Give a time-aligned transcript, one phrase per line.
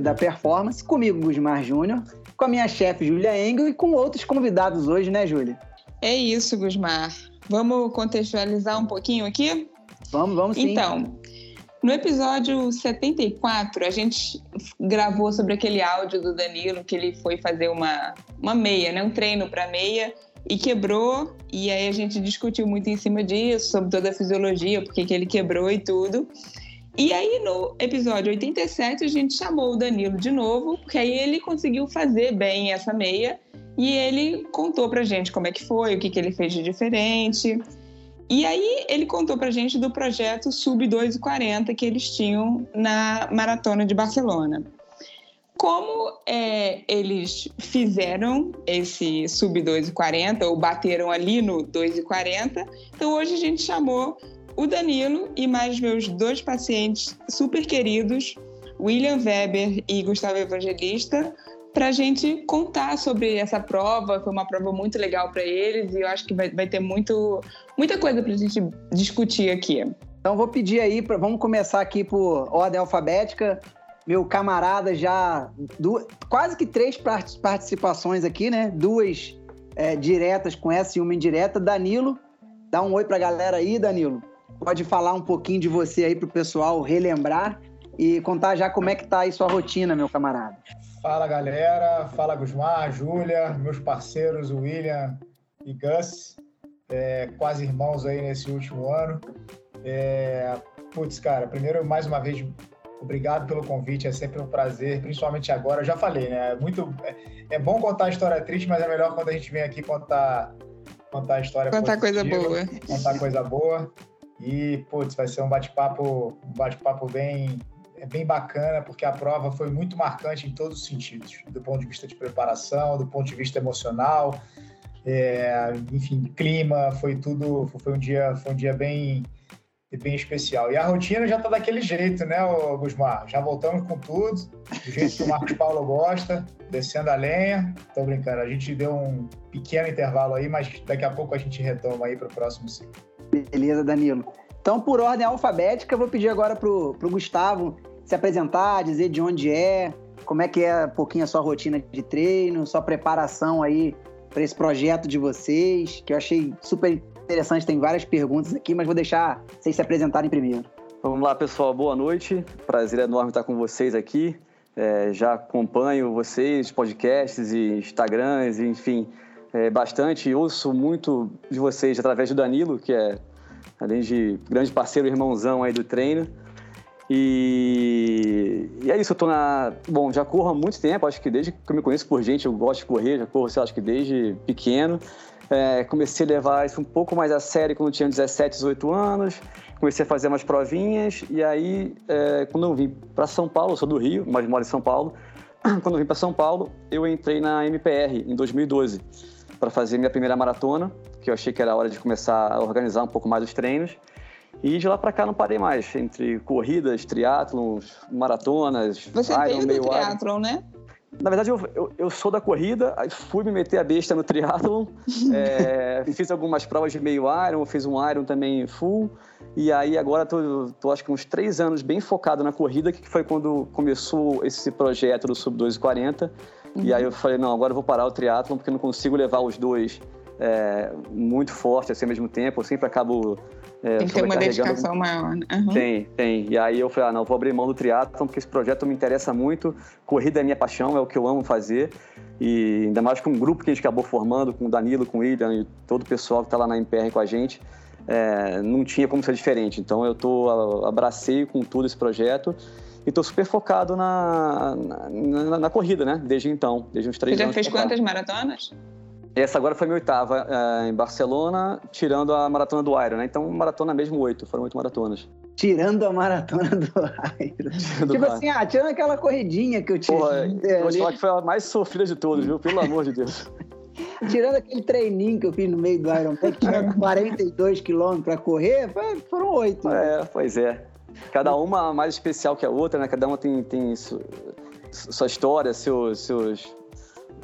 [0.00, 2.02] da performance, comigo, Gusmar Júnior,
[2.36, 5.58] com a minha chefe, Júlia Engel, e com outros convidados hoje, né, Júlia?
[6.02, 7.14] É isso, Gusmar.
[7.48, 9.68] Vamos contextualizar um pouquinho aqui?
[10.10, 10.70] Vamos, vamos sim.
[10.70, 11.18] Então,
[11.82, 14.42] no episódio 74, a gente
[14.78, 19.02] gravou sobre aquele áudio do Danilo que ele foi fazer uma, uma meia, né?
[19.02, 20.12] um treino para meia,
[20.48, 21.34] e quebrou.
[21.52, 25.14] E aí a gente discutiu muito em cima disso, sobre toda a fisiologia, porque que
[25.14, 26.28] ele quebrou e tudo.
[26.96, 31.40] E aí no episódio 87 a gente chamou o Danilo de novo, porque aí ele
[31.40, 33.38] conseguiu fazer bem essa meia
[33.78, 36.62] e ele contou pra gente como é que foi, o que, que ele fez de
[36.62, 37.58] diferente.
[38.28, 43.86] E aí ele contou pra gente do projeto Sub 240 que eles tinham na Maratona
[43.86, 44.62] de Barcelona.
[45.56, 52.64] Como é, eles fizeram esse Sub 240 ou bateram ali no 240,
[52.94, 54.16] então hoje a gente chamou
[54.56, 58.34] o Danilo e mais meus dois pacientes super queridos,
[58.78, 61.34] William Weber e Gustavo Evangelista,
[61.72, 64.20] para a gente contar sobre essa prova.
[64.20, 67.40] Foi uma prova muito legal para eles e eu acho que vai, vai ter muito,
[67.76, 68.60] muita coisa para a gente
[68.92, 69.84] discutir aqui.
[70.20, 73.60] Então vou pedir aí, pra, vamos começar aqui por ordem alfabética.
[74.06, 78.72] Meu camarada já duas, quase que três participações aqui, né?
[78.74, 79.38] Duas
[79.76, 81.60] é, diretas com essa e uma indireta.
[81.60, 82.18] Danilo,
[82.70, 84.22] dá um oi para a galera aí, Danilo.
[84.60, 87.58] Pode falar um pouquinho de você aí para o pessoal relembrar
[87.98, 90.56] e contar já como é que tá aí sua rotina, meu camarada.
[91.02, 95.18] Fala galera, fala Gusmar, Júlia, meus parceiros William
[95.64, 96.36] e Gus,
[96.90, 99.18] é, quase irmãos aí nesse último ano.
[99.82, 100.54] É,
[100.92, 102.44] putz, cara, primeiro mais uma vez
[103.00, 105.80] obrigado pelo convite, é sempre um prazer, principalmente agora.
[105.80, 106.52] Eu já falei, né?
[106.52, 107.16] É muito, é,
[107.56, 110.54] é bom contar a história triste, mas é melhor quando a gente vem aqui contar
[111.10, 113.92] contar a história contar positiva, coisa boa, contar coisa boa.
[114.40, 117.58] E putz, vai ser um bate-papo, um bate-papo bem
[118.00, 121.80] é bem bacana, porque a prova foi muito marcante em todos os sentidos, do ponto
[121.80, 124.40] de vista de preparação, do ponto de vista emocional,
[125.04, 129.22] é, enfim, clima, foi tudo, foi um dia, foi um dia bem,
[130.02, 130.72] bem especial.
[130.72, 132.38] E a rotina já está daquele jeito, né,
[132.78, 133.28] Gusmar?
[133.28, 137.74] Já voltamos com tudo, do jeito que o Marcos Paulo gosta, descendo a lenha.
[137.94, 141.62] Tô brincando, a gente deu um pequeno intervalo aí, mas daqui a pouco a gente
[141.62, 143.09] retoma aí para o próximo ciclo.
[143.30, 144.24] Beleza, Danilo.
[144.60, 149.22] Então, por ordem alfabética, eu vou pedir agora pro, pro Gustavo se apresentar, dizer de
[149.22, 153.62] onde é, como é que é um pouquinho a sua rotina de treino, sua preparação
[153.62, 153.94] aí
[154.28, 158.86] para esse projeto de vocês, que eu achei super interessante, tem várias perguntas aqui, mas
[158.86, 160.64] vou deixar vocês se apresentarem primeiro.
[161.02, 162.44] Vamos lá, pessoal, boa noite.
[162.66, 164.36] Prazer enorme estar com vocês aqui.
[164.76, 169.08] É, já acompanho vocês, podcasts e Instagrams, enfim,
[169.52, 170.32] é, bastante.
[170.34, 173.18] Ouço muito de vocês através do Danilo, que é,
[173.80, 176.28] além de grande parceiro irmãozão aí do treino.
[177.12, 179.72] E, e, é isso, eu tô na.
[179.88, 182.46] Bom, já corro há muito tempo, acho que desde que eu me conheço por gente,
[182.46, 185.00] eu gosto de correr, já corro, sei lá, acho que desde pequeno.
[185.50, 189.40] É, comecei a levar isso um pouco mais a sério quando tinha 17, 18 anos.
[189.80, 193.76] Comecei a fazer umas provinhas, e aí, é, quando eu vim para São Paulo, eu
[193.76, 195.14] sou do Rio, mas moro em São Paulo.
[195.82, 199.00] Quando eu vim para São Paulo, eu entrei na MPR em 2012
[199.60, 200.90] para fazer minha primeira maratona,
[201.20, 203.96] que eu achei que era hora de começar a organizar um pouco mais os treinos.
[204.62, 209.82] E de lá para cá não parei mais, entre corridas, triatlons, maratonas, Você Iron, veio
[209.82, 210.64] do triatlon, né?
[211.20, 214.86] Na verdade, eu, eu, eu, sou da corrida, fui me meter a besta no triatlon,
[215.34, 219.10] é, fiz algumas provas de meio Iron, fiz um Iron também full,
[219.56, 223.08] e aí agora tô, tô acho que uns três anos bem focado na corrida, que
[223.08, 226.32] foi quando começou esse projeto do Sub 240,
[226.74, 226.82] uhum.
[226.82, 229.16] e aí eu falei, não, agora eu vou parar o triatlon, porque eu não consigo
[229.16, 230.00] levar os dois
[230.38, 233.38] é, muito forte assim ao mesmo tempo, eu sempre acabo
[233.82, 235.34] é, tem que ter uma dedicação maior.
[235.34, 235.68] Uhum.
[235.72, 236.46] Tem, tem.
[236.50, 238.92] E aí eu falei, ah, não, vou abrir mão do triatlon porque esse projeto me
[238.92, 239.74] interessa muito.
[240.04, 241.90] Corrida é minha paixão, é o que eu amo fazer.
[242.38, 245.18] E ainda mais com um grupo que a gente acabou formando, com o Danilo, com
[245.18, 247.60] o William e todo o pessoal que está lá na MPR com a gente.
[248.06, 249.80] É, não tinha como ser diferente.
[249.80, 252.54] Então eu tô, abracei com tudo esse projeto
[253.06, 256.20] e estou super focado na na, na, na, corrida, né?
[256.24, 257.54] Desde então, desde uns três Você anos.
[257.54, 258.72] Você já fez quantas maratonas?
[259.34, 263.24] Essa agora foi minha oitava uh, em Barcelona, tirando a maratona do Iron, né?
[263.24, 265.28] Então, maratona mesmo oito, foram oito maratonas.
[265.54, 266.86] Tirando a maratona do
[267.40, 267.70] Iron.
[267.70, 270.18] Tirando tipo assim, ah, tirando aquela corridinha que eu tive.
[270.18, 272.58] Porra, é, vou falar que foi a mais sofrida de todas, viu?
[272.58, 273.48] Pelo amor de Deus.
[274.28, 278.36] Tirando aquele treininho que eu fiz no meio do Iron que tinha 42 quilômetros para
[278.36, 278.90] correr,
[279.28, 279.88] foram oito.
[279.88, 280.89] É, pois é.
[281.32, 283.08] Cada uma mais especial que a outra, né?
[283.08, 283.94] Cada uma tem, tem
[284.90, 286.74] sua história, seus, seus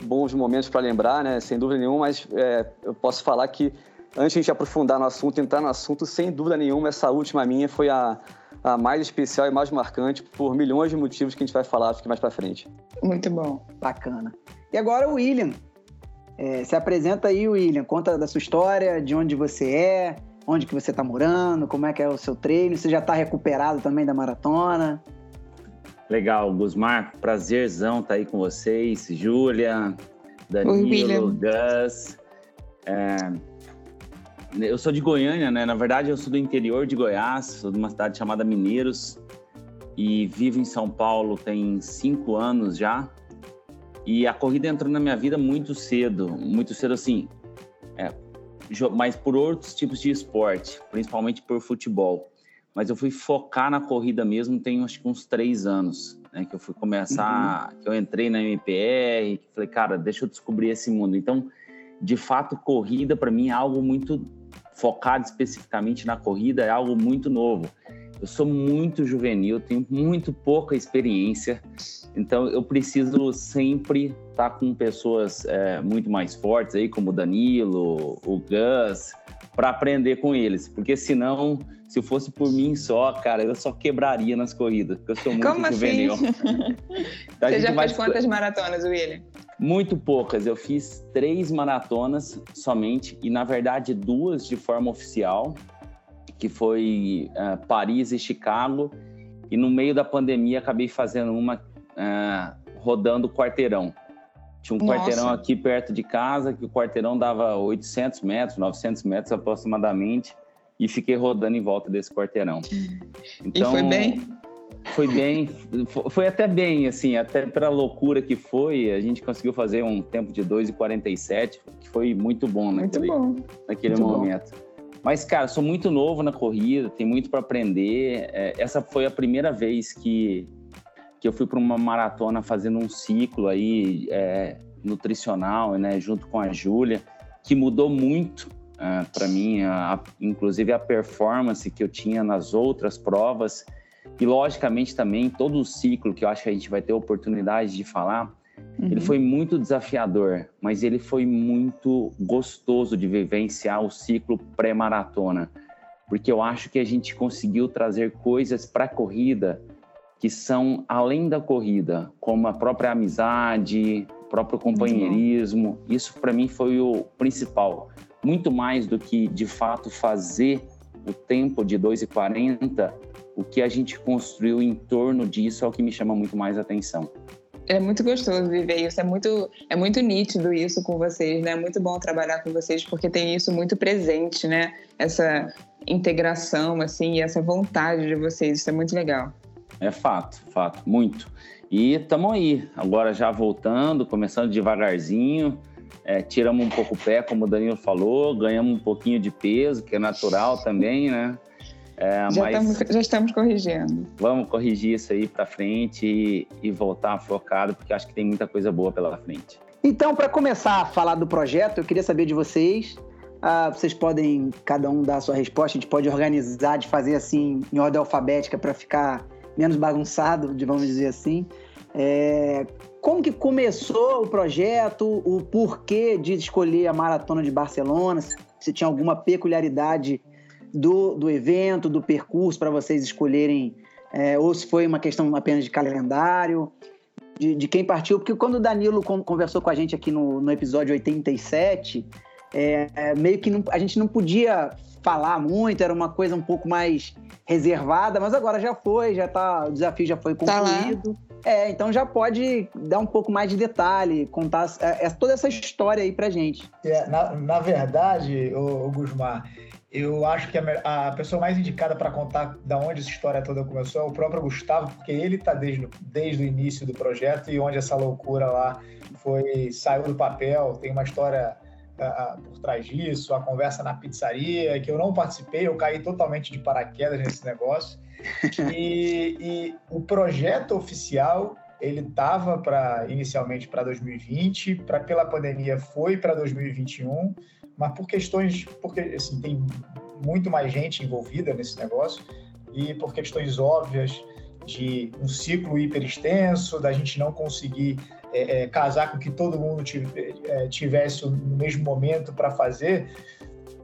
[0.02, 1.40] bons momentos para lembrar, né?
[1.40, 3.72] Sem dúvida nenhuma, mas é, eu posso falar que
[4.16, 7.44] antes de a gente aprofundar no assunto, entrar no assunto, sem dúvida nenhuma, essa última
[7.44, 8.18] minha foi a,
[8.64, 11.90] a mais especial e mais marcante por milhões de motivos que a gente vai falar
[11.90, 12.68] aqui mais para frente.
[13.02, 13.64] Muito bom.
[13.80, 14.32] Bacana.
[14.72, 15.50] E agora o William.
[16.38, 17.84] É, se apresenta aí, William.
[17.84, 20.16] Conta da sua história, de onde você é,
[20.46, 22.76] onde que você está morando, como é que é o seu treino.
[22.76, 25.02] Você já está recuperado também da maratona?
[26.08, 29.08] Legal, Gusmar, prazerzão estar tá aí com vocês.
[29.10, 29.94] Júlia,
[30.48, 32.16] Danilo, Gus.
[32.86, 33.16] É,
[34.60, 35.66] eu sou de Goiânia, né?
[35.66, 39.18] Na verdade, eu sou do interior de Goiás, sou de uma cidade chamada Mineiros
[39.96, 43.08] e vivo em São Paulo tem cinco anos já.
[44.04, 47.28] E a corrida entrou na minha vida muito cedo, muito cedo assim,
[47.96, 48.12] é,
[48.92, 52.30] mas por outros tipos de esporte, principalmente por futebol.
[52.74, 56.54] Mas eu fui focar na corrida mesmo tem acho que uns três anos, né, que
[56.54, 57.80] eu fui começar, uhum.
[57.80, 61.16] que eu entrei na MPR, que falei, cara, deixa eu descobrir esse mundo.
[61.16, 61.48] Então,
[62.00, 64.22] de fato, corrida para mim é algo muito
[64.74, 67.66] focado especificamente na corrida, é algo muito novo.
[68.20, 71.60] Eu sou muito juvenil, tenho muito pouca experiência,
[72.16, 78.18] então eu preciso sempre estar com pessoas é, muito mais fortes aí, como o Danilo,
[78.24, 79.12] o Gus,
[79.54, 81.58] para aprender com eles, porque senão,
[81.88, 85.46] se fosse por mim só, cara, eu só quebraria nas corridas, porque eu sou muito
[85.46, 86.14] como juvenil.
[86.14, 86.26] Assim?
[87.36, 89.20] então, Você já fez quantas maratonas, William?
[89.58, 90.46] Muito poucas.
[90.46, 95.54] Eu fiz três maratonas somente e, na verdade, duas de forma oficial
[96.38, 98.90] que foi uh, Paris e Chicago.
[99.50, 103.94] E no meio da pandemia acabei fazendo uma uh, rodando quarteirão.
[104.62, 104.98] Tinha um Nossa.
[104.98, 110.36] quarteirão aqui perto de casa, que o quarteirão dava 800 metros, 900 metros aproximadamente,
[110.78, 112.60] e fiquei rodando em volta desse quarteirão.
[113.44, 114.20] Então, e foi bem?
[114.94, 115.48] Foi bem,
[116.10, 120.32] foi até bem, assim, até pela loucura que foi, a gente conseguiu fazer um tempo
[120.32, 123.46] de 2,47, que foi muito bom naquele, muito bom.
[123.68, 124.50] naquele muito momento.
[124.52, 124.65] Bom.
[125.06, 128.28] Mas, cara, sou muito novo na corrida, tem muito para aprender.
[128.32, 130.48] É, essa foi a primeira vez que,
[131.20, 136.40] que eu fui para uma maratona fazendo um ciclo aí é, nutricional, né, junto com
[136.40, 137.00] a Júlia,
[137.44, 138.48] que mudou muito
[138.80, 143.64] é, para mim, a, inclusive a performance que eu tinha nas outras provas.
[144.20, 147.76] E, logicamente, também todo o ciclo que eu acho que a gente vai ter oportunidade
[147.76, 148.34] de falar
[148.78, 148.86] Uhum.
[148.90, 155.50] Ele foi muito desafiador, mas ele foi muito gostoso de vivenciar o ciclo pré-maratona,
[156.08, 159.60] porque eu acho que a gente conseguiu trazer coisas para a corrida
[160.18, 165.78] que são além da corrida, como a própria amizade, o próprio companheirismo.
[165.88, 167.90] Isso para mim foi o principal,
[168.24, 170.62] muito mais do que de fato fazer
[171.06, 172.92] o tempo de 2,40,
[173.36, 176.58] o que a gente construiu em torno disso é o que me chama muito mais
[176.58, 177.08] atenção.
[177.68, 181.52] É muito gostoso viver isso, é muito, é muito nítido isso com vocês, né?
[181.52, 184.72] É muito bom trabalhar com vocês porque tem isso muito presente, né?
[184.98, 185.52] Essa
[185.86, 189.32] integração, assim, essa vontade de vocês, isso é muito legal.
[189.80, 191.28] É fato, fato, muito.
[191.70, 195.58] E estamos aí, agora já voltando, começando devagarzinho,
[196.04, 199.82] é, tiramos um pouco o pé, como o Danilo falou, ganhamos um pouquinho de peso,
[199.82, 201.36] que é natural também, né?
[201.96, 204.06] É, já, mas estamos, já estamos corrigindo.
[204.18, 208.46] Vamos corrigir isso aí para frente e, e, voltar focado, porque acho que tem muita
[208.46, 209.58] coisa boa pela frente.
[209.82, 212.96] Então, para começar a falar do projeto, eu queria saber de vocês.
[213.40, 217.14] Ah, vocês podem, cada um dar a sua resposta, a gente pode organizar, de fazer
[217.14, 219.24] assim, em ordem alfabética, para ficar
[219.56, 221.46] menos bagunçado, vamos dizer assim.
[221.94, 222.66] É,
[223.00, 228.20] como que começou o projeto, o porquê de escolher a Maratona de Barcelona,
[228.60, 230.20] se tinha alguma peculiaridade
[230.76, 233.74] do, do evento, do percurso, para vocês escolherem,
[234.12, 236.70] é, ou se foi uma questão apenas de calendário,
[237.38, 240.50] de, de, quem partiu, porque quando o Danilo conversou com a gente aqui no, no
[240.50, 242.06] episódio 87,
[242.54, 244.70] é, é, meio que não, a gente não podia
[245.02, 247.14] falar muito, era uma coisa um pouco mais
[247.46, 251.14] reservada, mas agora já foi, já tá, o desafio já foi concluído.
[251.14, 255.32] Tá é, então já pode dar um pouco mais de detalhe, contar é, é toda
[255.32, 256.68] essa história aí pra gente.
[256.84, 259.48] É, na, na verdade, o, o Gusmar,
[259.90, 263.64] eu acho que a, a pessoa mais indicada para contar da onde essa história toda
[263.64, 267.58] começou é o próprio Gustavo, porque ele está desde, desde o início do projeto e
[267.58, 268.80] onde essa loucura lá
[269.22, 270.74] foi saiu do papel.
[270.80, 271.56] Tem uma história
[272.44, 276.58] por trás disso, a conversa na pizzaria, que eu não participei, eu caí totalmente de
[276.58, 277.98] paraquedas nesse negócio.
[278.74, 286.16] e, e o projeto oficial ele estava para inicialmente para 2020, para pela pandemia foi
[286.16, 287.34] para 2021
[287.76, 289.64] mas por questões, porque assim, tem
[290.24, 292.22] muito mais gente envolvida nesse negócio
[292.72, 294.22] e por questões óbvias
[294.64, 297.98] de um ciclo hiper extenso, da gente não conseguir
[298.32, 299.84] é, é, casar com que todo mundo
[300.44, 303.08] é, tivesse no mesmo momento para fazer,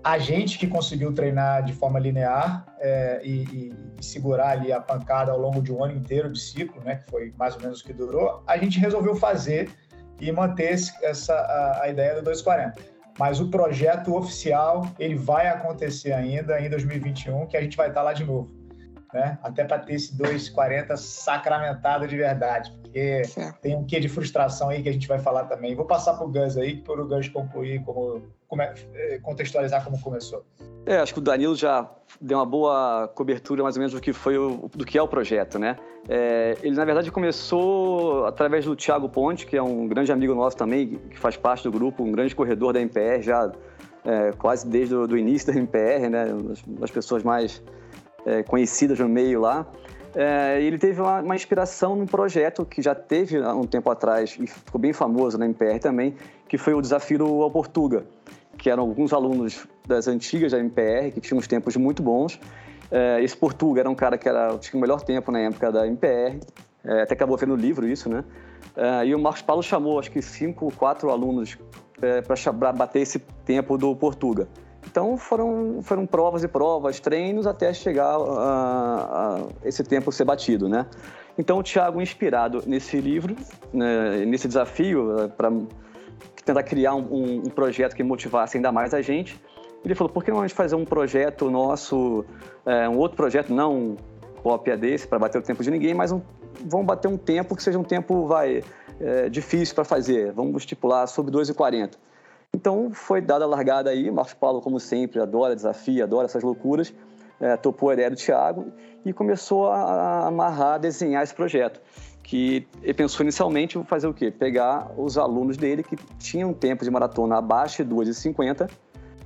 [0.03, 5.31] a gente que conseguiu treinar de forma linear é, e, e, segurar ali a pancada
[5.31, 7.85] ao longo de um ano inteiro de ciclo, né, que foi mais ou menos o
[7.85, 9.71] que durou, a gente resolveu fazer
[10.21, 12.92] e manter essa, a, a ideia do 240.
[13.19, 18.03] Mas o projeto oficial ele vai acontecer ainda em 2021, que a gente vai estar
[18.03, 18.62] lá de novo
[19.13, 19.39] né?
[19.43, 23.61] Até para ter esse 2,40 sacramentado de verdade, porque certo.
[23.61, 25.75] tem um quê de frustração aí que a gente vai falar também.
[25.75, 28.75] Vou passar para o Gus aí, para o Gus concluir, como, como é,
[29.23, 30.45] contextualizar como começou.
[30.85, 31.89] É, acho que o Danilo já
[32.21, 35.07] deu uma boa cobertura mais ou menos do que foi o, do que é o
[35.07, 35.77] projeto, né?
[36.09, 40.57] É, ele na verdade começou através do Thiago Ponte, que é um grande amigo nosso
[40.57, 43.53] também, que faz parte do grupo, um grande corredor da MPR já
[44.05, 46.25] é, quase desde o do início da MPR, né?
[46.27, 47.63] Das, das pessoas mais
[48.27, 49.67] é, conhecidas no meio lá.
[50.15, 54.37] É, ele teve uma, uma, inspiração num projeto que já teve há um tempo atrás
[54.39, 56.15] e ficou bem famoso na MPR também,
[56.47, 58.05] que foi o Desafio ao Portuga,
[58.59, 62.39] que eram alguns alunos das antigas da MPR, que tinham uns tempos muito bons.
[62.91, 65.87] É, esse Portuga era um cara que era, tinha o melhor tempo na época da
[65.87, 66.39] MPR,
[66.85, 68.23] é, até acabou vendo no livro isso, né?
[68.77, 71.57] É, e o Marcos Paulo chamou, acho que cinco, quatro alunos
[72.03, 74.47] é, para bater esse tempo do Portuga.
[74.87, 80.69] Então foram, foram provas e provas, treinos até chegar a, a esse tempo ser batido,
[80.69, 80.87] né?
[81.39, 83.35] Então o Thiago, inspirado nesse livro,
[83.73, 85.51] né, nesse desafio eh, para
[86.45, 89.41] tentar criar um, um, projeto que motivasse ainda mais a gente,
[89.85, 92.25] ele falou: por que não a gente fazer um projeto nosso,
[92.67, 93.97] é, um outro projeto, não
[94.43, 96.21] cópia desse para bater o tempo de ninguém, mas um,
[96.67, 98.63] vamos bater um tempo que seja um tempo vai
[99.01, 100.33] é, difícil para fazer.
[100.33, 101.93] Vamos estipular sobre 2,40.
[102.55, 106.93] Então foi dada a largada aí, Marcos Paulo, como sempre, adora desafio, adora essas loucuras,
[107.41, 108.67] é, topou a ideia do Thiago
[109.05, 111.81] e começou a amarrar, a desenhar esse projeto.
[112.23, 114.31] Que ele pensou inicialmente em fazer o quê?
[114.31, 118.71] Pegar os alunos dele que tinham tempo de maratona abaixo de 2,50,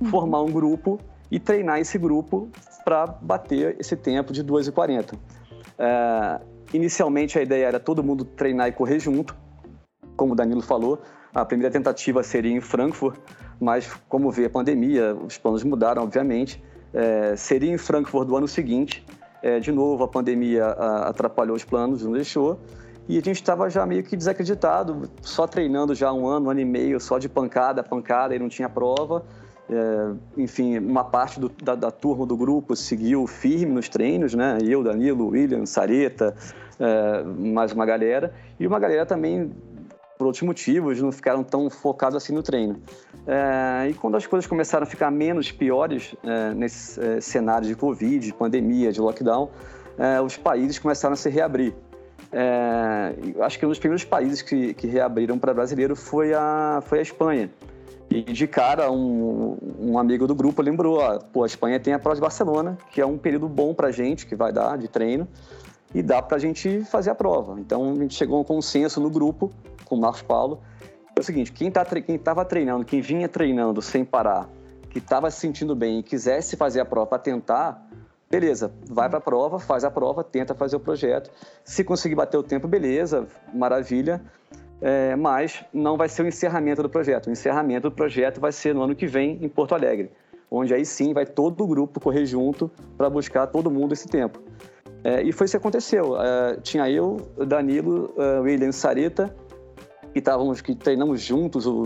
[0.01, 0.07] uhum.
[0.09, 2.49] formar um grupo e treinar esse grupo
[2.83, 5.13] para bater esse tempo de 2,40.
[5.77, 6.39] É,
[6.73, 9.35] inicialmente a ideia era todo mundo treinar e correr junto,
[10.15, 10.99] como o Danilo falou,
[11.33, 13.17] a primeira tentativa seria em Frankfurt,
[13.59, 16.61] mas como vê a pandemia, os planos mudaram, obviamente.
[16.93, 19.05] É, seria em Frankfurt do ano seguinte.
[19.41, 22.59] É, de novo, a pandemia a, atrapalhou os planos, não deixou.
[23.07, 26.59] E a gente estava já meio que desacreditado, só treinando já um ano, um ano
[26.59, 29.23] e meio, só de pancada, pancada, e não tinha prova.
[29.69, 34.57] É, enfim, uma parte do, da, da, turma do grupo seguiu firme nos treinos, né?
[34.63, 36.35] Eu, Danilo, William, Sareta,
[36.79, 38.33] é, mais uma galera.
[38.59, 39.51] E uma galera também
[40.17, 42.81] por outros motivos, não ficaram tão focados assim no treino.
[43.25, 47.75] É, e quando as coisas começaram a ficar menos piores é, nesse é, cenário de
[47.75, 49.49] Covid, de pandemia, de lockdown,
[49.97, 51.73] é, os países começaram a se reabrir.
[52.31, 56.99] É, acho que um dos primeiros países que, que reabriram para brasileiro foi a, foi
[56.99, 57.49] a Espanha.
[58.09, 61.99] E de cara, um, um amigo do grupo lembrou: ó, pô, a Espanha tem a
[61.99, 65.27] Prova de Barcelona, que é um período bom para gente, que vai dar de treino,
[65.93, 67.59] e dá para a gente fazer a prova.
[67.59, 69.51] Então a gente chegou a um consenso no grupo
[69.87, 70.61] com o Marcos Paulo.
[71.15, 74.47] É o seguinte, quem tá, estava treinando, quem vinha treinando sem parar,
[74.89, 77.89] que estava se sentindo bem e quisesse fazer a prova para tentar,
[78.29, 81.31] beleza, vai para a prova, faz a prova, tenta fazer o projeto.
[81.63, 84.21] Se conseguir bater o tempo, beleza, maravilha.
[84.79, 87.27] É, mas não vai ser o encerramento do projeto.
[87.27, 90.11] O encerramento do projeto vai ser no ano que vem em Porto Alegre,
[90.51, 94.39] onde aí sim vai todo o grupo correr junto para buscar todo mundo esse tempo.
[95.03, 96.21] É, e foi isso que aconteceu.
[96.21, 97.17] É, tinha eu,
[97.47, 99.33] Danilo, uh, William Sarita
[100.13, 101.83] que estávamos, que treinamos juntos um,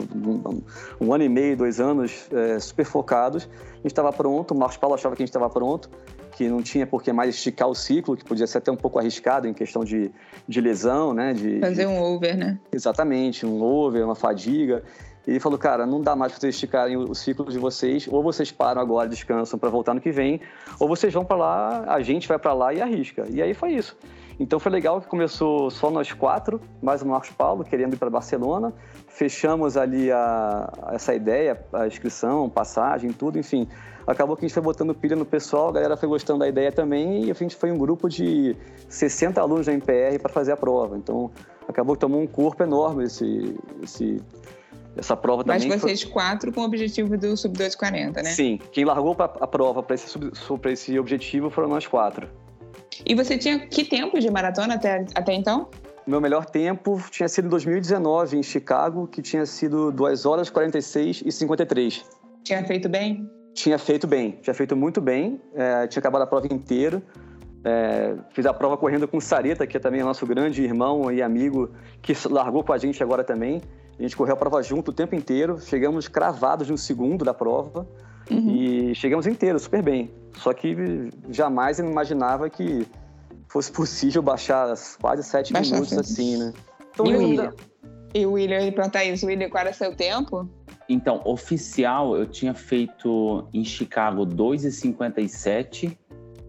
[0.99, 3.49] um, ano e meio, dois anos, é, super focados.
[3.71, 5.89] A gente estava pronto, o Marcos Paulo achava que a gente estava pronto,
[6.35, 8.99] que não tinha por que mais esticar o ciclo, que podia ser até um pouco
[8.99, 10.11] arriscado em questão de,
[10.47, 11.33] de lesão, né?
[11.33, 12.59] De, Fazer um over, né?
[12.71, 14.83] Exatamente, um over, uma fadiga.
[15.27, 18.51] Ele falou, cara, não dá mais para vocês esticarem o ciclo de vocês, ou vocês
[18.51, 20.41] param agora, descansam para voltar no que vem,
[20.79, 23.27] ou vocês vão para lá, a gente vai para lá e arrisca.
[23.29, 23.95] E aí foi isso.
[24.41, 28.10] Então foi legal que começou só nós quatro, mais o Marcos Paulo, querendo ir para
[28.10, 28.74] Barcelona.
[29.07, 33.67] Fechamos ali a, essa ideia, a inscrição, passagem, tudo, enfim.
[34.07, 36.71] Acabou que a gente foi botando pilha no pessoal, a galera foi gostando da ideia
[36.71, 38.57] também e a gente foi um grupo de
[38.89, 40.98] 60 alunos da MPR para fazer a prova.
[40.98, 41.29] Então
[41.69, 44.19] acabou que tomou um corpo enorme esse, esse
[44.98, 45.69] essa prova também.
[45.69, 46.12] Mas vocês foi...
[46.12, 48.29] quatro com o objetivo do Sub 240, né?
[48.31, 50.17] Sim, quem largou a prova para esse,
[50.65, 52.27] esse objetivo foram nós quatro.
[53.05, 55.69] E você tinha que tempo de maratona até, até então?
[56.05, 61.24] Meu melhor tempo tinha sido em 2019, em Chicago, que tinha sido 2 horas 46
[61.25, 62.03] e 53.
[62.43, 63.29] Tinha feito bem?
[63.53, 65.39] Tinha feito bem, tinha feito muito bem.
[65.53, 67.01] É, tinha acabado a prova inteira.
[67.63, 71.21] É, fiz a prova correndo com o Sareta, que é também nosso grande irmão e
[71.21, 71.69] amigo,
[72.01, 73.62] que largou com a gente agora também.
[74.00, 75.60] A gente correu a prova junto o tempo inteiro.
[75.60, 77.88] Chegamos cravados no segundo da prova.
[78.29, 78.55] Uhum.
[78.55, 80.11] E chegamos inteiros, super bem.
[80.37, 82.85] Só que jamais eu imaginava que
[83.47, 86.53] fosse possível baixar quase sete baixar minutos assim, né?
[86.93, 87.53] Então, e, o William?
[88.13, 90.49] e o William, ele perguntar isso, William, qual era seu tempo?
[90.87, 95.97] Então, oficial, eu tinha feito em Chicago 2,57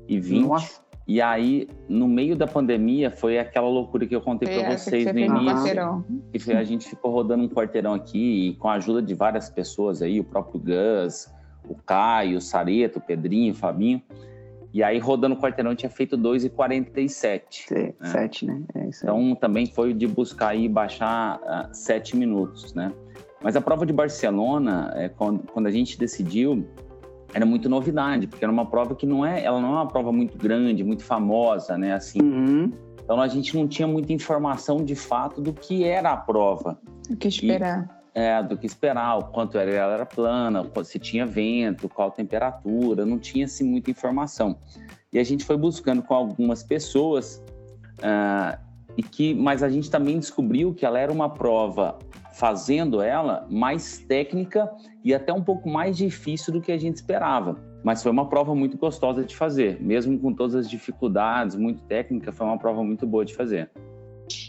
[0.09, 0.47] e 20.
[0.47, 0.83] Nossa.
[1.07, 5.19] E aí, no meio da pandemia, foi aquela loucura que eu contei para vocês no
[5.19, 6.05] início.
[6.33, 9.51] Que foi, a gente ficou rodando um quarteirão aqui e com a ajuda de várias
[9.51, 11.29] pessoas aí, o próprio Gus,
[11.69, 14.03] o Caio, o Sareto, o Pedrinho, o Fabinho.
[14.73, 17.71] E aí, rodando o quarteirão, tinha feito 2,47.
[17.71, 17.93] Né?
[18.03, 18.63] 7, né?
[18.75, 22.91] É então, também foi de buscar aí baixar uh, 7 minutos, né?
[23.43, 26.67] Mas a prova de Barcelona, é, quando, quando a gente decidiu,
[27.35, 30.13] era muito novidade, porque era uma prova que não é, ela não é uma prova
[30.13, 31.93] muito grande, muito famosa, né?
[31.93, 32.23] Assim.
[32.23, 32.73] Uhum.
[33.03, 36.79] Então a gente não tinha muita informação de fato do que era a prova.
[37.11, 38.02] O que esperar.
[38.15, 43.19] É, do que esperar, o quanto ela era plana, se tinha vento, qual temperatura, não
[43.19, 44.59] tinha assim, muita informação.
[45.11, 47.43] E a gente foi buscando com algumas pessoas,
[48.01, 48.59] uh,
[48.97, 51.99] e que, mas a gente também descobriu que ela era uma prova
[52.33, 54.71] fazendo ela mais técnica
[55.05, 57.57] e até um pouco mais difícil do que a gente esperava.
[57.85, 62.33] Mas foi uma prova muito gostosa de fazer, mesmo com todas as dificuldades, muito técnica,
[62.33, 63.71] foi uma prova muito boa de fazer.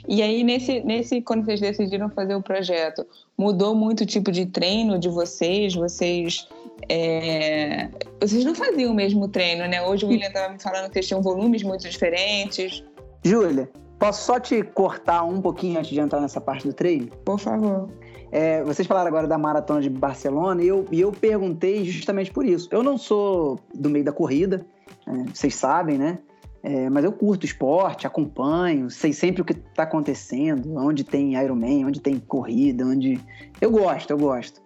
[0.08, 3.06] E aí, nesse, nesse, quando vocês decidiram fazer o projeto,
[3.38, 5.74] mudou muito o tipo de treino de vocês?
[5.76, 6.48] Vocês
[6.90, 7.90] é...
[8.20, 9.82] vocês não faziam o mesmo treino, né?
[9.82, 12.84] Hoje o William estava me falando que vocês tinham volumes muito diferentes.
[13.24, 13.70] Júlia,
[14.04, 17.08] Posso só te cortar um pouquinho antes de entrar nessa parte do treino?
[17.24, 17.88] Por favor.
[18.34, 22.46] É, vocês falaram agora da maratona de Barcelona e eu, e eu perguntei justamente por
[22.46, 22.68] isso.
[22.70, 24.66] Eu não sou do meio da corrida,
[25.08, 26.20] é, vocês sabem, né?
[26.64, 31.86] É, mas eu curto esporte, acompanho, sei sempre o que está acontecendo, onde tem Ironman,
[31.86, 33.20] onde tem corrida, onde.
[33.60, 34.62] Eu gosto, eu gosto.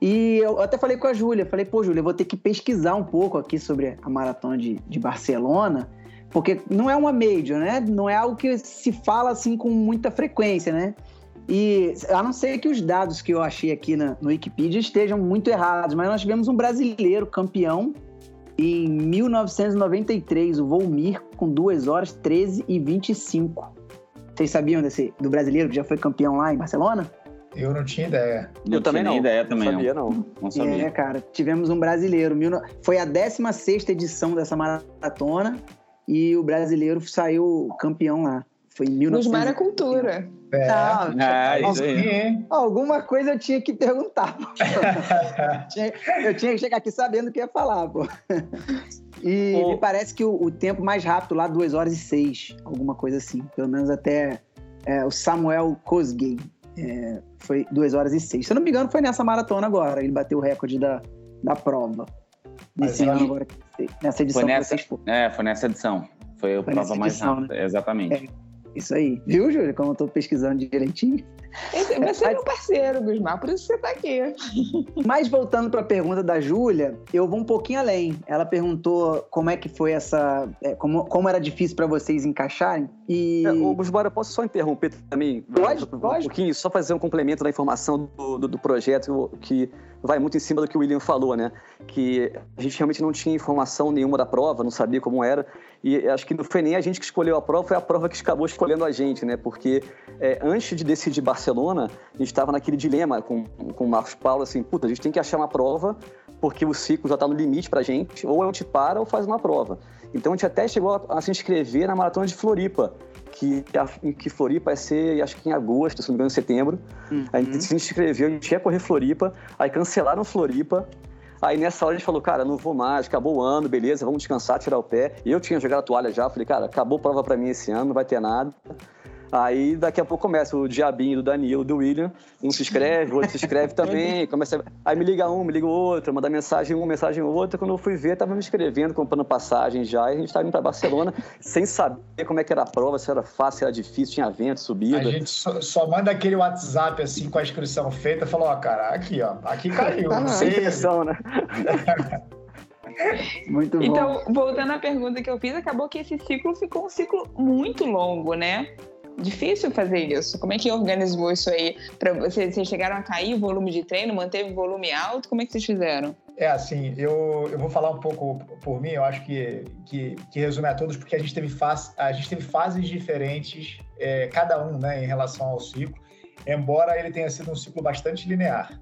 [0.00, 3.04] E eu até falei com a Júlia, falei, pô, Júlia, vou ter que pesquisar um
[3.04, 5.88] pouco aqui sobre a maratona de, de Barcelona
[6.32, 7.78] porque não é uma major, né?
[7.80, 10.94] Não é algo que se fala assim com muita frequência, né?
[11.48, 15.18] E a não ser que os dados que eu achei aqui na, no Wikipedia estejam
[15.18, 17.92] muito errados, mas nós tivemos um brasileiro campeão
[18.58, 23.74] em 1993, o Volmir, com 2 horas 13 e 25.
[24.34, 27.10] Vocês sabiam desse, do brasileiro que já foi campeão lá em Barcelona?
[27.54, 28.50] Eu não tinha ideia.
[28.66, 29.16] Eu, eu também não.
[29.16, 29.74] ideia também não.
[29.74, 30.26] Sabia, não.
[30.40, 30.86] não sabia.
[30.86, 32.34] É, cara, tivemos um brasileiro.
[32.82, 35.58] Foi a 16 edição dessa maratona
[36.08, 38.44] e o brasileiro saiu campeão lá.
[38.74, 39.26] Foi em 1900.
[39.26, 40.28] Nos Mara Cultura.
[40.52, 42.44] É, tá, é, isso aí.
[42.48, 44.36] Alguma coisa eu tinha que perguntar.
[46.24, 48.06] eu tinha que chegar aqui sabendo o que ia falar, pô.
[49.22, 52.94] E me parece que o, o, tempo mais rápido lá, 2 horas e 6, alguma
[52.94, 53.42] coisa assim.
[53.54, 54.40] Pelo menos até
[54.86, 56.38] é, o Samuel Kosgei.
[56.78, 58.46] É, foi 2 horas e 6.
[58.46, 60.02] Se eu não me engano, foi nessa maratona agora.
[60.02, 61.02] Ele bateu o recorde da,
[61.42, 62.06] da prova.
[62.76, 63.46] Nesse ano agora,
[64.02, 64.42] nessa edição.
[64.42, 66.08] Foi nessa, é, foi nessa edição.
[66.38, 67.64] Foi a prova mais edição, rápida, né?
[67.64, 68.24] exatamente.
[68.26, 68.51] É.
[68.74, 69.22] Isso aí.
[69.26, 71.24] Viu, Júlia, como eu tô pesquisando direitinho?
[71.72, 74.20] Esse, você é meu parceiro, Gusmar, por isso você tá aqui.
[75.04, 78.18] Mas voltando para a pergunta da Júlia, eu vou um pouquinho além.
[78.26, 80.48] Ela perguntou como é que foi essa.
[80.62, 82.88] É, como, como era difícil para vocês encaixarem.
[83.08, 83.44] E.
[83.46, 85.42] É, ô, eu posso só interromper também?
[85.42, 86.24] Pode, um pode.
[86.24, 89.70] pouquinho, só fazer um complemento da informação do, do, do projeto, que
[90.02, 91.52] vai muito em cima do que o William falou, né?
[91.86, 95.46] Que a gente realmente não tinha informação nenhuma da prova, não sabia como era.
[95.82, 98.08] E acho que não foi nem a gente que escolheu a prova, foi a prova
[98.08, 99.36] que acabou escolhendo a gente, né?
[99.36, 99.82] Porque
[100.20, 104.42] é, antes de decidir Barcelona, a gente estava naquele dilema com, com o Marcos Paulo,
[104.42, 105.96] assim, puta, a gente tem que achar uma prova
[106.40, 109.06] porque o ciclo já está no limite para a gente, ou a gente para ou
[109.06, 109.78] faz uma prova.
[110.12, 112.94] Então a gente até chegou a, a se inscrever na Maratona de Floripa,
[113.30, 113.64] que,
[114.18, 116.78] que Floripa vai ser, acho que em agosto, se não me engano, em setembro.
[117.10, 117.24] Uhum.
[117.32, 120.88] A gente se inscreveu, a gente ia correr Floripa, aí cancelaram Floripa,
[121.42, 124.18] Aí nessa hora a gente falou, cara, não vou mais, acabou o ano, beleza, vamos
[124.18, 125.16] descansar, tirar o pé.
[125.26, 127.86] Eu tinha jogado a toalha já, falei, cara, acabou a prova para mim esse ano,
[127.86, 128.54] não vai ter nada.
[129.32, 132.12] Aí daqui a pouco começa o diabinho do Danilo, do William.
[132.42, 134.26] Um se inscreve, o outro se inscreve também.
[134.26, 134.90] Começa a...
[134.90, 137.56] Aí me liga um, me liga o outro, manda mensagem um, mensagem outra.
[137.56, 140.10] Quando eu fui ver, tava me inscrevendo, comprando passagem já.
[140.10, 142.98] E a gente estava indo para Barcelona sem saber como é que era a prova,
[142.98, 144.98] se era fácil, se era difícil, tinha vento, subida.
[144.98, 148.90] A gente só, só manda aquele WhatsApp assim com a inscrição feita, falou, ó, cara,
[148.90, 150.10] aqui, ó, aqui caiu.
[150.10, 150.48] Tá não sei.
[150.48, 151.18] Inscrição, né?
[153.48, 153.84] Muito bom.
[153.84, 157.86] Então, voltando à pergunta que eu fiz, acabou que esse ciclo ficou um ciclo muito
[157.86, 158.68] longo, né?
[159.18, 160.38] Difícil fazer isso.
[160.38, 161.76] Como é que organizou isso aí?
[161.98, 165.28] Para vocês, vocês chegaram a cair o volume de treino, manteve o volume alto?
[165.28, 166.14] Como é que vocês fizeram?
[166.36, 170.40] É assim, eu, eu vou falar um pouco por mim, eu acho que, que, que
[170.40, 174.64] resume a todos, porque a gente teve, faz, a gente teve fases diferentes, é, cada
[174.64, 175.94] um, né, em relação ao ciclo,
[176.46, 178.80] embora ele tenha sido um ciclo bastante linear.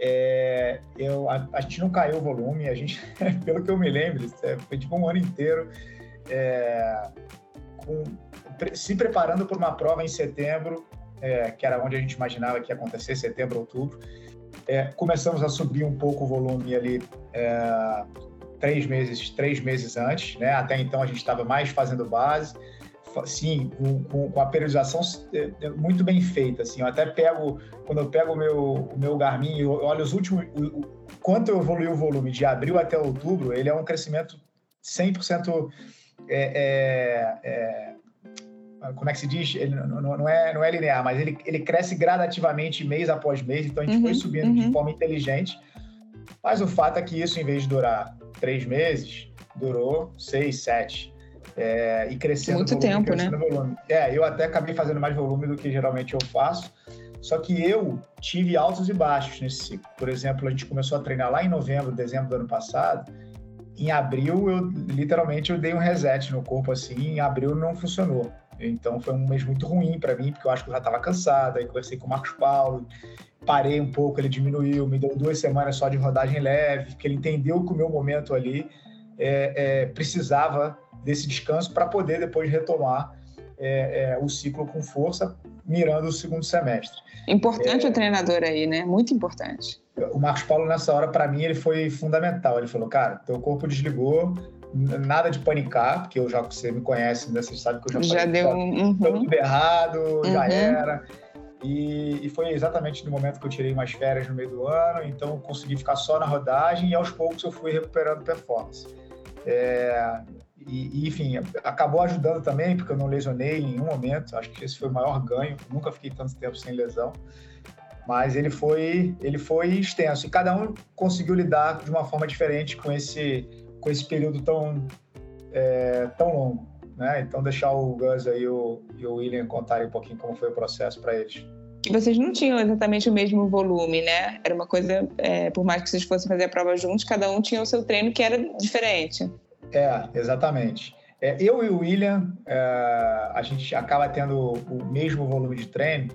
[0.00, 3.00] É, eu, a, a, gente não caiu o volume, a gente,
[3.44, 5.70] pelo que eu me lembro, é, foi tipo um ano inteiro
[6.28, 7.02] é,
[7.76, 8.02] com,
[8.74, 10.84] se preparando para uma prova em setembro,
[11.20, 13.98] é, que era onde a gente imaginava que ia acontecer, setembro, outubro.
[14.66, 18.04] É, começamos a subir um pouco o volume ali é,
[18.58, 20.52] três meses, três meses antes, né?
[20.52, 22.54] Até então a gente estava mais fazendo base
[23.26, 25.00] sim, com, com, a periodização
[25.32, 28.98] é, é muito bem feita, assim, eu até pego, quando eu pego o meu, o
[28.98, 32.96] meu Garmin e olho os últimos, o, o, quanto evoluiu o volume de abril até
[32.96, 34.36] outubro, ele é um crescimento
[34.84, 35.68] 100%
[36.28, 37.94] é, é, é,
[38.94, 39.54] como é que se diz?
[39.54, 43.66] Ele não, não, é, não é linear, mas ele, ele cresce gradativamente mês após mês,
[43.66, 44.54] então a gente uhum, foi subindo uhum.
[44.54, 45.58] de forma inteligente,
[46.42, 51.12] mas o fato é que isso, em vez de durar três meses, durou seis, sete.
[51.56, 53.28] É, e crescendo Muito volume, tempo, né?
[53.28, 53.76] Volume.
[53.88, 56.72] É, eu até acabei fazendo mais volume do que geralmente eu faço.
[57.20, 59.90] Só que eu tive altos e baixos nesse ciclo.
[59.98, 63.12] Por exemplo, a gente começou a treinar lá em novembro, dezembro do ano passado.
[63.76, 66.94] Em abril, eu literalmente eu dei um reset no corpo assim.
[66.94, 68.32] Em abril não funcionou.
[68.60, 70.98] Então foi um mês muito ruim para mim, porque eu acho que eu já estava
[70.98, 71.58] cansado.
[71.58, 72.86] Aí conversei com o Marcos Paulo,
[73.46, 77.14] parei um pouco, ele diminuiu, me deu duas semanas só de rodagem leve, porque ele
[77.14, 78.68] entendeu que o meu momento ali
[79.18, 83.14] é, é, precisava desse descanso para poder depois retomar
[83.58, 86.98] é, é, o ciclo com força, mirando o segundo semestre.
[87.28, 88.84] Importante o treinador aí, né?
[88.84, 89.80] Muito importante.
[90.12, 92.58] O Marcos Paulo, nessa hora, para mim, ele foi fundamental.
[92.58, 94.34] Ele falou, cara, teu corpo desligou,
[94.74, 97.42] nada de panicar, porque eu já, você me conhece, né?
[97.42, 98.94] você sabe que eu já, já deu um, uhum.
[98.94, 100.32] tudo errado, uhum.
[100.32, 101.04] já era.
[101.62, 105.02] E, e, foi exatamente no momento que eu tirei mais férias no meio do ano,
[105.04, 108.86] então consegui ficar só na rodagem e aos poucos eu fui recuperando performance.
[109.44, 110.22] É,
[110.66, 114.36] e, enfim, acabou ajudando também, porque eu não lesionei em nenhum momento.
[114.36, 115.56] Acho que esse foi o maior ganho.
[115.70, 117.12] Nunca fiquei tanto tempo sem lesão.
[118.06, 120.26] Mas ele foi, ele foi extenso.
[120.26, 123.48] E cada um conseguiu lidar de uma forma diferente com esse,
[123.80, 124.86] com esse período tão,
[125.52, 126.68] é, tão longo.
[126.96, 127.22] Né?
[127.22, 130.52] Então, deixar o Gus aí o, e o William contarem um pouquinho como foi o
[130.52, 131.44] processo para eles.
[131.90, 134.38] Vocês não tinham exatamente o mesmo volume, né?
[134.44, 137.40] Era uma coisa, é, por mais que vocês fossem fazer a prova juntos, cada um
[137.40, 139.30] tinha o seu treino que era diferente.
[139.72, 140.94] É, exatamente.
[141.22, 146.10] É, eu e o William, é, a gente acaba tendo o mesmo volume de treino.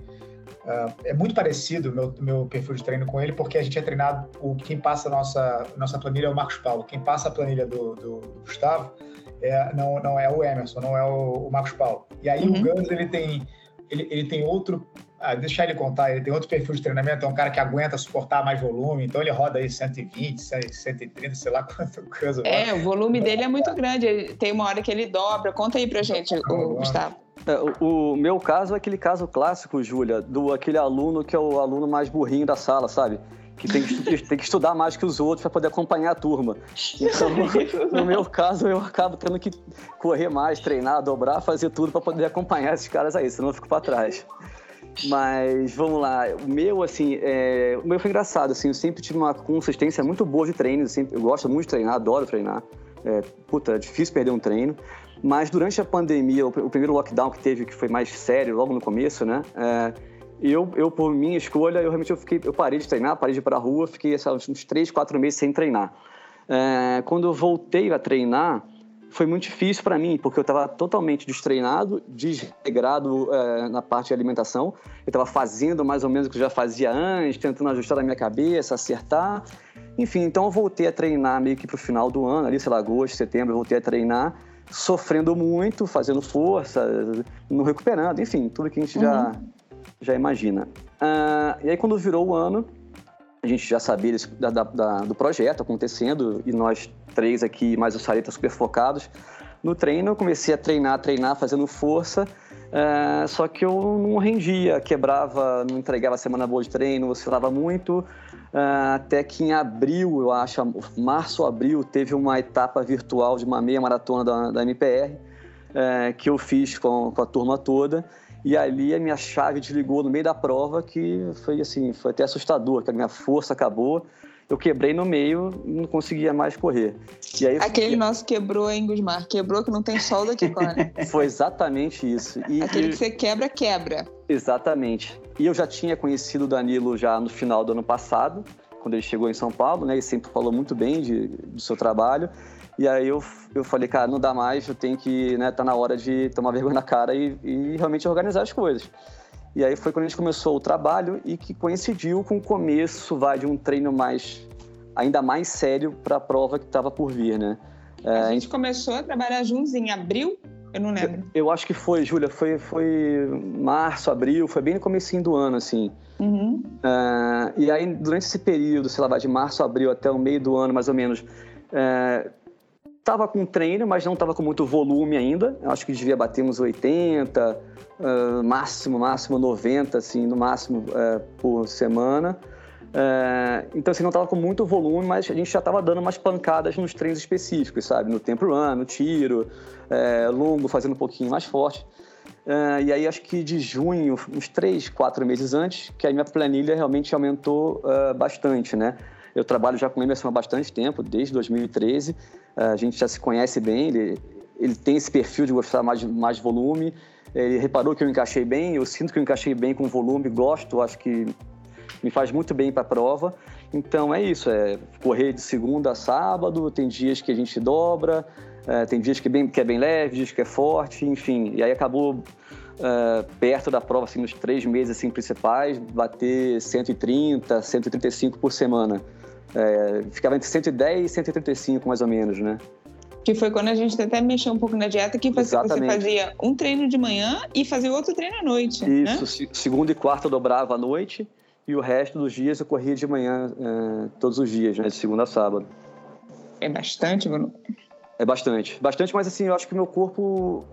[0.66, 3.78] É, é muito parecido o meu, meu perfil de treino com ele, porque a gente
[3.78, 4.28] é treinado.
[4.40, 6.84] O, quem passa a nossa, nossa planilha é o Marcos Paulo.
[6.84, 8.92] Quem passa a planilha do, do, Gustavo
[9.40, 12.06] é, não, não é o Emerson, não é o, o Marcos Paulo.
[12.22, 12.58] E aí uhum.
[12.58, 13.46] o Gans ele tem,
[13.90, 14.86] ele, ele tem outro
[15.18, 17.96] ah, deixar ele contar, ele tem outro perfil de treinamento, é um cara que aguenta
[17.96, 22.42] suportar mais volume, então ele roda aí 120, 130, sei lá quanto coisa.
[22.42, 25.52] É, o volume dele é muito grande, ele, tem uma hora que ele dobra.
[25.52, 27.16] Conta aí pra gente, o, Gustavo.
[27.44, 31.38] É, o, o, meu caso é aquele caso clássico, Júlia, do aquele aluno que é
[31.38, 33.20] o aluno mais burrinho da sala, sabe?
[33.56, 36.56] Que tem que, tem que estudar mais que os outros para poder acompanhar a turma.
[37.00, 37.28] Então,
[37.92, 39.50] no meu caso, eu acabo tendo que
[39.98, 43.68] correr mais, treinar, dobrar, fazer tudo para poder acompanhar esses caras aí, senão eu fico
[43.68, 44.24] para trás.
[45.08, 47.78] Mas vamos lá, o meu, assim, é...
[47.82, 50.88] o meu foi engraçado, assim, eu sempre tive uma consistência muito boa de treino, eu,
[50.88, 51.16] sempre...
[51.16, 52.62] eu gosto muito de treinar, adoro treinar.
[53.04, 54.74] É, puta, é difícil perder um treino.
[55.22, 58.80] Mas durante a pandemia, o, primeiro lockdown que teve, que foi mais sério, logo no
[58.80, 59.42] começo, né?
[59.54, 59.94] É,
[60.40, 63.38] eu, eu, por minha escolha, eu realmente eu fiquei, eu parei de treinar, parei de
[63.38, 65.94] ir para a rua, fiquei sabe, uns três, quatro meses sem treinar.
[66.48, 68.62] É, quando eu voltei a treinar,
[69.08, 74.14] foi muito difícil para mim, porque eu estava totalmente destreinado, desregrado é, na parte de
[74.14, 74.74] alimentação.
[75.06, 78.02] Eu estava fazendo mais ou menos o que eu já fazia antes, tentando ajustar a
[78.02, 79.42] minha cabeça, acertar.
[79.96, 82.70] Enfim, então eu voltei a treinar meio que para o final do ano, ali, sei
[82.70, 84.34] lá, agosto, setembro, eu voltei a treinar,
[84.70, 86.84] sofrendo muito, fazendo força,
[87.48, 89.04] não recuperando, enfim, tudo que a gente uhum.
[89.04, 89.32] já,
[90.00, 90.68] já imagina.
[91.00, 92.66] Uh, e aí, quando virou o ano,
[93.42, 97.98] a gente já sabia da, da, do projeto acontecendo e nós três aqui, mais o
[97.98, 99.08] Sareta, super focados
[99.62, 100.10] no treino.
[100.10, 102.26] Eu comecei a treinar, treinar, fazendo força,
[102.78, 108.04] é, só que eu não rendia, quebrava, não entregava semana boa de treino, oscilava muito.
[108.52, 110.60] É, até que em abril, eu acho,
[110.94, 115.16] março ou abril, teve uma etapa virtual de uma meia maratona da, da MPR,
[115.74, 118.04] é, que eu fiz com, com a turma toda.
[118.44, 122.24] E ali a minha chave desligou no meio da prova, que foi assim, foi até
[122.24, 124.04] assustador, que a minha força acabou.
[124.48, 126.94] Eu quebrei no meio, não conseguia mais correr.
[127.40, 129.26] E aí, Aquele nosso quebrou, hein, Gusmar?
[129.26, 130.92] Quebrou que não tem solda que corre.
[131.10, 132.40] foi exatamente isso.
[132.48, 134.06] E, Aquele que você quebra, quebra.
[134.28, 135.20] Exatamente.
[135.38, 138.44] E eu já tinha conhecido o Danilo já no final do ano passado,
[138.80, 139.94] quando ele chegou em São Paulo, né?
[139.94, 142.30] Ele sempre falou muito bem de, do seu trabalho.
[142.78, 143.20] E aí eu,
[143.52, 146.52] eu falei, cara, não dá mais, eu tenho que, né, tá na hora de tomar
[146.52, 148.88] vergonha na cara e, e realmente organizar as coisas.
[149.56, 153.16] E aí foi quando a gente começou o trabalho e que coincidiu com o começo
[153.16, 154.46] vai, de um treino mais
[154.94, 157.56] ainda mais sério para a prova que estava por vir, né?
[158.04, 160.38] É, a gente começou a trabalhar juntos em abril?
[160.74, 161.24] Eu não lembro.
[161.32, 163.26] Eu, eu acho que foi, Júlia, foi, foi
[163.58, 165.90] março, abril, foi bem no comecinho do ano, assim.
[166.18, 166.62] Uhum.
[166.62, 170.38] Uh, e aí, durante esse período, sei lá, vai de março, abril até o meio
[170.38, 172.30] do ano, mais ou menos, uh,
[173.06, 175.56] tava com treino, mas não tava com muito volume ainda.
[175.62, 177.56] Eu acho que devia bater uns 80,
[178.00, 182.36] uh, máximo, máximo 90, assim, no máximo uh, por semana.
[182.92, 186.18] É, então, assim, não estava com muito volume, mas a gente já estava dando umas
[186.18, 188.10] pancadas nos treinos específicos, sabe?
[188.10, 189.48] No tempo run, no tiro,
[189.90, 191.86] é, longo, fazendo um pouquinho mais forte.
[192.46, 196.24] É, e aí, acho que de junho, uns três, quatro meses antes, que a minha
[196.24, 198.96] planilha realmente aumentou uh, bastante, né?
[199.34, 202.12] Eu trabalho já com o Emerson há bastante tempo, desde 2013.
[202.12, 202.16] Uh,
[202.60, 204.18] a gente já se conhece bem, ele,
[204.60, 206.94] ele tem esse perfil de gostar mais, mais volume.
[207.34, 210.80] Ele reparou que eu encaixei bem, eu sinto que eu encaixei bem com volume, gosto,
[210.80, 211.26] acho que
[212.02, 213.34] me faz muito bem para a prova.
[213.74, 218.24] Então é isso, é correr de segunda a sábado, tem dias que a gente dobra,
[218.66, 221.52] é, tem dias que, bem, que é bem leve, dias que é forte, enfim.
[221.54, 222.22] E aí acabou
[222.80, 229.00] é, perto da prova, assim, nos três meses assim, principais, bater 130, 135 por semana.
[229.54, 232.58] É, ficava entre 110 e 135, mais ou menos, né?
[233.24, 236.34] Que foi quando a gente até mexeu um pouco na dieta, que você, você fazia
[236.42, 238.84] um treino de manhã e fazia outro treino à noite.
[238.84, 239.48] Isso, né?
[239.52, 241.26] segunda e quarta eu dobrava à noite
[241.66, 244.94] e o resto dos dias eu corria de manhã é, todos os dias, né, de
[244.94, 245.66] segunda a sábado.
[246.60, 247.52] É bastante, Bruno?
[248.18, 248.78] É bastante.
[248.80, 250.64] Bastante, mas assim, eu acho que meu corpo.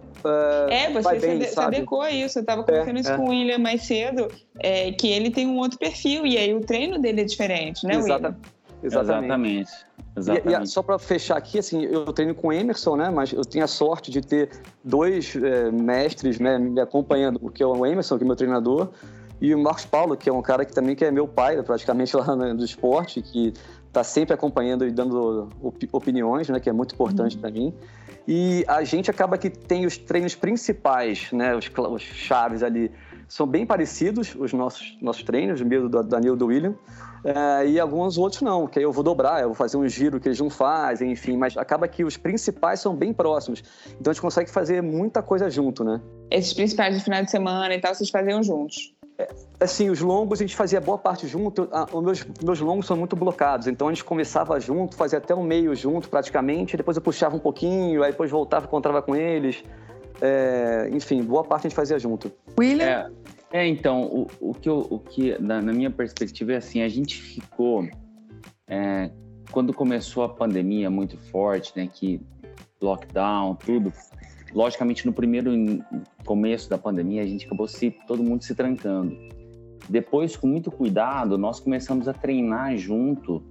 [0.70, 2.40] É, é você bem, se, adequou a isso.
[2.40, 3.18] Eu estava conversando é, isso é.
[3.18, 4.30] com o William mais cedo,
[4.60, 7.96] é, que ele tem um outro perfil, e aí o treino dele é diferente, né,
[7.96, 8.38] Exata, William?
[8.82, 9.72] Exatamente.
[10.16, 10.62] Exatamente.
[10.62, 13.10] E, e, só para fechar aqui, assim, eu treino com o Emerson, né?
[13.10, 14.50] Mas eu tenho a sorte de ter
[14.84, 18.90] dois é, mestres né, me acompanhando, porque é o Emerson, que é meu treinador,
[19.42, 22.16] e o Marcos Paulo, que é um cara que também que é meu pai, praticamente
[22.16, 23.54] lá no, do esporte, que
[23.94, 25.50] está sempre acompanhando e dando
[25.92, 27.42] opiniões, né, que é muito importante uhum.
[27.42, 27.74] para mim.
[28.28, 32.92] E a gente acaba que tem os treinos principais, né, os, os chaves ali,
[33.28, 36.76] são bem parecidos os nossos, nossos treinos, o meu do Danilo do William,
[37.24, 40.20] é, e alguns outros não, que aí eu vou dobrar, eu vou fazer um giro
[40.20, 43.64] que eles não fazem, enfim, mas acaba que os principais são bem próximos.
[44.00, 46.02] Então a gente consegue fazer muita coisa junto, né?
[46.32, 48.93] Esses principais de final de semana e tal, vocês faziam juntos?
[49.17, 49.28] É,
[49.60, 51.67] assim, os longos a gente fazia boa parte junto.
[51.71, 55.36] Ah, os meus, meus longos são muito blocados, então a gente começava junto, fazia até
[55.36, 59.63] o meio junto praticamente, depois eu puxava um pouquinho, aí depois voltava, encontrava com eles.
[60.21, 62.32] É, enfim, boa parte a gente fazia junto.
[62.58, 63.12] William?
[63.52, 66.82] É, é então, o, o, que, eu, o que na, na, minha perspectiva é assim,
[66.82, 67.88] a gente ficou.
[68.67, 69.12] É,
[69.52, 72.19] quando começou a pandemia muito forte, né, que
[72.82, 73.93] lockdown, tudo,
[74.54, 75.52] logicamente no primeiro
[76.26, 79.18] começo da pandemia a gente acabou se todo mundo se trancando.
[79.89, 83.44] Depois, com muito cuidado, nós começamos a treinar junto,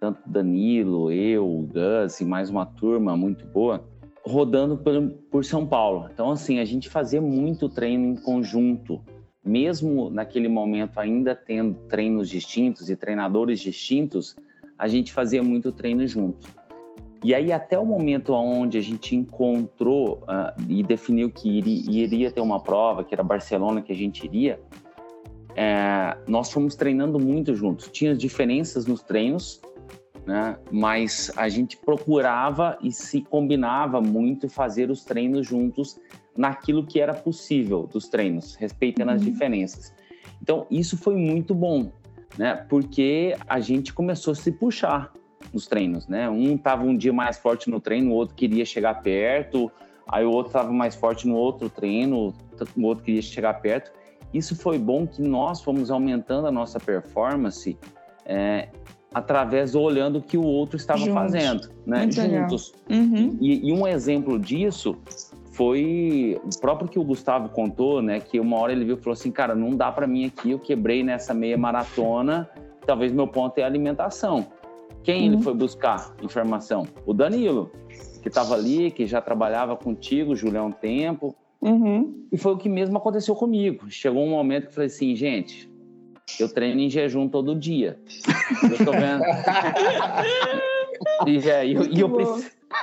[0.00, 3.86] tanto Danilo, eu, o Gus e mais uma turma muito boa,
[4.24, 6.08] rodando por, por São Paulo.
[6.12, 9.00] Então, assim, a gente fazia muito treino em conjunto,
[9.44, 14.34] mesmo naquele momento ainda tendo treinos distintos e treinadores distintos,
[14.76, 16.57] a gente fazia muito treino junto.
[17.24, 22.30] E aí, até o momento onde a gente encontrou uh, e definiu que iria, iria,
[22.30, 24.60] ter uma prova, que era Barcelona, que a gente iria,
[25.56, 27.88] é, nós fomos treinando muito juntos.
[27.92, 29.60] Tinha diferenças nos treinos,
[30.24, 30.56] né?
[30.70, 35.98] mas a gente procurava e se combinava muito fazer os treinos juntos
[36.36, 39.16] naquilo que era possível dos treinos, respeitando uhum.
[39.16, 39.92] as diferenças.
[40.40, 41.90] Então, isso foi muito bom,
[42.38, 42.64] né?
[42.68, 45.12] porque a gente começou a se puxar
[45.52, 46.28] nos treinos, né?
[46.28, 49.70] Um tava um dia mais forte no treino, o outro queria chegar perto,
[50.06, 52.34] aí o outro tava mais forte no outro treino,
[52.76, 53.92] o outro queria chegar perto.
[54.32, 57.76] Isso foi bom que nós fomos aumentando a nossa performance
[58.26, 58.68] é,
[59.12, 61.14] através do olhando o que o outro estava Juntos.
[61.14, 62.00] fazendo, né?
[62.00, 62.72] Muito Juntos.
[62.90, 63.38] Uhum.
[63.40, 64.96] E, e, um exemplo disso
[65.52, 68.20] foi o próprio que o Gustavo contou, né?
[68.20, 70.58] Que uma hora ele viu e falou assim, cara, não dá para mim aqui, eu
[70.58, 72.48] quebrei nessa meia maratona,
[72.86, 74.46] talvez meu ponto é alimentação.
[75.08, 75.36] Quem uhum.
[75.36, 76.86] ele foi buscar informação?
[77.06, 77.72] O Danilo,
[78.20, 81.34] que estava ali, que já trabalhava contigo, Julião, há um tempo.
[81.62, 82.26] Uhum.
[82.30, 83.90] E foi o que mesmo aconteceu comigo.
[83.90, 85.66] Chegou um momento que eu falei assim, gente,
[86.38, 87.98] eu treino em jejum todo dia.
[88.70, 89.24] Eu tô vendo.
[91.26, 92.38] e, é, eu, e eu,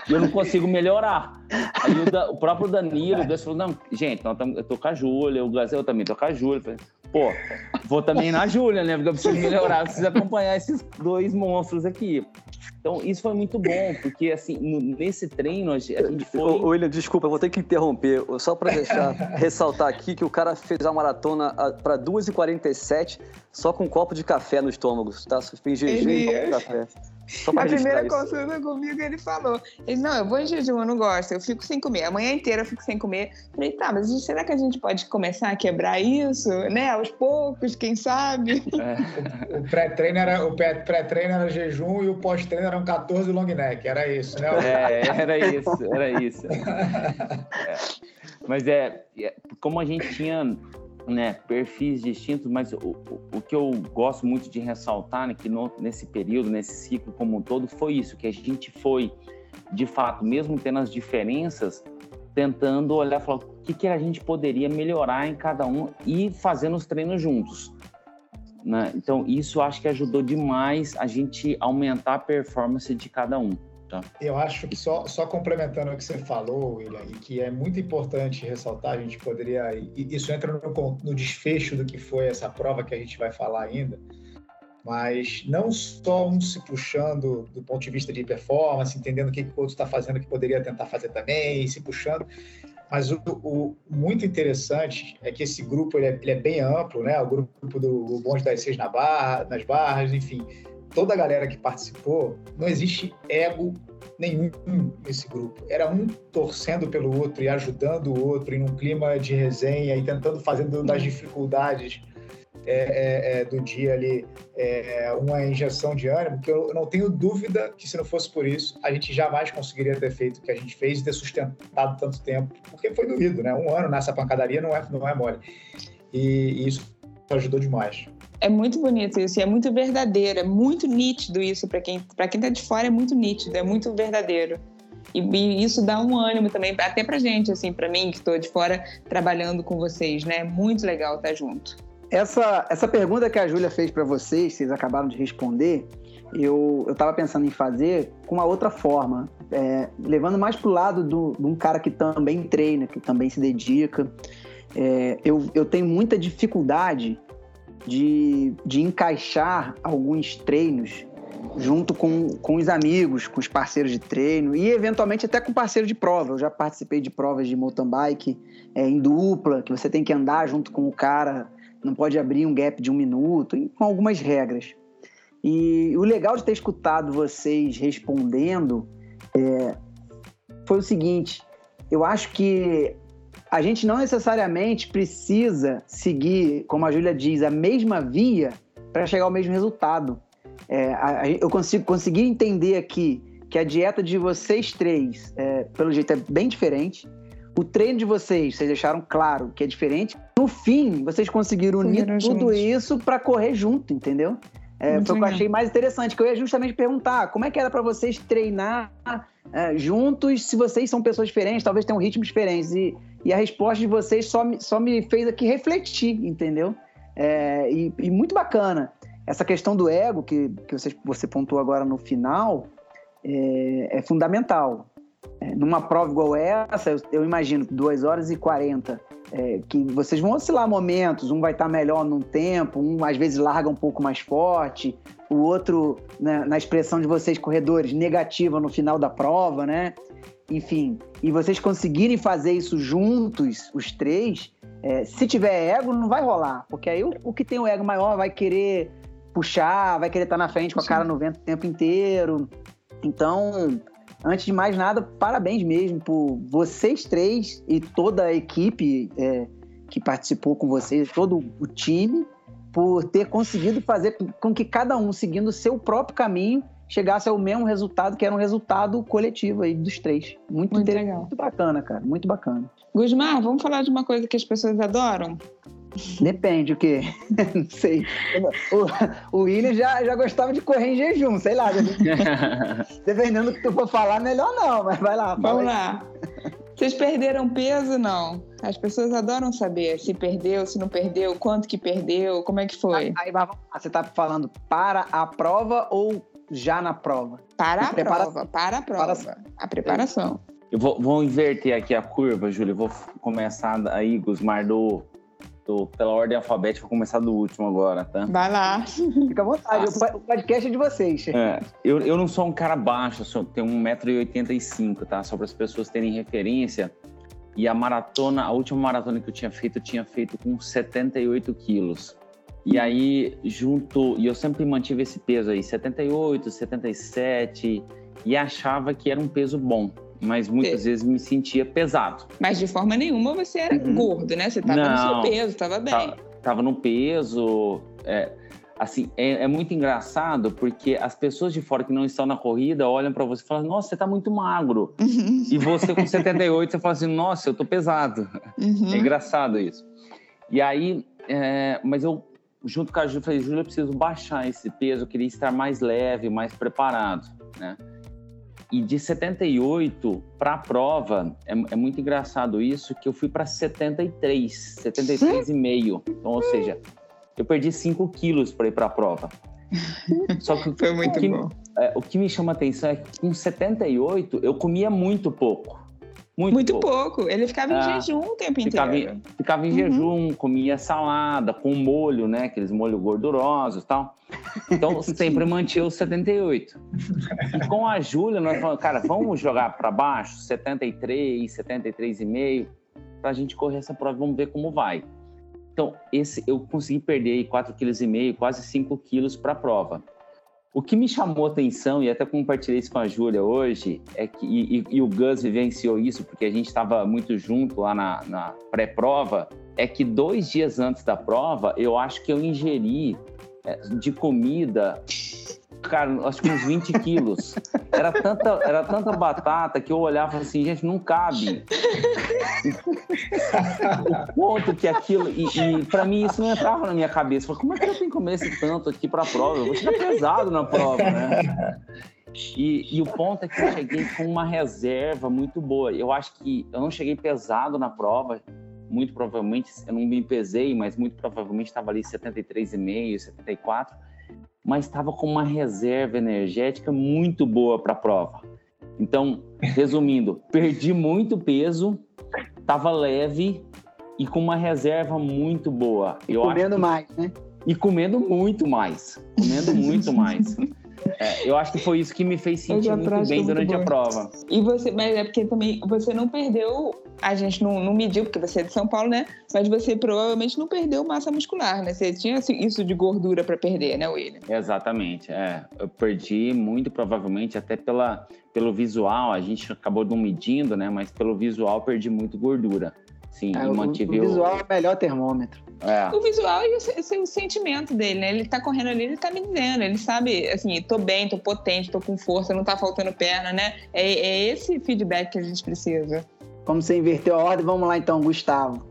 [0.10, 1.42] eu, não consigo melhorar.
[1.84, 4.94] Aí o, da, o próprio Danilo, o falou: não, gente, nós eu tô com a
[4.94, 6.78] Júlia, o Gazel também tô com a Júlia.
[7.12, 7.32] pô,
[7.86, 8.96] vou também na Júlia, né?
[8.96, 12.26] Porque eu preciso melhorar, eu preciso acompanhar esses dois monstros aqui.
[12.86, 14.58] Então, isso foi muito bom, porque, assim,
[15.00, 16.40] nesse treino, a gente foi...
[16.40, 20.30] Ô, William, desculpa, eu vou ter que interromper, só para deixar, ressaltar aqui que o
[20.30, 23.20] cara fez a maratona para 2h47
[23.52, 25.42] só com um copo de café no estômago, tá?
[25.42, 26.88] Fez jejum e copo de café.
[27.58, 31.34] A primeira consulta comigo, ele falou: ele, Não, eu vou em jejum, eu não gosto,
[31.34, 32.04] eu fico sem comer.
[32.04, 33.32] A manhã inteira eu fico sem comer.
[33.54, 36.92] Falei: Tá, mas será que a gente pode começar a quebrar isso, né?
[36.92, 38.64] Aos poucos, quem sabe?
[38.80, 39.56] É.
[39.56, 44.08] O pré-treino era, o pré-treino era jejum e o pós-treino eram 14 long neck, era
[44.08, 44.50] isso, né?
[44.64, 46.48] É, era isso, era isso.
[47.68, 47.76] É.
[48.48, 50.56] Mas é, é, como a gente tinha
[51.08, 52.96] né, perfis distintos, mas o,
[53.34, 57.38] o, que eu gosto muito de ressaltar, né, que no, nesse período, nesse ciclo como
[57.38, 59.12] um todo, foi isso, que a gente foi,
[59.72, 61.84] de fato, mesmo tendo as diferenças,
[62.34, 66.30] tentando olhar e falar o que, que a gente poderia melhorar em cada um e
[66.30, 67.74] fazendo os treinos juntos.
[68.64, 68.92] Né?
[68.96, 73.52] Então, isso acho que ajudou demais a gente aumentar a performance de cada um.
[73.90, 74.02] Tá.
[74.20, 77.80] Eu acho que só, só complementando o que você falou, William, e que é muito
[77.80, 79.76] importante ressaltar, a gente poderia.
[79.96, 83.64] Isso entra no, no desfecho do que foi essa prova que a gente vai falar
[83.64, 84.00] ainda,
[84.84, 89.42] mas não só um se puxando do ponto de vista de performance, entendendo o que,
[89.42, 92.26] o outro está fazendo que poderia tentar fazer também, se puxando,
[92.90, 97.04] mas o, o, muito interessante é que esse grupo ele é, ele é, bem amplo,
[97.04, 97.20] né?
[97.20, 100.46] O grupo do Bonde das Seis na barra, nas barras, enfim,
[100.96, 103.74] toda a galera que participou, não existe ego
[104.18, 104.50] nenhum
[105.06, 105.62] nesse grupo.
[105.70, 110.04] Era um torcendo pelo outro e ajudando o outro em um clima de resenha e
[110.04, 112.02] tentando fazer das dificuldades
[112.66, 114.26] é, é, é, do dia ali
[114.58, 118.48] é, uma injeção de ânimo, que eu não tenho dúvida que se não fosse por
[118.48, 122.00] isso, a gente jamais conseguiria ter feito o que a gente fez e ter sustentado
[122.00, 123.54] tanto tempo, porque foi doído, né?
[123.54, 125.38] Um ano nessa pancadaria não é, não é mole.
[126.12, 126.96] E, e isso
[127.30, 128.08] ajudou demais.
[128.42, 132.28] É muito bonito isso, e é muito verdadeiro, é muito nítido isso para quem para
[132.28, 134.60] quem tá de fora é muito nítido, é muito verdadeiro.
[135.14, 138.38] E, e isso dá um ânimo também, até pra gente, assim, para mim que estou
[138.38, 140.40] de fora trabalhando com vocês, né?
[140.40, 141.78] É muito legal estar junto.
[142.12, 145.88] Essa, essa pergunta que a Júlia fez para vocês, vocês acabaram de responder,
[146.34, 151.04] eu estava pensando em fazer com uma outra forma, é, levando mais para o lado
[151.04, 154.12] do, de um cara que também treina, que também se dedica.
[154.76, 157.20] É, eu, eu tenho muita dificuldade
[157.86, 161.06] de, de encaixar alguns treinos
[161.58, 165.88] junto com, com os amigos, com os parceiros de treino e eventualmente até com parceiro
[165.88, 166.34] de prova.
[166.34, 168.38] Eu já participei de provas de mountain bike
[168.74, 171.48] é, em dupla, que você tem que andar junto com o cara,
[171.84, 174.74] não pode abrir um gap de um minuto, com algumas regras.
[175.44, 178.88] E o legal de ter escutado vocês respondendo
[179.36, 179.78] é,
[180.66, 181.42] foi o seguinte:
[181.92, 182.96] eu acho que
[183.50, 188.52] a gente não necessariamente precisa seguir, como a Júlia diz, a mesma via
[188.92, 190.20] para chegar ao mesmo resultado.
[190.68, 195.64] É, a, a, eu consigo conseguir entender aqui que a dieta de vocês três, é,
[195.64, 197.08] pelo jeito, é bem diferente.
[197.58, 200.18] O treino de vocês, vocês deixaram claro que é diferente.
[200.38, 202.58] No fim, vocês conseguiram unir tudo juntos.
[202.58, 204.38] isso para correr junto, entendeu?
[204.78, 207.52] É, foi o que eu achei mais interessante, que eu ia justamente perguntar como é
[207.52, 208.92] que era para vocês treinar
[209.54, 212.74] é, juntos se vocês são pessoas diferentes, talvez tenham ritmos diferentes.
[212.74, 212.94] E,
[213.26, 216.76] e a resposta de vocês só me, só me fez aqui refletir, entendeu?
[217.16, 218.94] É, e, e, muito bacana.
[219.26, 222.68] Essa questão do ego que, que você, você pontuou agora no final
[223.24, 224.86] é, é fundamental.
[225.42, 230.22] É, numa prova igual essa, eu, eu imagino 2 horas e 40 é, que vocês
[230.22, 234.04] vão oscilar momentos, um vai estar melhor num tempo, um às vezes larga um pouco
[234.04, 234.96] mais forte,
[235.30, 239.96] o outro, né, na expressão de vocês, corredores, negativa no final da prova, né?
[240.50, 244.54] Enfim, e vocês conseguirem fazer isso juntos, os três,
[244.84, 247.84] é, se tiver ego, não vai rolar, porque aí o, o, que tem o ego
[247.84, 248.92] maior vai querer
[249.34, 252.48] puxar, vai querer estar na frente com a cara no vento o tempo inteiro.
[253.04, 253.82] Então,
[254.24, 259.48] antes de mais nada, parabéns mesmo por vocês três e toda a equipe é,
[259.90, 262.26] que participou com vocês, todo o time,
[262.72, 267.38] por ter conseguido fazer com que cada um, seguindo o seu próprio caminho, chegasse ao
[267.38, 270.36] mesmo resultado, que era um resultado coletivo aí dos três.
[270.50, 271.22] Muito, muito legal.
[271.22, 272.02] Muito bacana, cara.
[272.02, 272.70] Muito bacana.
[272.94, 275.38] Gusmar, vamos falar de uma coisa que as pessoas adoram?
[276.20, 277.02] Depende o quê?
[277.56, 278.06] Não sei.
[279.32, 281.70] O, o William já, já gostava de correr em jejum, sei lá.
[283.06, 285.36] Dependendo do que tu for falar, melhor não, mas vai lá.
[285.36, 286.06] Vamos lá.
[286.76, 288.44] Vocês perderam peso, não?
[288.62, 292.76] As pessoas adoram saber se perdeu, se não perdeu, quanto que perdeu, como é que
[292.76, 293.14] foi?
[293.18, 296.22] Aí, aí você tá falando para a prova ou
[296.52, 297.40] já na prova?
[297.58, 299.38] Para a prova, para a prova.
[299.58, 300.40] A preparação.
[300.72, 302.74] Eu vou, vou inverter aqui a curva, Júlia.
[302.74, 302.90] Vou
[303.22, 305.04] começar aí, Gusmar, do
[305.66, 308.28] Tô pela ordem alfabética, vou começar do último agora, tá?
[308.28, 308.86] Vai lá.
[308.86, 311.28] Fica à vontade, o podcast é de vocês.
[311.28, 315.24] É, eu, eu não sou um cara baixo, eu sou, tenho 1,85m, tá?
[315.24, 316.94] Só para as pessoas terem referência.
[317.58, 321.52] E a maratona, a última maratona que eu tinha feito, eu tinha feito com 78
[321.56, 322.16] quilos.
[322.66, 327.84] E aí, junto, e eu sempre mantive esse peso aí, 78, 77,
[328.26, 329.92] e achava que era um peso bom
[330.22, 332.26] mas muitas vezes me sentia pesado.
[332.40, 333.96] Mas de forma nenhuma você era uhum.
[333.96, 334.50] gordo, né?
[334.50, 335.94] Você estava no seu peso, estava bem.
[335.94, 337.82] Tava, tava no peso.
[338.04, 338.32] É,
[338.80, 342.88] assim, é, é, muito engraçado porque as pessoas de fora que não estão na corrida
[342.88, 344.94] olham para você e falam: Nossa, você está muito magro.
[345.00, 345.44] Uhum.
[345.50, 348.28] E você com 78, você fala assim: Nossa, eu tô pesado.
[348.58, 348.94] Uhum.
[348.94, 349.86] É engraçado isso.
[350.50, 352.24] E aí, é, mas eu,
[352.66, 355.80] junto com a Júlia, falei: Júlia, eu preciso baixar esse peso, eu queria estar mais
[355.80, 357.28] leve, mais preparado,
[357.60, 357.78] né?
[358.72, 363.46] E de 78 para a prova, é, é, muito engraçado isso, que eu fui para
[363.46, 366.02] 73, 73,5.
[366.10, 366.80] Então, ou seja,
[367.38, 369.30] eu perdi 5 quilos para ir para a prova.
[370.40, 371.50] Só que foi muito o que, bom.
[371.78, 375.85] É, o que me chama atenção é que com 78 eu comia muito pouco.
[376.38, 377.16] Muito, muito pouco.
[377.16, 377.30] pouco.
[377.30, 379.14] Ele ficava em ah, jejum o tempo ficava inteiro.
[379.14, 379.78] Em, ficava em uhum.
[379.78, 382.46] jejum, comia salada com molho, né?
[382.46, 384.16] Aqueles molhos gordurosos e tal.
[384.70, 386.78] Então sempre mantinha os 78.
[387.54, 392.68] E com a Júlia, nós falamos, cara, vamos jogar para baixo, 73, 73,5,
[393.22, 395.06] para a gente correr essa prova, vamos ver como vai.
[395.72, 400.02] Então, esse eu consegui perder 4,5 kg, quase 5 quilos para a prova.
[400.76, 404.46] O que me chamou atenção, e até compartilhei isso com a Júlia hoje, é que,
[404.46, 408.54] e, e, o Gus vivenciou isso, porque a gente estava muito junto lá na, na
[408.72, 409.48] pré-prova,
[409.78, 413.18] é que dois dias antes da prova, eu acho que eu ingeri
[413.64, 415.02] é, de comida
[415.88, 417.56] cara, acho que uns 20 quilos.
[417.92, 421.64] Era tanta, era tanta batata que eu olhava assim, gente, não cabe.
[424.30, 425.30] o ponto que aquilo.
[425.30, 427.48] E, e para mim isso não entrava na minha cabeça.
[427.48, 429.60] Falei, como é que eu tenho que comer esse tanto aqui pra prova?
[429.60, 431.80] Eu vou chegar pesado na prova, né?
[432.58, 435.94] E, e, o ponto é que eu cheguei com uma reserva muito boa.
[435.94, 438.42] Eu acho que eu não cheguei pesado na prova,
[438.90, 443.96] muito provavelmente, eu não me pesei, mas muito provavelmente estava ali 73,5, 74
[444.66, 448.42] mas estava com uma reserva energética muito boa para a prova.
[449.00, 452.00] Então, resumindo, perdi muito peso,
[452.60, 453.62] estava leve
[454.18, 456.18] e com uma reserva muito boa.
[456.28, 456.82] E Eu comendo que...
[456.82, 457.32] mais, né?
[457.68, 459.24] E comendo muito mais.
[459.38, 460.58] Comendo muito mais.
[461.20, 463.84] É, eu acho que foi isso que me fez sentir muito bem muito durante a
[463.84, 464.32] prova.
[464.50, 466.92] E você, mas é porque também você não perdeu,
[467.22, 469.26] a gente não, não mediu, porque você é de São Paulo, né?
[469.54, 471.94] Mas você provavelmente não perdeu massa muscular, né?
[471.94, 474.40] Você tinha isso de gordura para perder, né, William?
[474.50, 475.66] Exatamente, é.
[475.80, 480.90] Eu perdi muito provavelmente até pela, pelo visual, a gente acabou não medindo, né?
[480.90, 482.94] Mas pelo visual perdi muito gordura.
[483.36, 485.62] Sim, é, o, o visual é o melhor termômetro.
[485.82, 486.16] É.
[486.16, 488.30] O visual e o, o, sentimento dele, né?
[488.30, 491.92] Ele tá correndo ali, ele tá me dizendo, ele sabe, assim, tô bem, tô potente,
[491.92, 493.76] tô com força, não tá faltando perna, né?
[493.92, 496.26] É, é esse feedback que a gente precisa.
[496.66, 498.84] Como você inverteu a ordem, vamos lá então, Gustavo.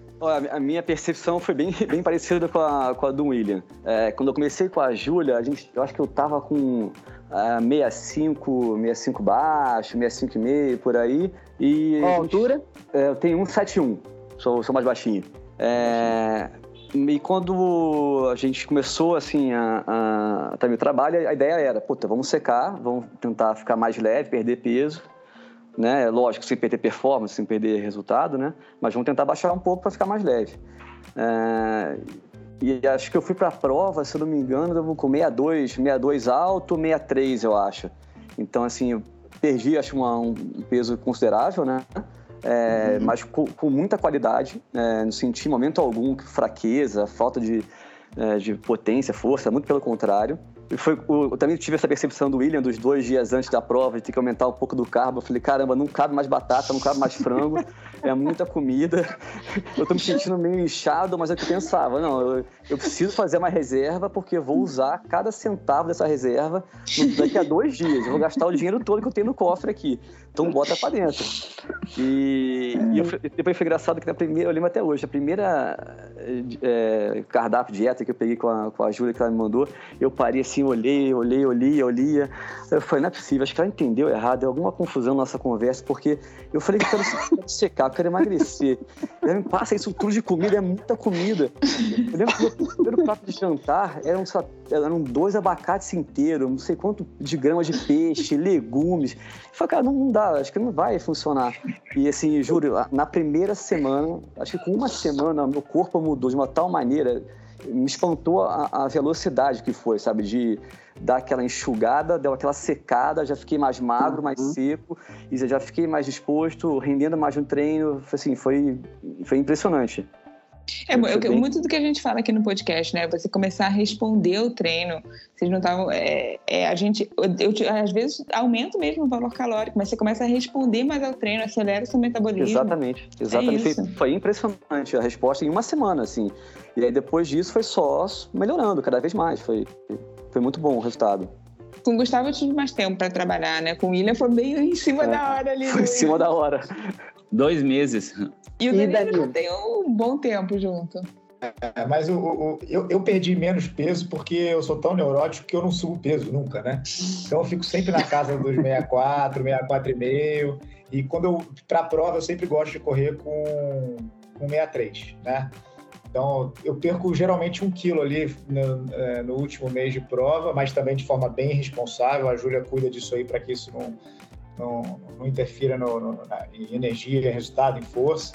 [0.50, 3.62] A minha percepção foi bem, bem parecida com a, com a do William.
[3.84, 6.86] É, quando eu comecei com a Júlia, a gente, eu acho que eu tava com
[6.86, 11.30] uh, 65, 65 baixo, 65 e meio, por aí.
[11.60, 12.62] E Qual a altura?
[12.92, 13.98] É, eu tenho 171,
[14.38, 15.24] sou, sou mais baixinho.
[15.58, 16.48] É,
[16.94, 22.06] e quando a gente começou assim a, a ter o trabalho, a ideia era, puta,
[22.06, 25.02] vamos secar, vamos tentar ficar mais leve, perder peso,
[25.76, 26.08] né?
[26.10, 28.54] Lógico, sem perder performance, sem perder resultado, né?
[28.80, 30.58] Mas vamos tentar baixar um pouco para ficar mais leve.
[31.16, 31.98] É...
[32.62, 34.94] E acho que eu fui para a prova, se eu não me engano, eu vou
[34.94, 37.90] com 62, 62 alto, 63 eu acho.
[38.38, 39.02] Então assim, eu
[39.40, 40.32] perdi acho um
[40.68, 41.84] peso considerável, né?
[42.44, 43.06] é, uhum.
[43.06, 44.62] mas com, com, muita qualidade.
[44.72, 47.64] É, não senti momento algum fraqueza, falta de,
[48.16, 50.38] é, de potência, força, muito pelo contrário.
[50.76, 54.02] Foi, eu também tive essa percepção do William dos dois dias antes da prova, de
[54.02, 55.18] ter que aumentar um pouco do carbo.
[55.18, 57.64] Eu falei, caramba, não cabe mais batata, não cabe mais frango,
[58.02, 59.16] é muita comida.
[59.76, 63.12] Eu tô me sentindo meio inchado, mas é que eu pensava, não, eu, eu preciso
[63.12, 66.64] fazer uma reserva porque eu vou usar cada centavo dessa reserva
[67.16, 68.04] daqui a dois dias.
[68.04, 70.00] Eu vou gastar o dinheiro todo que eu tenho no cofre aqui.
[70.34, 71.24] Então bota para dentro.
[71.96, 73.04] E, e eu,
[73.36, 76.10] depois foi engraçado que na primeira, eu lembro até hoje, a primeira
[76.60, 79.68] é, cardápio dieta que eu peguei com a, com a Júlia que ela me mandou,
[80.00, 82.28] eu parei assim olhei, olhei, olhei, olhei.
[82.68, 85.38] Eu falei, não é possível, acho que ela entendeu errado, deu alguma confusão na nossa
[85.38, 86.18] conversa, porque
[86.52, 88.76] eu falei que eu quero secar, eu quero emagrecer.
[89.22, 91.52] Ela me passa isso tudo de comida, é muita comida.
[92.12, 94.24] Eu lembro que o primeiro prato de jantar eram,
[94.70, 99.12] eram dois abacates inteiros, não sei quanto de gramas de peixe, legumes.
[99.12, 99.18] Eu
[99.52, 101.54] falei, cara, não, não dá, acho que não vai funcionar.
[101.96, 106.36] E assim, juro, na primeira semana, acho que com uma semana, meu corpo mudou de
[106.36, 107.22] uma tal maneira
[107.66, 110.22] me espantou a, a, velocidade que foi, sabe?
[110.22, 110.58] De
[111.00, 114.52] dar aquela enxugada, deu aquela secada, já fiquei mais magro, mais uhum.
[114.52, 114.98] seco,
[115.30, 118.02] e já fiquei mais disposto, rendendo mais no treino.
[118.12, 118.78] Assim, foi,
[119.24, 120.06] foi impressionante.
[120.88, 121.30] É, bem...
[121.30, 123.06] muito do que a gente fala aqui no podcast, né?
[123.08, 125.02] Você começar a responder o treino.
[125.34, 125.90] Vocês não estavam.
[125.90, 129.96] É, é, a gente, eu, eu, às vezes, aumento mesmo o valor calórico, mas você
[129.96, 132.48] começa a responder mais ao treino, acelera o seu metabolismo.
[132.48, 133.08] Exatamente.
[133.20, 133.68] Exatamente.
[133.68, 136.30] É foi, foi, impressionante a resposta em uma semana, assim.
[136.76, 139.40] E aí depois disso foi só melhorando cada vez mais.
[139.40, 139.66] Foi,
[140.30, 141.28] foi muito bom o resultado.
[141.82, 143.74] Com o Gustavo eu tive mais tempo para trabalhar, né?
[143.74, 145.66] Com o William foi meio em cima é, da hora ali.
[145.66, 146.60] Foi em cima da hora.
[147.34, 148.14] Dois meses.
[148.60, 149.28] E o Danilo, Danilo?
[149.28, 151.02] tem um bom tempo junto.
[151.40, 155.56] É, mas o, o, eu, eu, perdi menos peso porque eu sou tão neurótico que
[155.56, 156.80] eu não subo peso nunca, né?
[157.26, 160.60] Então eu fico sempre na casa dos 64, 64,5.
[160.92, 163.96] E quando eu, para a prova, eu sempre gosto de correr com,
[164.38, 165.50] com 63, né?
[166.08, 170.72] Então, eu perco geralmente um quilo ali no, é, no, último mês de prova, mas
[170.72, 172.28] também de forma bem responsável.
[172.28, 173.98] A Júlia cuida disso aí para que isso não,
[174.58, 178.34] não, não interfira no, no, na, em energia, em resultado, em força.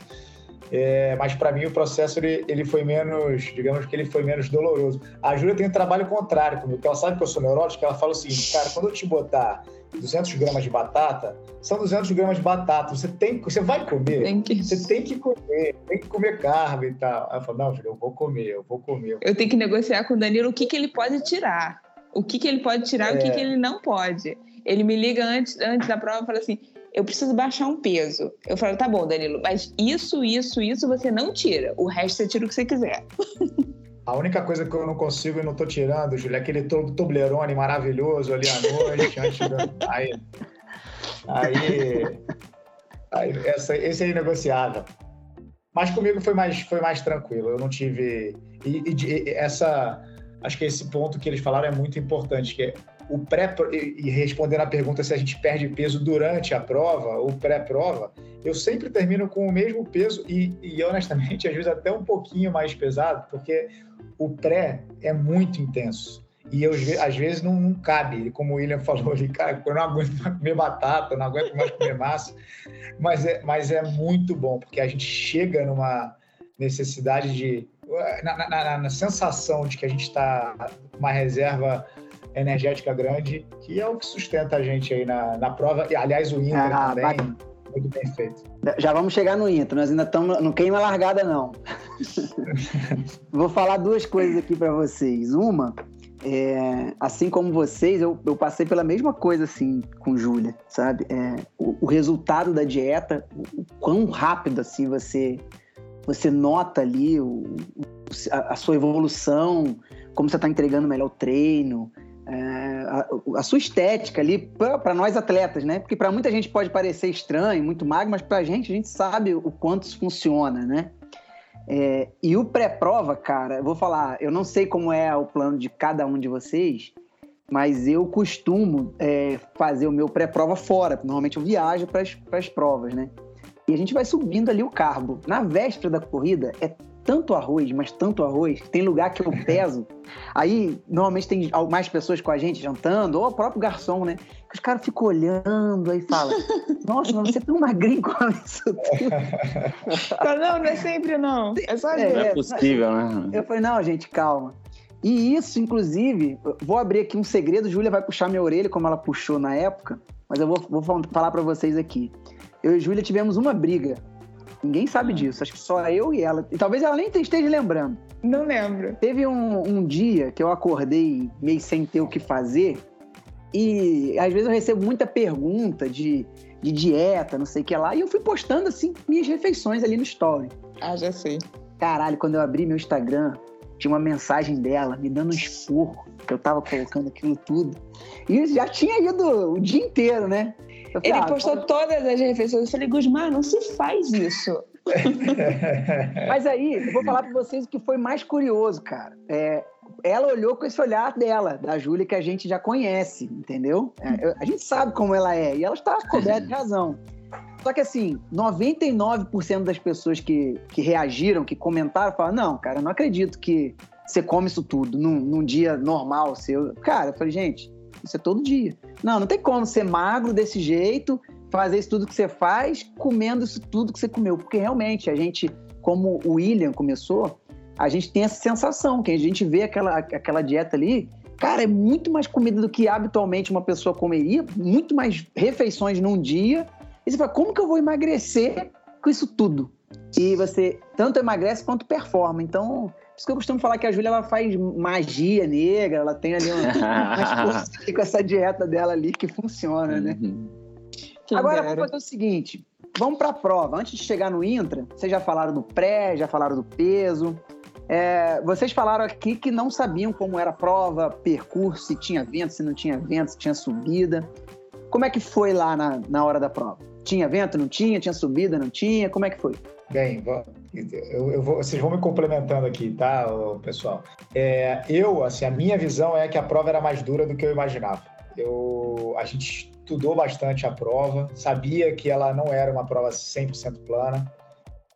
[0.72, 4.50] É, mas para mim o processo ele, ele foi menos, digamos que ele foi menos
[4.50, 5.02] doloroso.
[5.22, 8.12] A Júlia tem um trabalho contrário comigo, ela sabe que eu sou neurótico, ela fala
[8.12, 9.64] o seguinte, cara, quando eu te botar
[9.94, 14.42] 200 gramas de batata, são 200 gramas de batata, você tem, você vai comer, tem
[14.42, 14.64] que...
[14.64, 17.30] você tem que comer, tem que comer carne e tal.
[17.32, 19.18] Ela fala, não, Júlia, eu vou comer, eu vou comer.
[19.22, 21.82] Eu tenho que negociar com o Danilo o que, que ele pode tirar,
[22.14, 23.16] o que, que ele pode tirar, é...
[23.16, 24.38] o que, que ele não pode.
[24.66, 26.60] Ele me liga antes, antes da prova e fala assim,
[26.93, 28.32] eu preciso baixar um peso.
[28.47, 31.74] Eu falo, tá bom, Danilo, mas isso, isso, isso você não tira.
[31.78, 33.05] O resto você tira o que você quiser.
[34.05, 37.53] A única coisa que eu não consigo e não tô tirando, Júlia, é aquele Toblerone
[37.53, 39.39] maravilhoso ali à noite, antes.
[39.88, 40.14] Aí,
[41.28, 42.20] aí,
[43.12, 44.84] aí essa, esse é inegociável.
[45.76, 47.49] Mas comigo foi mais, foi mais tranquilo.
[47.49, 48.36] Eu não tive...
[48.66, 50.03] E, e, essa...
[50.41, 52.74] Acho que esse ponto que eles falaram é muito importante, que é
[53.10, 57.34] o pré e respondendo a pergunta se a gente perde peso durante a prova ou
[57.34, 58.14] pré-prova,
[58.45, 62.51] eu sempre termino com o mesmo peso e, e honestamente às vezes até um pouquinho
[62.51, 63.68] mais pesado, porque
[64.18, 66.28] o pré é muito intenso.
[66.51, 69.84] E eu, às vezes não, não cabe, como o William falou ali, cara, eu não
[69.84, 72.36] aguento mais comer batata, não aguento mais comer massa,
[72.99, 76.16] mas é, mas é muito bom, porque a gente chega numa
[76.57, 77.68] necessidade de.
[78.24, 80.55] na, na, na sensação de que a gente está
[80.97, 81.86] uma reserva
[82.36, 85.88] energética grande, que é o que sustenta a gente aí na, na prova.
[85.90, 87.36] E, aliás, o Inter ah, também,
[87.72, 88.44] muito bem feito.
[88.78, 90.42] Já vamos chegar no Inter, nós ainda estamos.
[90.42, 91.52] Não queima largada, não.
[93.32, 95.34] Vou falar duas coisas aqui para vocês.
[95.34, 95.74] Uma,
[96.24, 101.06] é, assim como vocês, eu, eu, passei pela mesma coisa assim com Júlia, sabe?
[101.10, 105.40] É, o, o, resultado da dieta, o, o, quão rápido assim você
[106.06, 107.44] você nota ali o,
[108.32, 109.78] a, a, sua evolução,
[110.16, 111.92] como você está entregando melhor o treino,
[112.88, 113.08] a,
[113.38, 115.80] a, sua estética ali para nós atletas, né?
[115.80, 118.88] Porque para muita gente pode parecer estranho, muito magro, mas para a gente, a gente
[118.88, 120.92] sabe o quanto isso funciona, né?
[121.68, 125.58] É, e o pré-prova, cara, eu vou falar, eu não sei como é o plano
[125.58, 126.94] de cada um de vocês,
[127.52, 131.00] mas eu costumo é, fazer o meu pré-prova fora.
[131.04, 132.02] Normalmente eu viajo para
[132.38, 133.10] as provas, né?
[133.68, 135.20] E a gente vai subindo ali o carbo.
[135.28, 136.74] Na véspera da corrida, é
[137.10, 139.88] tanto arroz, mas tanto arroz, tem lugar que eu peso.
[140.36, 144.16] Aí, normalmente tem mais pessoas com a gente jantando, ou o próprio garçom, né?
[144.16, 146.38] Que os caras ficam olhando aí e falam:
[146.88, 148.80] Nossa, mas você é tão magrinho com isso tudo.
[150.39, 151.55] não, não é sempre não.
[151.68, 153.30] É só é, Não é possível, né?
[153.34, 154.53] Eu falei: Não, gente, calma.
[155.03, 157.70] E isso, inclusive, vou abrir aqui um segredo.
[157.70, 161.32] Júlia vai puxar minha orelha, como ela puxou na época, mas eu vou, vou falar
[161.32, 162.12] para vocês aqui.
[162.62, 163.95] Eu e Júlia tivemos uma briga
[164.64, 166.47] Ninguém sabe disso, acho que só eu e ela.
[166.51, 167.97] E talvez ela nem esteja lembrando.
[168.22, 168.95] Não lembro.
[168.99, 172.78] Teve um, um dia que eu acordei meio sem ter o que fazer,
[173.53, 176.26] e às vezes eu recebo muita pergunta de,
[176.62, 179.97] de dieta, não sei o que lá, e eu fui postando assim minhas refeições ali
[179.97, 180.49] no story.
[180.82, 181.39] Ah, já sei.
[181.80, 183.34] Caralho, quando eu abri meu Instagram,
[183.78, 187.76] tinha uma mensagem dela me dando um esporro, que eu tava colocando aquilo tudo.
[188.28, 190.53] E já tinha ido o dia inteiro, né?
[190.92, 192.66] Falei, Ele ah, postou todas as refeições.
[192.66, 194.64] Eu falei, Gusmar, não se faz isso.
[196.28, 199.18] Mas aí, eu vou falar para vocês o que foi mais curioso, cara.
[199.28, 199.64] É,
[200.04, 203.94] ela olhou com esse olhar dela, da Júlia, que a gente já conhece, entendeu?
[204.02, 206.98] É, a gente sabe como ela é, e ela está coberta de razão.
[207.64, 212.82] Só que assim, 99% das pessoas que, que reagiram, que comentaram, falaram: não, cara, eu
[212.82, 213.76] não acredito que
[214.08, 216.74] você come isso tudo num, num dia normal seu.
[216.76, 217.72] Cara, eu falei, gente,
[218.04, 218.76] isso é todo dia.
[219.04, 221.20] Não, não tem como ser magro desse jeito,
[221.50, 224.38] fazer isso tudo que você faz, comendo isso tudo que você comeu.
[224.38, 225.50] Porque realmente, a gente,
[225.82, 227.39] como o William começou,
[227.78, 231.68] a gente tem essa sensação, que a gente vê aquela, aquela dieta ali, cara, é
[231.68, 236.68] muito mais comida do que habitualmente uma pessoa comeria, muito mais refeições num dia.
[237.06, 238.72] E você fala, como que eu vou emagrecer
[239.02, 239.72] com isso tudo?
[240.18, 242.43] E você tanto emagrece quanto performa.
[242.43, 246.36] Então, isso que eu costumo falar que a Júlia ela faz magia negra, ela tem
[246.36, 250.18] ali uma, com essa dieta dela ali que funciona, né?
[250.22, 250.48] Uhum.
[251.36, 252.66] Agora, vamos fazer o seguinte:
[252.98, 253.78] vamos para a prova.
[253.78, 257.38] Antes de chegar no intra, vocês já falaram do pré, já falaram do peso.
[257.90, 262.54] É, vocês falaram aqui que não sabiam como era a prova, percurso, se tinha vento,
[262.54, 264.28] se não tinha vento, se tinha subida.
[264.90, 266.78] Como é que foi lá na, na hora da prova?
[267.04, 268.00] Tinha vento, não tinha?
[268.00, 269.10] Tinha subida, não tinha?
[269.10, 269.56] Como é que foi?
[269.92, 270.24] Bem,
[270.74, 273.26] eu, eu vou, vocês vão me complementando aqui, tá,
[273.62, 274.04] pessoal?
[274.36, 277.46] É, eu, assim, a minha visão é que a prova era mais dura do que
[277.46, 278.04] eu imaginava.
[278.38, 283.86] Eu, a gente estudou bastante a prova, sabia que ela não era uma prova 100%
[283.86, 284.32] plana.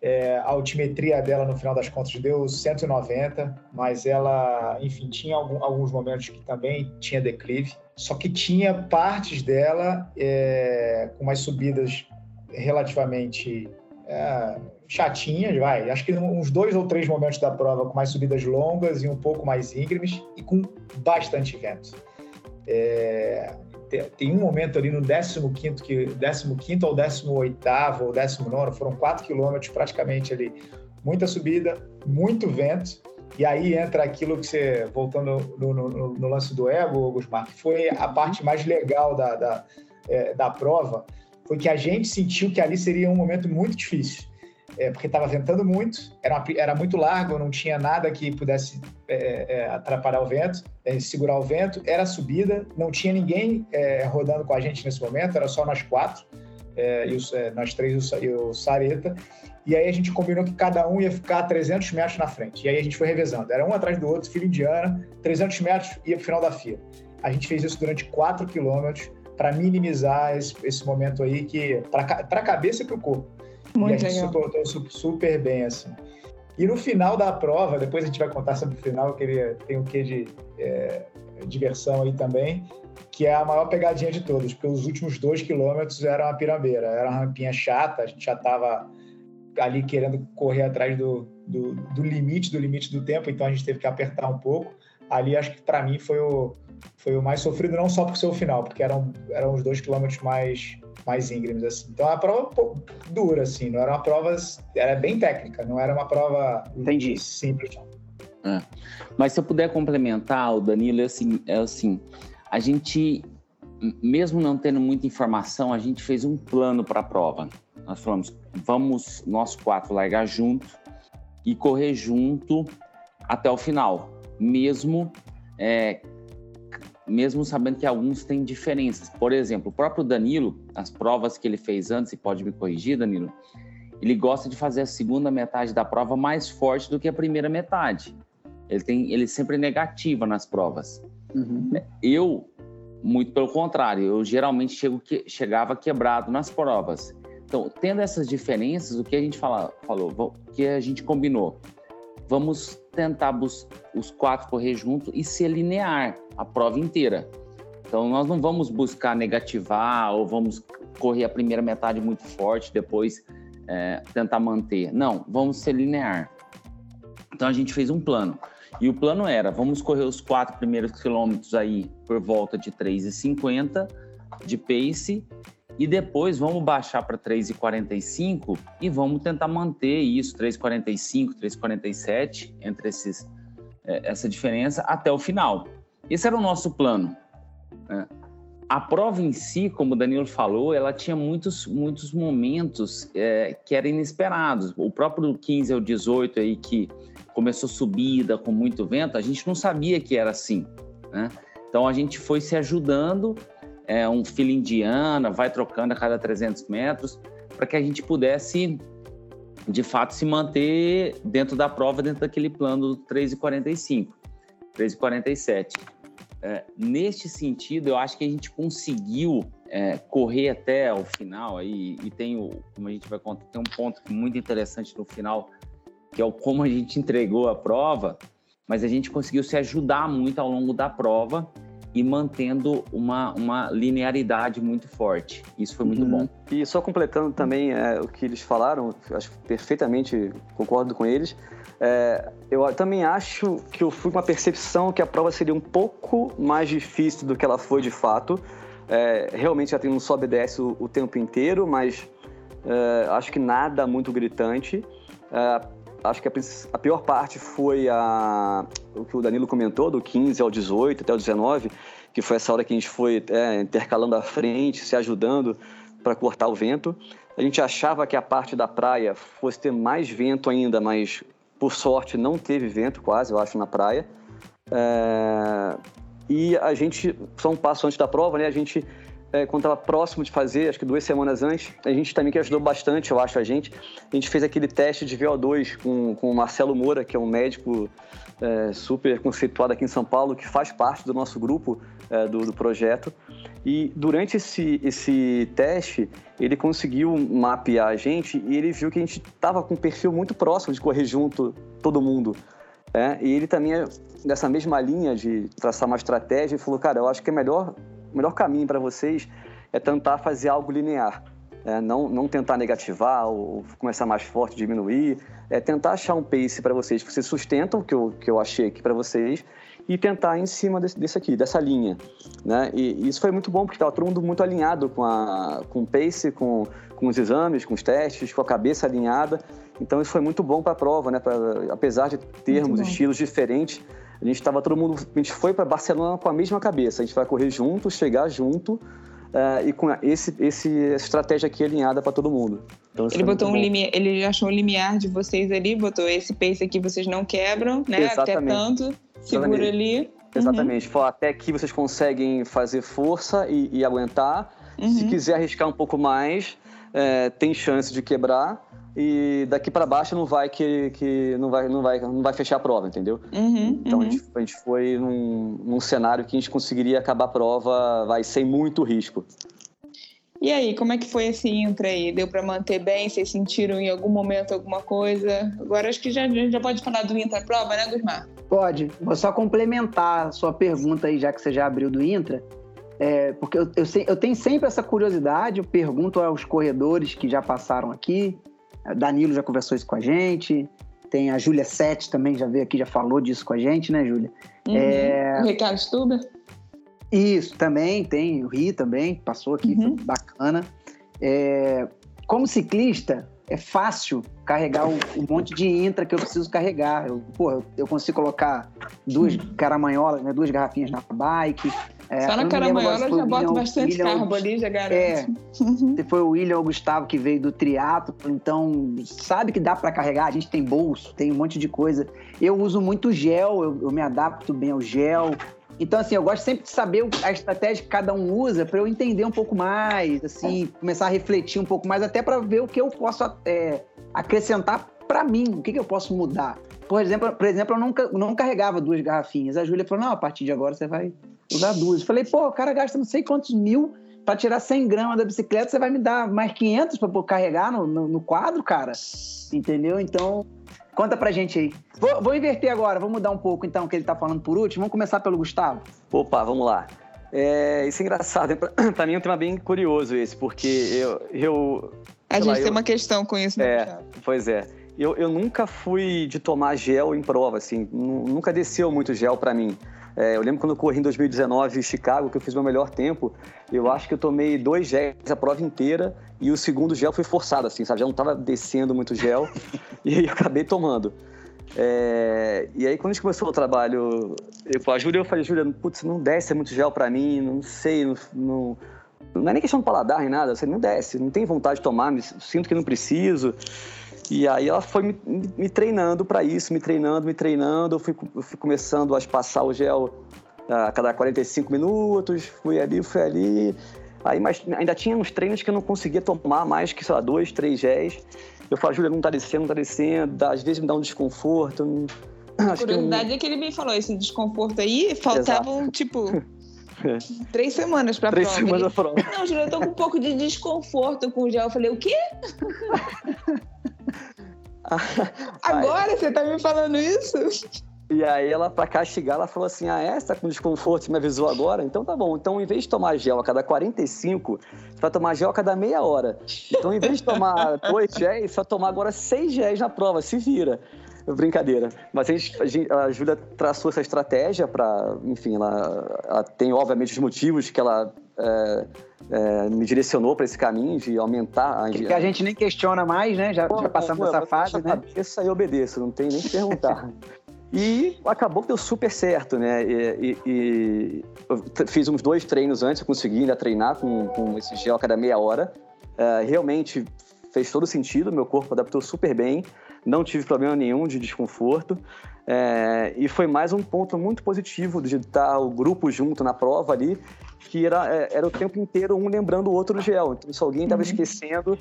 [0.02, 5.64] É, a altimetria dela, no final das contas, deu 190, mas ela, enfim, tinha algum,
[5.64, 7.74] alguns momentos que também tinha declive.
[7.96, 12.06] Só que tinha partes dela é, com umas subidas
[12.52, 13.70] relativamente
[14.08, 15.89] é, chatinhas, vai.
[15.89, 19.16] Acho que uns dois ou três momentos da prova com mais subidas longas e um
[19.16, 20.62] pouco mais íngremes e com
[20.97, 21.95] bastante vento.
[22.68, 23.56] É,
[24.18, 27.68] tem um momento ali no 15 que 15 ou 18
[28.01, 30.54] ou 19 foram 4 quilômetros praticamente ali,
[31.04, 33.01] muita subida, muito vento,
[33.38, 37.54] e aí entra aquilo que você, voltando no, no, no lance do ego, Gusmar, que
[37.54, 39.66] foi a parte mais legal da, da,
[40.08, 41.06] é, da prova,
[41.46, 44.24] foi que a gente sentiu que ali seria um momento muito difícil.
[44.78, 48.82] É, porque estava ventando muito, era, uma, era muito largo, não tinha nada que pudesse
[49.08, 54.04] é, é, atrapalhar o vento, é, segurar o vento, era subida, não tinha ninguém é,
[54.06, 56.26] rodando com a gente nesse momento, era só nós quatro,
[56.76, 59.14] é, e os, nós três e o Sareta,
[59.64, 62.66] e aí a gente combinou que cada um ia ficar a 300 metros na frente,
[62.66, 65.91] e aí a gente foi revezando, era um atrás do outro, fila indiana, 300 metros
[66.04, 66.80] ia para o final da fila.
[67.22, 72.02] A gente fez isso durante 4 quilômetros para minimizar esse, esse, momento aí que para
[72.02, 73.28] a cabeça e para o corpo.
[73.76, 74.32] Muito e a gente legal.
[74.32, 75.90] suportou super bem, assim.
[76.58, 79.58] E no final da prova, depois a gente vai contar sobre o final, eu queria,
[79.66, 80.28] tem um quê de
[80.60, 81.04] é,
[81.48, 82.64] diversão aí também,
[83.12, 86.88] que é a maior pegadinha de todos, porque os últimos dois quilômetros eram uma pirambeira,
[86.88, 88.88] era uma rampinha chata, a gente já estava
[89.60, 93.66] ali querendo correr atrás do, do, do, limite, do limite do tempo, então a gente
[93.66, 94.74] teve que apertar um pouco.
[95.10, 96.56] Ali acho que para mim foi o,
[96.98, 99.82] foi o mais sofrido, não só por ser o final, porque eram, eram os dois
[99.82, 101.92] quilômetros mais, mais íngremes, assim.
[101.92, 102.82] Então, é uma prova pouco
[103.12, 104.36] dura, assim, não era uma prova,
[104.76, 107.18] era bem técnica, não era uma prova Entendi.
[107.18, 107.78] simples.
[108.44, 108.62] É.
[109.18, 112.00] Mas se eu puder complementar, o Danilo, é assim, é assim,
[112.50, 113.24] a gente,
[114.02, 117.50] mesmo não tendo muita informação, a gente fez um plano para a prova.
[117.86, 120.68] Nós falamos, vamos nós quatro largar junto
[121.46, 122.66] e correr junto
[123.28, 125.12] até o final, mesmo
[125.58, 126.02] é,
[127.08, 129.10] mesmo sabendo que alguns têm diferenças.
[129.10, 132.97] Por exemplo, o próprio Danilo, as provas que ele fez antes, e pode me corrigir,
[132.97, 133.32] Danilo,
[134.01, 137.47] ele gosta de fazer a segunda metade da prova mais forte do que a primeira
[137.47, 138.16] metade.
[138.70, 141.01] Ele tem, ele sempre negativa nas provas.
[141.34, 141.72] Uhum.
[142.01, 142.49] Eu,
[143.01, 147.14] muito pelo contrário, eu geralmente chego, que, chegava quebrado nas provas.
[147.45, 151.62] Então, tendo essas diferenças, o que a gente fala, falou, o que a gente combinou?
[152.28, 157.30] Vamos tentar os quatro correr junto e se linear a prova inteira.
[157.86, 160.64] Então, nós não vamos buscar negativar ou vamos
[161.00, 163.24] correr a primeira metade muito forte, depois
[163.68, 164.92] é, tentar manter.
[164.92, 166.32] Não, vamos ser linear.
[167.34, 168.38] Então, a gente fez um plano.
[168.82, 173.88] E o plano era, vamos correr os quatro primeiros quilômetros aí por volta de 3,50
[174.46, 175.24] de pace
[175.78, 183.28] e depois vamos baixar para 3,45 e vamos tentar manter isso, 3,45, 3,47, entre esses,
[183.86, 185.68] é, essa diferença até o final.
[186.10, 187.16] Esse era o nosso plano.
[187.90, 188.08] Né?
[188.70, 193.76] A prova em si, como o Danilo falou, ela tinha muitos, muitos momentos é, que
[193.76, 194.74] eram inesperados.
[194.78, 196.88] O próprio 15 ao 18 aí, que
[197.34, 200.66] começou subida com muito vento, a gente não sabia que era assim.
[201.12, 201.30] Né?
[201.70, 203.36] Então a gente foi se ajudando,
[203.88, 207.20] é, um fila indiana, vai trocando a cada 300 metros,
[207.56, 208.80] para que a gente pudesse,
[209.68, 214.10] de fato, se manter dentro da prova, dentro daquele plano do 3,45.
[214.76, 215.74] 3h47.
[216.42, 221.96] É, neste sentido, eu acho que a gente conseguiu é, correr até o final aí,
[222.04, 225.50] e tem o, como a gente vai contar, tem um ponto muito interessante no final,
[226.12, 228.18] que é o como a gente entregou a prova,
[228.68, 231.50] mas a gente conseguiu se ajudar muito ao longo da prova
[231.94, 235.44] e mantendo uma, uma linearidade muito forte.
[235.58, 236.10] Isso foi muito uhum.
[236.10, 236.30] bom.
[236.52, 241.36] E só completando também é, o que eles falaram, acho perfeitamente concordo com eles.
[241.80, 245.60] É, eu também acho que eu fui com a percepção que a prova seria um
[245.60, 248.39] pouco mais difícil do que ela foi de fato.
[248.88, 252.10] É, realmente já tem um sobe e desce o, o tempo inteiro, mas
[252.66, 254.84] é, acho que nada muito gritante.
[255.32, 255.62] É,
[256.04, 256.32] acho que a,
[256.74, 261.14] a, pior parte foi a, o que o Danilo comentou, do 15 ao 18 até
[261.14, 261.72] o 19,
[262.14, 265.58] que foi essa hora que a gente foi é, intercalando a frente, se ajudando
[266.04, 266.95] para cortar o vento.
[267.38, 271.24] A gente achava que a parte da praia fosse ter mais vento ainda, mas
[271.58, 274.06] por sorte não teve vento quase, eu acho, na praia.
[274.70, 275.78] É,
[276.30, 278.45] e a gente, só um passo antes da prova, né?
[278.45, 278.86] A gente
[279.34, 282.38] é, quando estava próximo de fazer, acho que duas semanas antes, a gente também que
[282.38, 283.74] ajudou bastante, eu acho, a gente.
[284.12, 287.26] A gente fez aquele teste de VO2 com, com o Marcelo Moura, que é um
[287.26, 287.90] médico
[288.40, 291.82] é, super conceituado aqui em São Paulo, que faz parte do nosso grupo
[292.12, 293.12] é, do, do, projeto.
[293.66, 296.08] E durante esse, esse teste,
[296.40, 300.12] ele conseguiu mapear a gente e ele viu que a gente estava com um perfil
[300.12, 302.36] muito próximo de correr junto todo mundo.
[302.94, 303.86] É, e ele também é
[304.24, 307.74] dessa mesma linha de traçar uma estratégia e falou, cara, eu acho que é melhor
[308.14, 309.28] o melhor caminho para vocês
[309.72, 311.24] é tentar fazer algo linear.
[311.66, 315.18] É, não, não tentar negativar ou começar mais forte, diminuir.
[315.49, 318.68] É tentar achar um pace para vocês que vocês sustentam, que eu, que eu achei
[318.68, 319.45] aqui para vocês,
[319.88, 321.97] e tentar em cima desse, desse aqui, dessa linha.
[322.43, 322.70] Né?
[322.74, 325.84] E, e isso foi muito bom, porque estava todo mundo muito alinhado com, a, com
[325.84, 329.39] o pace, com, com os exames, com os testes, com a cabeça alinhada.
[329.80, 331.20] Então isso foi muito bom para a prova, né?
[331.20, 331.34] Pra,
[331.72, 333.82] apesar de termos estilos diferentes,
[334.24, 337.04] a gente estava todo mundo, a gente foi para Barcelona com a mesma cabeça.
[337.04, 341.62] A gente vai correr junto, chegar junto uh, e com esse, esse essa estratégia aqui
[341.62, 342.64] alinhada para todo mundo.
[342.94, 346.64] Então, ele botou um limiar, ele achou um limiar de vocês ali, botou esse pace
[346.64, 348.04] aqui vocês não quebram, né?
[348.04, 348.32] Exatamente.
[348.32, 349.68] Até tanto, segura Exatamente.
[349.68, 350.10] ali.
[350.36, 350.96] Exatamente.
[350.96, 351.04] Uhum.
[351.04, 354.56] Até aqui vocês conseguem fazer força e, e aguentar.
[354.80, 354.90] Uhum.
[354.90, 356.58] Se quiser arriscar um pouco mais,
[356.94, 358.66] é, tem chance de quebrar
[358.96, 362.58] e daqui para baixo não vai que, que não vai não vai não vai fechar
[362.58, 363.20] a prova, entendeu?
[363.34, 364.06] Uhum, então uhum.
[364.06, 368.06] A, gente, a, gente, foi num, num, cenário que a gente conseguiria acabar a prova
[368.06, 369.26] vai sem muito risco.
[370.39, 372.12] E aí, como é que foi esse intra aí?
[372.12, 373.08] Deu para manter bem?
[373.08, 375.52] Vocês sentiram em algum momento alguma coisa?
[375.60, 378.28] Agora acho que já, já pode falar do intra prova, né, Gusmar?
[378.50, 378.91] Pode.
[379.00, 382.44] Vou só complementar a sua pergunta aí, já que você já abriu do intra.
[383.00, 387.41] É, porque eu, eu, eu tenho sempre essa curiosidade, eu pergunto aos corredores que já
[387.41, 388.38] passaram aqui,
[388.96, 390.68] Danilo já conversou isso com a gente.
[391.10, 394.04] Tem a Júlia Sete também, já veio aqui, já falou disso com a gente, né,
[394.06, 394.32] Júlia?
[394.68, 394.76] Uhum.
[394.76, 395.42] É...
[395.42, 396.20] O Ricardo Stuber?
[397.12, 399.96] Isso, também, tem o Ri também, passou aqui, uhum.
[399.96, 400.66] bacana.
[401.22, 401.88] É...
[402.26, 407.08] Como ciclista, é fácil carregar o, o, monte de intra que eu preciso carregar.
[407.08, 408.72] Eu, pô, eu consigo colocar
[409.06, 411.72] duas caramanholas, né, duas garrafinhas na bike,
[412.14, 414.93] é, Só na caramanhola eu já boto bastante William, carbo ali, já garanto.
[414.93, 415.26] É,
[415.59, 415.95] uhum.
[416.07, 419.91] foi o William ou o Gustavo que veio do triatlo, então sabe que dá para
[419.91, 422.07] carregar, a gente tem bolso, tem um monte de coisa.
[422.39, 425.32] Eu uso muito gel, eu, eu me adapto bem ao gel.
[425.80, 428.88] Então, assim, eu gosto sempre de saber a estratégia que cada um usa para eu
[428.88, 432.68] entender um pouco mais, assim, começar a refletir um pouco mais, até para ver o
[432.68, 433.82] que eu posso é,
[434.14, 436.59] acrescentar para mim, o que, que eu posso mudar.
[436.88, 439.57] Por exemplo, por exemplo, eu nunca não carregava duas garrafinhas.
[439.57, 441.11] A Júlia falou: não, a partir de agora você vai
[441.52, 442.02] usar duas.
[442.02, 445.26] Eu falei, pô, o cara gasta não sei quantos mil para tirar 100 gramas da
[445.26, 448.94] bicicleta, você vai me dar mais 500 para carregar no, no, no, quadro, cara?
[449.52, 450.00] Entendeu?
[450.00, 450.46] Então,
[450.96, 451.74] conta pra gente aí.
[452.00, 454.58] Vou, vou, inverter agora, vou mudar um pouco então o que ele tá falando por
[454.58, 454.84] último.
[454.84, 455.82] Vamos começar pelo Gustavo.
[456.12, 456.88] Opa, vamos lá.
[457.32, 458.56] É, isso é engraçado.
[458.96, 461.22] Para mim é um tema bem curioso esse, porque eu.
[461.32, 461.94] eu
[462.30, 464.68] a gente lá, tem eu, uma questão com isso, né, é, Pois é.
[464.98, 467.88] Eu, eu nunca fui de tomar gel em prova, assim.
[467.91, 469.76] Nunca desceu muito gel para mim.
[470.16, 472.89] É, eu lembro quando eu corri em 2019 em Chicago, que eu fiz meu melhor
[472.89, 473.34] tempo,
[473.72, 477.24] eu acho que eu tomei dois géis a prova inteira e o segundo gel foi
[477.24, 477.99] forçado, assim, sabe?
[477.99, 479.47] Já não estava descendo muito gel
[480.05, 481.14] e aí acabei tomando.
[481.76, 484.36] É, e aí quando a gente começou o trabalho,
[484.66, 488.05] eu, a Júlia, eu falei, Júlia, putz, não desce muito gel para mim, não sei,
[488.05, 488.78] não, não,
[489.34, 491.82] não, é nem questão de paladar nem nada, você não desce, não tem vontade de
[491.82, 493.55] tomar, sinto que não preciso.
[494.30, 495.20] E aí ela foi me,
[495.58, 497.96] me treinando para isso, me treinando, me treinando.
[497.96, 500.14] Eu fui, eu fui começando a passar o gel
[500.70, 503.76] a cada 45 minutos, fui ali, fui ali.
[504.24, 507.20] Aí, mas ainda tinha uns treinos que eu não conseguia tomar mais que, sei lá,
[507.20, 508.18] dois, três géis.
[508.72, 510.46] Eu falo, Júlia, não tá descendo, não tá descendo.
[510.46, 512.06] Às vezes me dá um desconforto.
[512.58, 513.34] A curiosidade que...
[513.34, 515.92] é que ele me falou, esse desconforto aí, faltavam, Exato.
[515.92, 516.44] tipo,
[517.52, 518.62] Três semanas pra Três prova.
[518.62, 519.38] Três semanas pra prova.
[519.38, 521.64] Não, Júlia, eu tô com um pouco de desconforto com o gel.
[521.64, 522.16] Eu falei, o quê?
[525.62, 527.38] Agora você tá me falando isso?
[528.10, 530.20] E aí ela, pra castigar, ela falou assim, ah, é?
[530.20, 531.84] Você tá com desconforto, você me avisou agora?
[531.84, 532.36] Então tá bom.
[532.36, 535.76] Então, em vez de tomar gel a cada 45, você vai tomar gel a cada
[535.76, 536.38] meia hora.
[536.72, 540.22] Então, em vez de tomar dois géis, você vai tomar agora seis géis na prova,
[540.22, 540.80] se vira.
[541.26, 541.89] Brincadeira.
[542.12, 547.18] Mas a, gente, a, Júlia traçou essa estratégia para, enfim, ela, ela, tem obviamente os
[547.18, 548.86] motivos que ela é,
[549.32, 551.86] é, me direcionou para esse caminho de aumentar.
[551.86, 553.54] A, que, que a gente nem questiona mais, né?
[553.54, 554.82] Já, pô, já passamos pô, essa fase, né?
[554.84, 557.10] Cabeça e obedeço, não tem nem que perguntar.
[557.76, 559.84] E acabou que deu super certo, né?
[559.84, 561.24] E, e,
[561.76, 565.00] e fiz uns dois treinos antes, eu consegui ainda treinar com, com esse gel a
[565.00, 565.74] cada meia hora.
[566.16, 567.04] É, realmente
[567.52, 569.64] fez todo sentido, meu corpo adaptou super bem
[570.06, 571.97] não tive problema nenhum de desconforto.
[572.45, 576.91] É, e foi mais um ponto muito positivo de estar o grupo junto na prova
[576.91, 577.18] ali,
[577.60, 580.34] que era, é, era o tempo inteiro um lembrando o outro do gel.
[580.34, 581.08] Então, se alguém estava uhum.
[581.08, 581.78] esquecendo,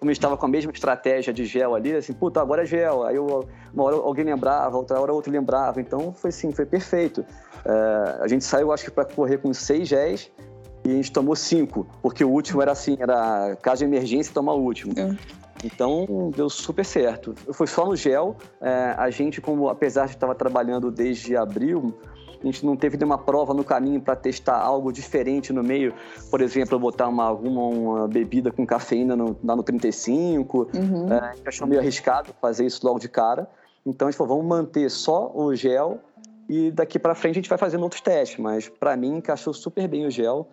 [0.00, 3.04] como estava com a mesma estratégia de gel ali, assim, puta, agora é gel.
[3.04, 5.80] Aí eu, uma hora alguém lembrava, outra hora outro lembrava.
[5.82, 7.24] Então, foi assim, foi perfeito.
[7.64, 10.30] É, a gente saiu, acho que, para correr com seis géis
[10.82, 14.54] e a gente tomou cinco, porque o último era assim, era caso de emergência, tomar
[14.54, 14.94] o último.
[14.96, 15.16] Uhum.
[15.64, 17.34] Então, deu super certo.
[17.52, 18.36] Foi só no gel.
[18.60, 21.94] É, a gente, como apesar de estar trabalhando desde abril,
[22.42, 25.94] a gente não teve nenhuma prova no caminho para testar algo diferente no meio.
[26.30, 30.68] Por exemplo, botar uma, alguma uma bebida com cafeína no, lá no 35.
[30.74, 31.12] Uhum.
[31.12, 33.48] É, a gente achou meio arriscado fazer isso logo de cara.
[33.84, 36.00] Então, a gente falou, vamos manter só o gel
[36.48, 38.38] e daqui para frente a gente vai fazendo outros testes.
[38.38, 40.48] Mas, para mim, encaixou super bem o gel.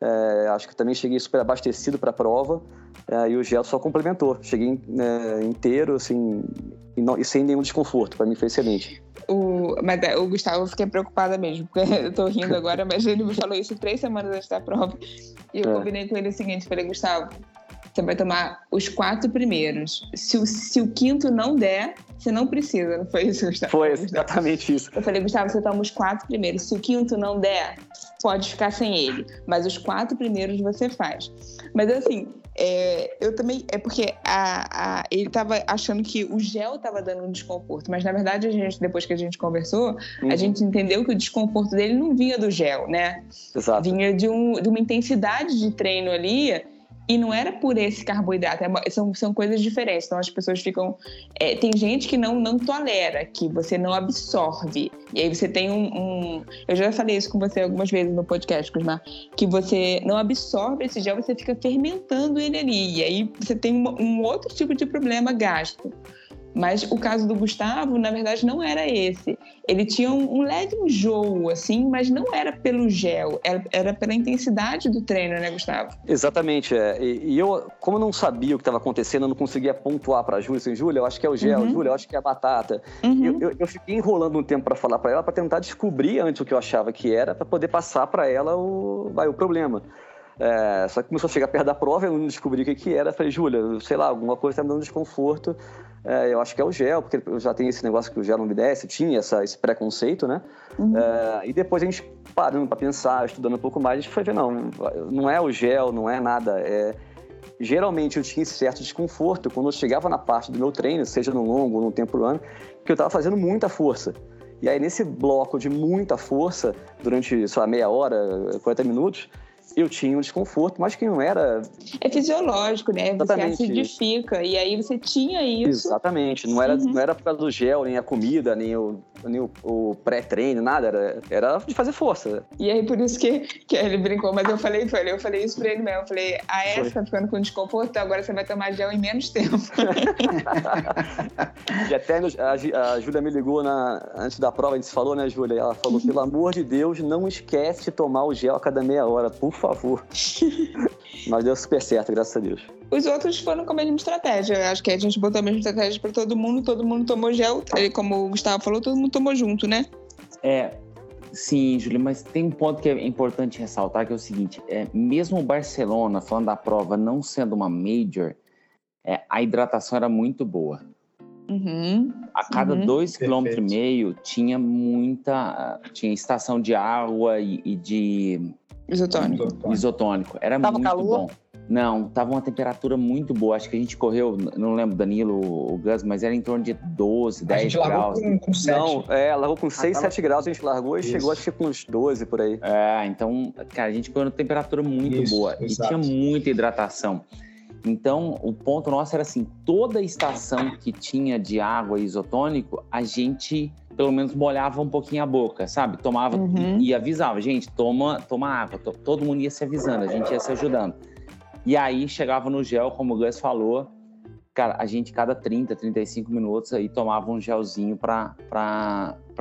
[0.00, 2.62] É, acho que também cheguei super abastecido para a prova
[3.10, 4.38] é, e o gel só complementou.
[4.40, 6.44] Cheguei é, inteiro, assim,
[6.96, 8.16] e, não, e, sem nenhum desconforto.
[8.16, 9.02] Para mim foi excelente.
[9.26, 13.06] O, mas é, o Gustavo, eu fiquei preocupada mesmo, porque eu tô rindo agora, mas
[13.06, 14.96] ele me falou isso três semanas antes da prova.
[15.52, 15.74] E eu é.
[15.74, 17.30] combinei com ele o seguinte: falei, Gustavo,
[17.92, 20.08] você vai tomar os quatro primeiros.
[20.14, 23.72] Se o, se o quinto não der, você não precisa, não foi isso, Gustavo?
[23.72, 24.90] Foi exatamente isso.
[24.94, 26.62] Eu falei, Gustavo, você toma os quatro primeiros.
[26.62, 27.76] Se o quinto não der,
[28.22, 29.26] pode ficar sem ele.
[29.46, 31.30] Mas os quatro primeiros você faz.
[31.74, 33.64] Mas assim, é, eu também.
[33.70, 38.02] É porque a, a, ele estava achando que o gel estava dando um desconforto, mas
[38.02, 40.32] na verdade, a gente, depois que a gente conversou, uhum.
[40.32, 43.22] a gente entendeu que o desconforto dele não vinha do gel, né?
[43.54, 43.88] Exato.
[43.88, 46.64] Vinha de, um, de uma intensidade de treino ali
[47.08, 50.06] e não era por esse carboidrato, é são, são coisas diferentes.
[50.06, 50.96] Então as pessoas ficam.
[51.40, 54.92] É, tem gente que não, não tolera, que você não absorve.
[55.14, 58.22] E aí você tem um, um, Eu já falei isso com você algumas vezes no
[58.22, 59.02] podcast, Cosmar,
[59.36, 62.98] que você não absorve esse gel, você fica fermentando ele ali.
[62.98, 65.90] E aí você tem um, um outro tipo de problema gástrico.
[66.58, 69.38] Mas o caso do Gustavo, na verdade, não era esse.
[69.68, 74.12] Ele tinha um, um leve enjoo, assim, mas não era pelo gel, era, era pela
[74.12, 75.96] intensidade do treino, né, Gustavo?
[76.04, 76.76] Exatamente.
[76.76, 77.00] É.
[77.00, 80.38] E, e eu, como não sabia o que estava acontecendo, eu não conseguia pontuar para
[80.38, 81.70] a Júlia, assim, Júlia, eu acho que é o gel, uhum.
[81.70, 82.82] Júlia, eu acho que é a batata.
[83.04, 83.24] Uhum.
[83.24, 86.40] Eu, eu, eu, fiquei enrolando um tempo para falar para ela, para tentar descobrir antes
[86.40, 89.80] o que eu achava que era, para poder passar para ela o, vai, o problema.
[90.38, 92.94] É, só que começou a chegar perto da prova, eu não descobri o que, que
[92.94, 93.12] era.
[93.12, 95.56] Falei, Júlia, sei lá, alguma coisa está me dando desconforto.
[96.04, 98.22] É, eu acho que é o gel, porque eu já tenho esse negócio que o
[98.22, 100.40] gel não me desce, tinha essa, esse preconceito, né?
[100.78, 100.96] Uhum.
[100.96, 102.02] É, e depois a gente
[102.34, 104.70] parando para pensar, estudando um pouco mais, a gente foi ver, não,
[105.10, 106.60] não é o gel, não é nada.
[106.60, 106.94] É,
[107.58, 111.32] geralmente eu tinha esse certo desconforto quando eu chegava na parte do meu treino, seja
[111.32, 112.40] no longo ou no tempo ano,
[112.84, 114.14] que eu estava fazendo muita força.
[114.60, 118.16] E aí, nesse bloco de muita força, durante, sei lá, meia hora,
[118.62, 119.28] 40 minutos,
[119.80, 121.62] eu tinha um desconforto, mas que não era.
[122.00, 123.14] É fisiológico, né?
[123.14, 123.56] Exatamente.
[123.56, 124.42] Você acidifica.
[124.42, 125.88] E aí você tinha isso.
[125.88, 126.46] Exatamente.
[126.46, 126.92] Não era, uhum.
[126.92, 130.62] não era por causa do gel, nem a comida, nem o, nem o, o pré-treino,
[130.62, 130.88] nada.
[130.88, 132.44] Era, era de fazer força.
[132.58, 135.58] E aí, por isso que, que ele brincou, mas eu falei, falei, eu falei isso
[135.58, 136.02] pra ele mesmo.
[136.02, 139.30] Eu falei, a essa tá ficando com desconforto, agora você vai tomar gel em menos
[139.30, 139.56] tempo.
[141.90, 145.28] e até a, a Júlia me ligou na, antes da prova, a gente falou, né,
[145.28, 145.60] Júlia?
[145.60, 149.06] Ela falou, pelo amor de Deus, não esquece de tomar o gel a cada meia
[149.06, 150.04] hora, por favor.
[151.26, 152.62] Mas deu super certo, graças a Deus.
[152.90, 154.54] Os outros foram com a mesma estratégia.
[154.54, 157.32] Eu acho que a gente botou a mesma estratégia para todo mundo, todo mundo tomou
[157.32, 157.62] gel.
[157.76, 159.84] E como o Gustavo falou, todo mundo tomou junto, né?
[160.42, 160.74] É,
[161.32, 164.86] Sim, Júlio, mas tem um ponto que é importante ressaltar, que é o seguinte, é,
[164.94, 168.34] mesmo o Barcelona, falando da prova, não sendo uma major,
[169.04, 170.80] é, a hidratação era muito boa.
[171.48, 172.84] Uhum, a cada uhum.
[172.84, 178.54] dois quilômetros e meio tinha muita, tinha estação de água e, e de
[178.86, 179.72] Isotônico.
[179.72, 180.38] Isotônico.
[180.40, 181.18] Era Tava muito calor?
[181.18, 181.30] bom.
[181.68, 183.56] Não, tava uma temperatura muito boa.
[183.56, 186.72] Acho que a gente correu, não lembro, Danilo, o Gus, mas era em torno de
[186.72, 188.20] 12, 10 a gente graus.
[188.20, 188.78] Com, com 7.
[188.78, 191.10] Não, é, largou com 6, ah, 7 graus, a gente largou e Isso.
[191.10, 192.58] chegou acho que com uns 12 por aí.
[192.62, 195.94] É, então, cara, a gente correu numa temperatura muito Isso, boa exato.
[195.94, 197.22] e tinha muita hidratação.
[197.84, 203.72] Então, o ponto nosso era assim: toda estação que tinha de água isotônico, a gente
[203.94, 205.98] pelo menos molhava um pouquinho a boca, sabe?
[205.98, 206.78] Tomava uhum.
[206.78, 208.78] e, e, avisava, gente, toma, toma água.
[208.78, 210.94] Todo mundo ia se avisando, a gente ia se ajudando.
[211.64, 213.90] E aí chegava no gel, como o Gus falou,
[214.58, 218.36] cara, a gente cada 30, 35 minutos aí tomava um gelzinho para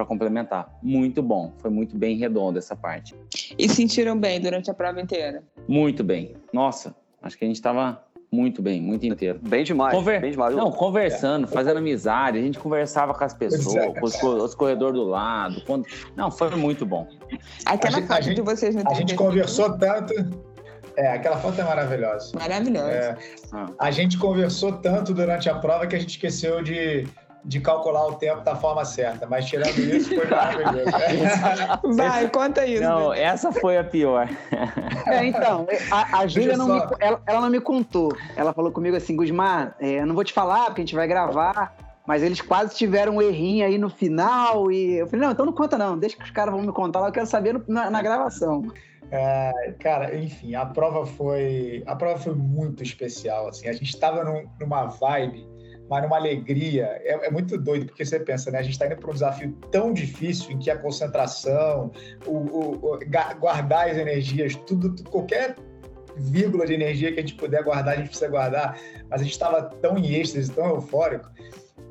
[0.07, 0.77] complementar.
[0.81, 3.15] Muito bom, foi muito bem redondo essa parte.
[3.57, 5.43] E sentiram bem durante a prova inteira?
[5.67, 6.35] Muito bem.
[6.53, 9.39] Nossa, acho que a gente estava muito bem, muito inteiro.
[9.41, 10.21] Bem demais, Conver...
[10.21, 10.53] bem demais.
[10.53, 11.47] Não, conversando, é.
[11.47, 15.63] fazendo amizade, a gente conversava com as pessoas, com os, os corredores do lado.
[15.65, 15.85] Quando...
[16.15, 17.07] Não, foi muito bom.
[17.65, 20.13] Aquela parte de vocês no A gente conversou tanto.
[20.97, 22.31] É, aquela foto é maravilhosa.
[22.37, 22.91] Maravilhosa.
[22.91, 23.17] É,
[23.53, 23.67] ah.
[23.79, 27.07] A gente conversou tanto durante a prova que a gente esqueceu de
[27.47, 30.91] de calcular o tempo da forma certa, mas tirando isso, foi maravilhoso.
[31.95, 32.83] Vai, conta isso.
[32.83, 33.21] Não, né?
[33.21, 34.27] essa foi a pior.
[35.05, 38.11] É, então, a, a Júlia não, me, ela, ela, não me contou.
[38.35, 41.07] Ela falou comigo assim, Gusmar, é, eu não vou te falar porque a gente vai
[41.07, 41.73] gravar,
[42.05, 45.53] mas eles quase tiveram um errinho aí no final e eu falei, não, então não
[45.53, 47.89] conta não, deixa que os caras vão me contar lá, eu quero saber no, na,
[47.89, 48.63] na, gravação.
[49.11, 54.23] É, cara, enfim, a prova foi a prova foi muito especial, assim, a gente estava
[54.23, 55.47] num, numa vibe
[55.89, 56.99] mas numa alegria.
[57.03, 58.59] É, é, muito doido, porque você pensa, né?
[58.59, 61.91] A gente está indo para um desafio tão difícil em que a concentração,
[62.25, 62.99] o, o, o
[63.39, 65.55] guardar as energias, tudo, qualquer
[66.17, 68.77] vírgula de energia que a gente puder guardar, a gente precisa guardar.
[69.09, 71.29] Mas a gente estava tão em êxtase, tão eufórico,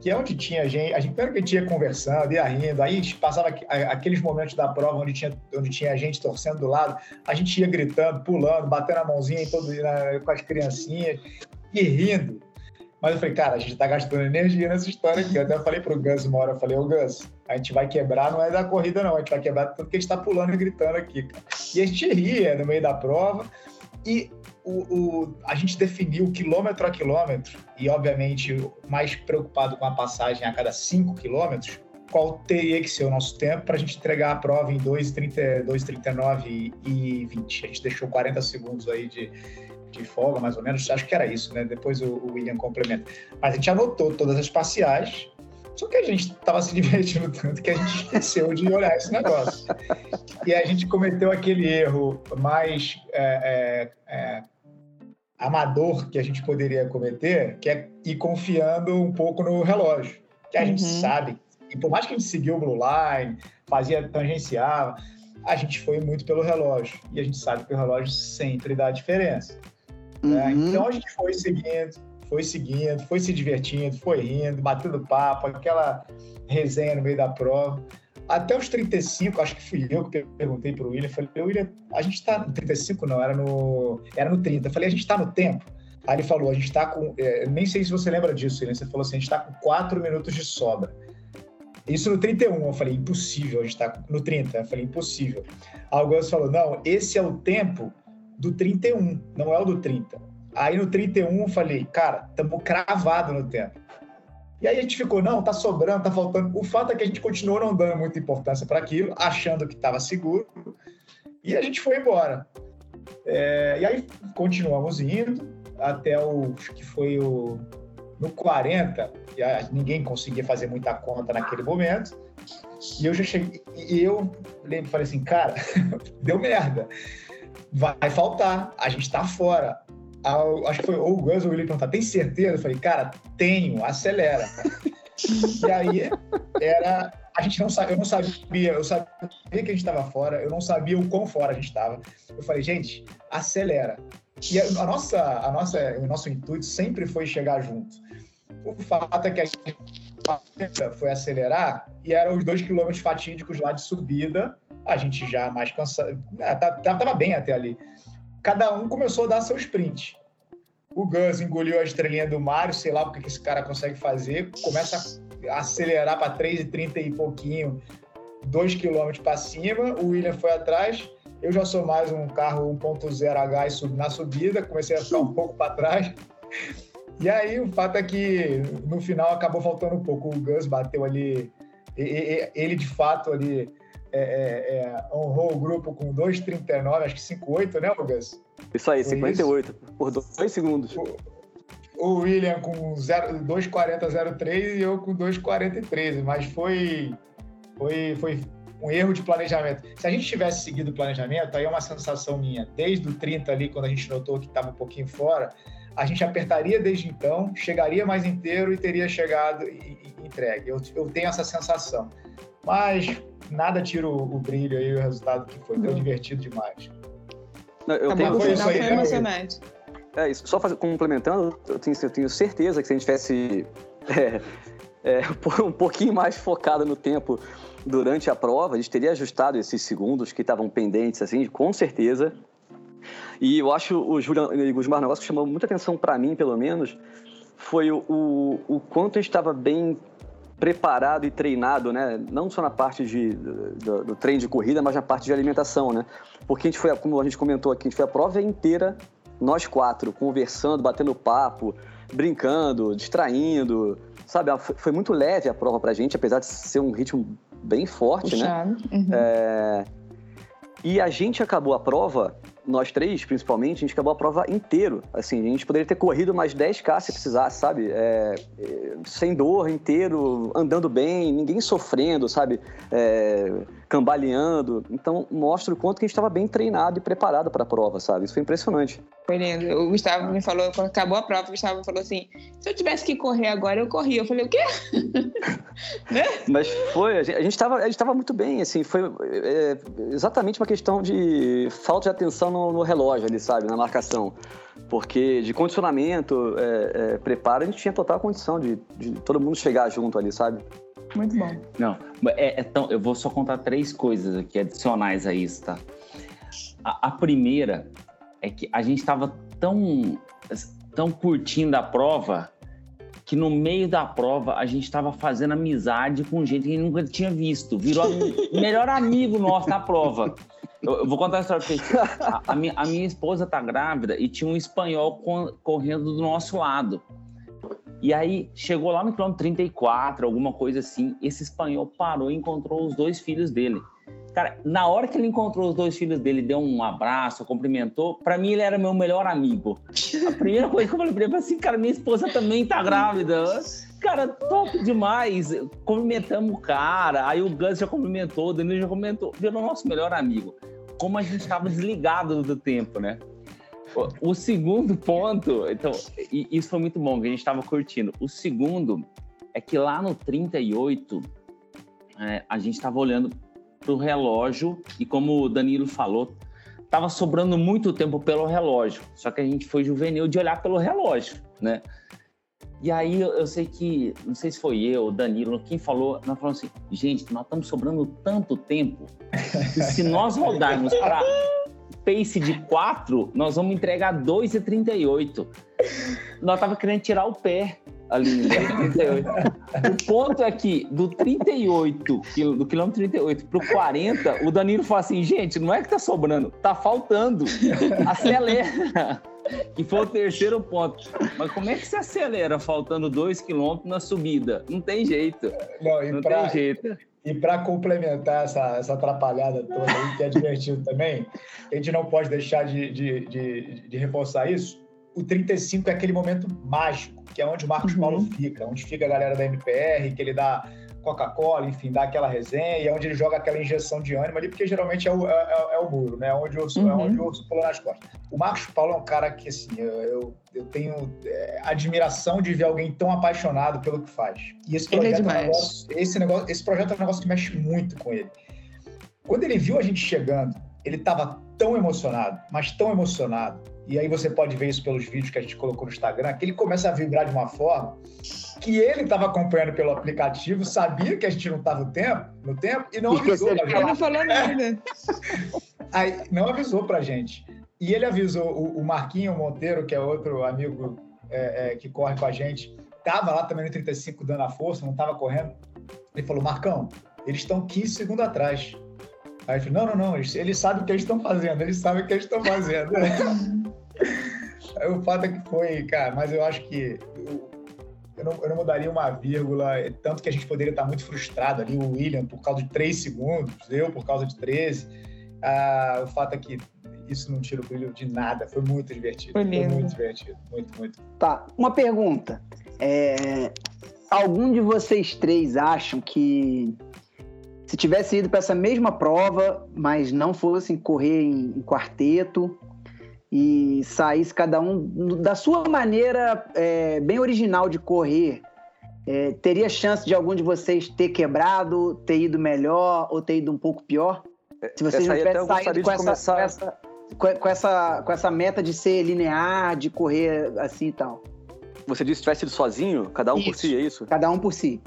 [0.07, 2.81] que é onde tinha gente, a gente, primeiro que a gente ia conversando, ia rindo,
[2.81, 3.49] aí passava
[3.91, 6.97] aqueles momentos da prova onde tinha, onde tinha gente torcendo do lado,
[7.27, 11.19] a gente ia gritando, pulando, batendo a mãozinha em todo, na, com as criancinhas
[11.75, 12.41] e rindo.
[13.03, 15.35] Mas eu falei, cara, a gente tá gastando energia nessa história aqui.
[15.35, 18.31] Eu até falei pro Gus uma hora, eu falei, ô Gus, a gente vai quebrar,
[18.31, 20.55] não é da corrida não, a gente vai quebrar tanto que a gente tá pulando
[20.55, 21.43] e gritando aqui, cara.
[21.75, 23.45] E a gente ria no meio da prova
[24.07, 24.31] e
[24.67, 28.57] o, o, a gente definiu quilômetro a quilômetro e, obviamente,
[28.89, 33.39] mais preocupado com a passagem a cada 5 quilômetros, qual teria que ser o nosso
[33.39, 37.65] tempo para a gente entregar a prova em 2,39 e 20.
[37.65, 39.31] A gente deixou 40 segundos aí de,
[39.93, 41.65] de folga, mais ou menos, acho que era isso, né?
[41.65, 43.11] Depois o, o William complementa.
[43.41, 45.29] Mas a gente anotou todas as parciais,
[45.77, 49.13] só que a gente estava se divertindo tanto que a gente esqueceu de olhar esse
[49.13, 49.67] negócio.
[50.45, 54.43] E a gente cometeu aquele erro mais é, é, é,
[55.39, 60.19] amador que a gente poderia cometer, que é ir confiando um pouco no relógio.
[60.51, 60.67] Que a uhum.
[60.69, 61.37] gente sabe,
[61.71, 64.97] e por mais que a gente seguiu o blue line, fazia tangenciava,
[65.45, 66.99] a gente foi muito pelo relógio.
[67.13, 69.59] E a gente sabe que o relógio sempre dá diferença.
[70.23, 70.47] Né?
[70.47, 70.69] Uhum.
[70.69, 76.05] Então a gente foi seguindo, foi seguindo, foi se divertindo, foi rindo, batendo papo, aquela
[76.49, 77.83] resenha no meio da prova.
[78.29, 82.03] Até os 35, acho que fui eu que perguntei para o William, falei, William, a
[82.03, 84.67] gente está no 35 não, era no, era no 30.
[84.67, 85.65] Eu falei, a gente está no tempo?
[86.07, 88.75] Aí ele falou, a gente está com, é, nem sei se você lembra disso, William,
[88.75, 90.95] você falou assim, a gente está com 4 minutos de sobra.
[91.87, 95.45] Isso no 31, eu falei, impossível, a gente está no 30, eu falei, impossível.
[95.93, 97.93] Aí o Gus falou, não, esse é o tempo
[98.39, 100.21] do 31, não é o do 30.
[100.55, 103.79] Aí no 31 eu falei, cara, estamos cravado no tempo.
[104.61, 106.59] E aí a gente ficou, não, tá sobrando, tá faltando.
[106.59, 109.75] O fato é que a gente continuou não dando muita importância para aquilo, achando que
[109.75, 110.47] estava seguro,
[111.45, 112.47] e a gente foi embora.
[113.25, 115.47] É, e aí continuamos indo
[115.79, 117.59] até o que foi o
[118.19, 119.13] no 40,
[119.71, 122.19] ninguém conseguia fazer muita conta naquele momento.
[122.99, 124.33] E eu já cheguei, e eu
[124.65, 125.55] lembro, falei assim, cara,
[126.23, 126.89] deu merda
[127.73, 129.79] vai faltar, a gente tá fora.
[130.67, 132.55] Acho que foi ou o Gus ou William perguntar, tem certeza?
[132.55, 134.49] Eu falei, cara, tenho, acelera.
[135.67, 136.11] e aí
[136.61, 137.13] era.
[137.37, 139.07] A gente não sabia, eu não sabia, eu sabia
[139.51, 142.01] que a gente estava fora, eu não sabia o quão fora a gente estava.
[142.31, 143.99] Eu falei, gente, acelera.
[144.51, 147.97] E a nossa, a nossa, o nosso intuito sempre foi chegar junto.
[148.65, 153.73] O fato é que a gente foi acelerar e eram os dois quilômetros fatídicos lá
[153.73, 154.57] de subida
[154.87, 157.77] a gente já mais cansado, estava é, tá, bem até ali.
[158.47, 160.17] Cada um começou a dar seu sprint.
[160.95, 164.53] O Gus engoliu a estrelinha do Mário, sei lá porque que esse cara consegue fazer,
[164.63, 165.21] começa
[165.51, 167.83] a acelerar para 3,30 e pouquinho,
[168.47, 169.97] 2 km para cima.
[170.01, 171.11] O William foi atrás.
[171.43, 175.75] Eu já sou mais um carro 1.0H na subida, comecei a ficar um pouco para
[175.75, 176.15] trás.
[177.19, 180.29] E aí o fato é que no final acabou faltando um pouco.
[180.29, 181.53] O Gus bateu ali,
[181.97, 183.69] ele de fato ali
[184.13, 188.41] é, é, é honrou o grupo com 2,39, acho que 5,8, né, Lucas?
[188.75, 189.95] Isso aí, 58, isso?
[189.95, 190.97] por dois segundos.
[190.97, 191.17] O,
[191.99, 197.15] o William com 2,40,03 e eu com 2,43, mas foi,
[197.79, 198.41] foi, foi
[198.83, 199.83] um erro de planejamento.
[199.97, 203.51] Se a gente tivesse seguido o planejamento, aí é uma sensação minha, desde o 30
[203.51, 205.53] ali, quando a gente notou que estava um pouquinho fora,
[205.97, 210.69] a gente apertaria desde então, chegaria mais inteiro e teria chegado e, e entregue.
[210.69, 212.11] Eu, eu, tenho essa sensação.
[212.67, 213.17] Mas
[213.49, 215.79] nada tira o, o brilho aí, o resultado que foi.
[215.79, 215.95] Foi uhum.
[215.95, 216.91] divertido demais.
[217.87, 219.61] Não, eu tá tenho foi isso aí, foi emocionante.
[220.17, 223.67] É, isso, só fazer, complementando, eu tenho, eu tenho certeza que se a gente tivesse
[224.09, 224.41] é,
[225.05, 225.21] é,
[225.63, 227.39] um pouquinho mais focado no tempo
[227.85, 232.33] durante a prova, a gente teria ajustado esses segundos que estavam pendentes, assim, com certeza.
[233.41, 236.19] E eu acho o Julian e o Gusmar, um negócio que chamou muita atenção para
[236.19, 236.99] mim, pelo menos,
[237.57, 239.97] foi o, o, o quanto a gente estava bem
[240.59, 242.19] preparado e treinado, né?
[242.31, 245.93] Não só na parte de, do, do, treino de corrida, mas na parte de alimentação,
[245.93, 246.05] né?
[246.47, 248.97] Porque a gente foi, como a gente comentou aqui, a gente foi a prova inteira,
[249.41, 251.75] nós quatro, conversando, batendo papo,
[252.13, 254.51] brincando, distraindo, sabe?
[254.59, 258.47] Foi muito leve a prova pra gente, apesar de ser um ritmo bem forte, né?
[258.47, 258.71] Puxado.
[258.71, 258.77] né?
[258.93, 259.09] Uhum.
[259.13, 259.85] É...
[260.85, 262.37] E a gente acabou a prova
[262.67, 265.03] nós três, principalmente, a gente acabou a prova inteiro.
[265.13, 267.91] Assim, a gente poderia ter corrido mais 10K se precisasse, sabe?
[267.91, 272.61] É, é, sem dor, inteiro, andando bem, ninguém sofrendo, sabe?
[272.91, 273.53] É,
[273.89, 274.85] cambaleando.
[274.91, 278.01] Então, mostra o quanto que a gente estava bem treinado e preparado para a prova,
[278.01, 278.25] sabe?
[278.25, 279.01] Isso foi impressionante.
[279.27, 279.67] Foi lindo.
[279.79, 282.29] O Gustavo me falou, quando acabou a prova, o Gustavo falou assim:
[282.61, 284.23] se eu tivesse que correr agora, eu corria.
[284.23, 284.63] Eu falei, o quê?
[286.11, 286.25] né?
[286.49, 289.77] Mas foi, a gente estava a gente tava muito bem, assim, foi é,
[290.11, 293.67] exatamente uma questão de falta de atenção no, no, relógio ali, sabe?
[293.67, 294.33] Na marcação.
[294.89, 299.57] Porque de condicionamento, é, é, preparo, a gente tinha total condição de, de todo mundo
[299.57, 300.63] chegar junto ali, sabe?
[301.17, 301.51] Muito bom.
[301.79, 301.97] Não,
[302.29, 305.79] é, é eu vou só contar três coisas aqui adicionais a isso, tá?
[306.85, 307.91] A, a primeira
[308.43, 310.19] é que a gente estava tão,
[310.95, 312.51] tão curtindo a prova
[313.25, 317.31] que no meio da prova a gente estava fazendo amizade com gente que nunca tinha
[317.31, 317.77] visto.
[317.77, 318.07] Virou
[318.55, 320.35] melhor amigo nosso na prova.
[320.81, 322.21] Eu, eu vou contar a história pra vocês.
[322.21, 325.21] A, a, minha, a minha esposa tá grávida e tinha um espanhol
[325.63, 327.03] correndo do nosso lado.
[328.07, 331.17] E aí chegou lá no quilômetro 34, alguma coisa assim.
[331.21, 333.83] Esse espanhol parou e encontrou os dois filhos dele.
[334.33, 338.39] Cara, na hora que ele encontrou os dois filhos dele, deu um abraço, cumprimentou, para
[338.39, 339.81] mim ele era meu melhor amigo.
[340.25, 342.81] A primeira coisa que eu falei pra ele foi assim, cara, minha esposa também tá
[342.81, 343.45] grávida.
[344.01, 345.53] Cara, top demais.
[345.85, 350.13] Cumprimentamos o cara, aí o Gus já cumprimentou, o Danilo já comentou, virou nosso melhor
[350.13, 350.55] amigo.
[351.01, 353.19] Como a gente estava desligado do tempo, né?
[354.21, 355.93] O segundo ponto, então,
[356.31, 358.13] isso foi muito bom, que a gente estava curtindo.
[358.21, 359.05] O segundo
[359.55, 361.23] é que lá no 38,
[362.21, 363.31] é, a gente estava olhando
[363.81, 366.37] para o relógio e como o Danilo falou,
[366.83, 369.03] estava sobrando muito tempo pelo relógio.
[369.15, 371.83] Só que a gente foi juvenil de olhar pelo relógio, né?
[372.83, 376.59] E aí eu, sei que, não sei se foi eu, Danilo, quem falou, nós falamos
[376.59, 379.07] assim, gente, nós estamos sobrando tanto tempo
[379.73, 381.21] que se nós rodarmos para
[382.07, 385.45] pace de 4, nós vamos entregar 2,38.
[386.41, 387.79] Nós tava querendo tirar o pé
[388.09, 388.59] ali, né?
[388.95, 389.29] 38.
[389.93, 392.23] O ponto é que do 38,
[392.57, 396.53] do quilômetro 38 pro 40, o Danilo fala assim, gente, não é que tá sobrando,
[396.63, 397.45] tá faltando.
[398.07, 399.21] Acelera.
[399.75, 401.09] Que foi o terceiro ponto.
[401.37, 404.65] Mas como é que se acelera faltando 2 quilômetros na subida?
[404.69, 405.53] Não tem jeito.
[405.81, 406.97] Não, não pra, tem jeito.
[407.27, 411.27] E para complementar essa, essa atrapalhada toda aí, que é divertido também,
[411.71, 416.13] a gente não pode deixar de, de, de, de reforçar isso o 35 é aquele
[416.13, 418.01] momento mágico, que é onde o Marcos uhum.
[418.01, 420.71] Paulo fica, onde fica a galera da MPR, que ele dá
[421.07, 424.67] Coca-Cola, enfim, dá aquela resenha, é onde ele joga aquela injeção de ânimo ali, porque
[424.67, 426.35] geralmente é o, é, é, é o muro, né?
[426.35, 426.91] Onde o, uhum.
[426.91, 428.11] É onde o urso pula nas costas.
[428.29, 432.65] O Marcos Paulo é um cara que, assim, eu, eu, tenho é, admiração de ver
[432.65, 434.41] alguém tão apaixonado pelo que faz.
[434.69, 437.29] E esse projeto, ele é, é negócio, esse, negócio, esse projeto é um negócio que
[437.29, 438.29] mexe muito com ele.
[439.29, 444.09] Quando ele viu a gente chegando, ele estava tão emocionado, mas tão emocionado, e aí
[444.09, 446.89] você pode ver isso pelos vídeos que a gente colocou no Instagram, que ele começa
[446.89, 447.97] a vibrar de uma forma
[448.61, 452.57] que ele estava acompanhando pelo aplicativo, sabia que a gente não estava no tempo, no
[452.57, 453.83] tempo e não avisou pra gente.
[453.83, 454.79] não falou nada.
[455.93, 457.45] Aí, não avisou pra gente.
[457.81, 460.99] E ele avisou o, o Marquinho Monteiro, que é outro amigo
[461.31, 464.85] é, é, que corre com a gente, estava lá também no 35 dando a força,
[464.85, 465.53] não estava correndo.
[466.15, 466.89] Ele falou, Marcão,
[467.27, 468.77] eles estão 15 segundos atrás.
[469.47, 471.77] Aí eu falei, não, não, não, eles, eles sabem o que eles estão fazendo, eles
[471.77, 472.91] sabem o que eles estão fazendo.
[474.91, 476.99] o fato é que foi, cara, mas eu acho que
[478.17, 481.63] eu não, eu não mudaria uma vírgula, tanto que a gente poderia estar muito frustrado
[481.63, 484.89] ali, o William por causa de 3 segundos, eu por causa de 13.
[485.43, 486.59] Ah, o fato é que
[487.09, 489.33] isso não tira o brilho de nada, foi muito divertido.
[489.33, 491.01] Foi, foi muito divertido, muito, muito.
[491.19, 492.43] Tá, uma pergunta.
[492.79, 493.53] É,
[494.11, 496.77] algum de vocês três acham que
[497.67, 502.59] se tivesse ido para essa mesma prova, mas não fossem correr em, em quarteto,
[503.31, 504.87] e saísse cada um
[505.21, 508.43] da sua maneira é, bem original de correr,
[509.07, 513.53] é, teria chance de algum de vocês ter quebrado, ter ido melhor ou ter ido
[513.53, 514.23] um pouco pior?
[514.77, 516.35] Se vocês não tivessem saído com essa, começar...
[516.35, 516.79] com essa,
[517.39, 521.23] com, essa, com essa meta de ser linear, de correr assim e tal.
[521.87, 523.51] Você disse que tivesse ido sozinho, cada um isso.
[523.51, 524.07] por si, é isso?
[524.07, 524.81] Cada um por si.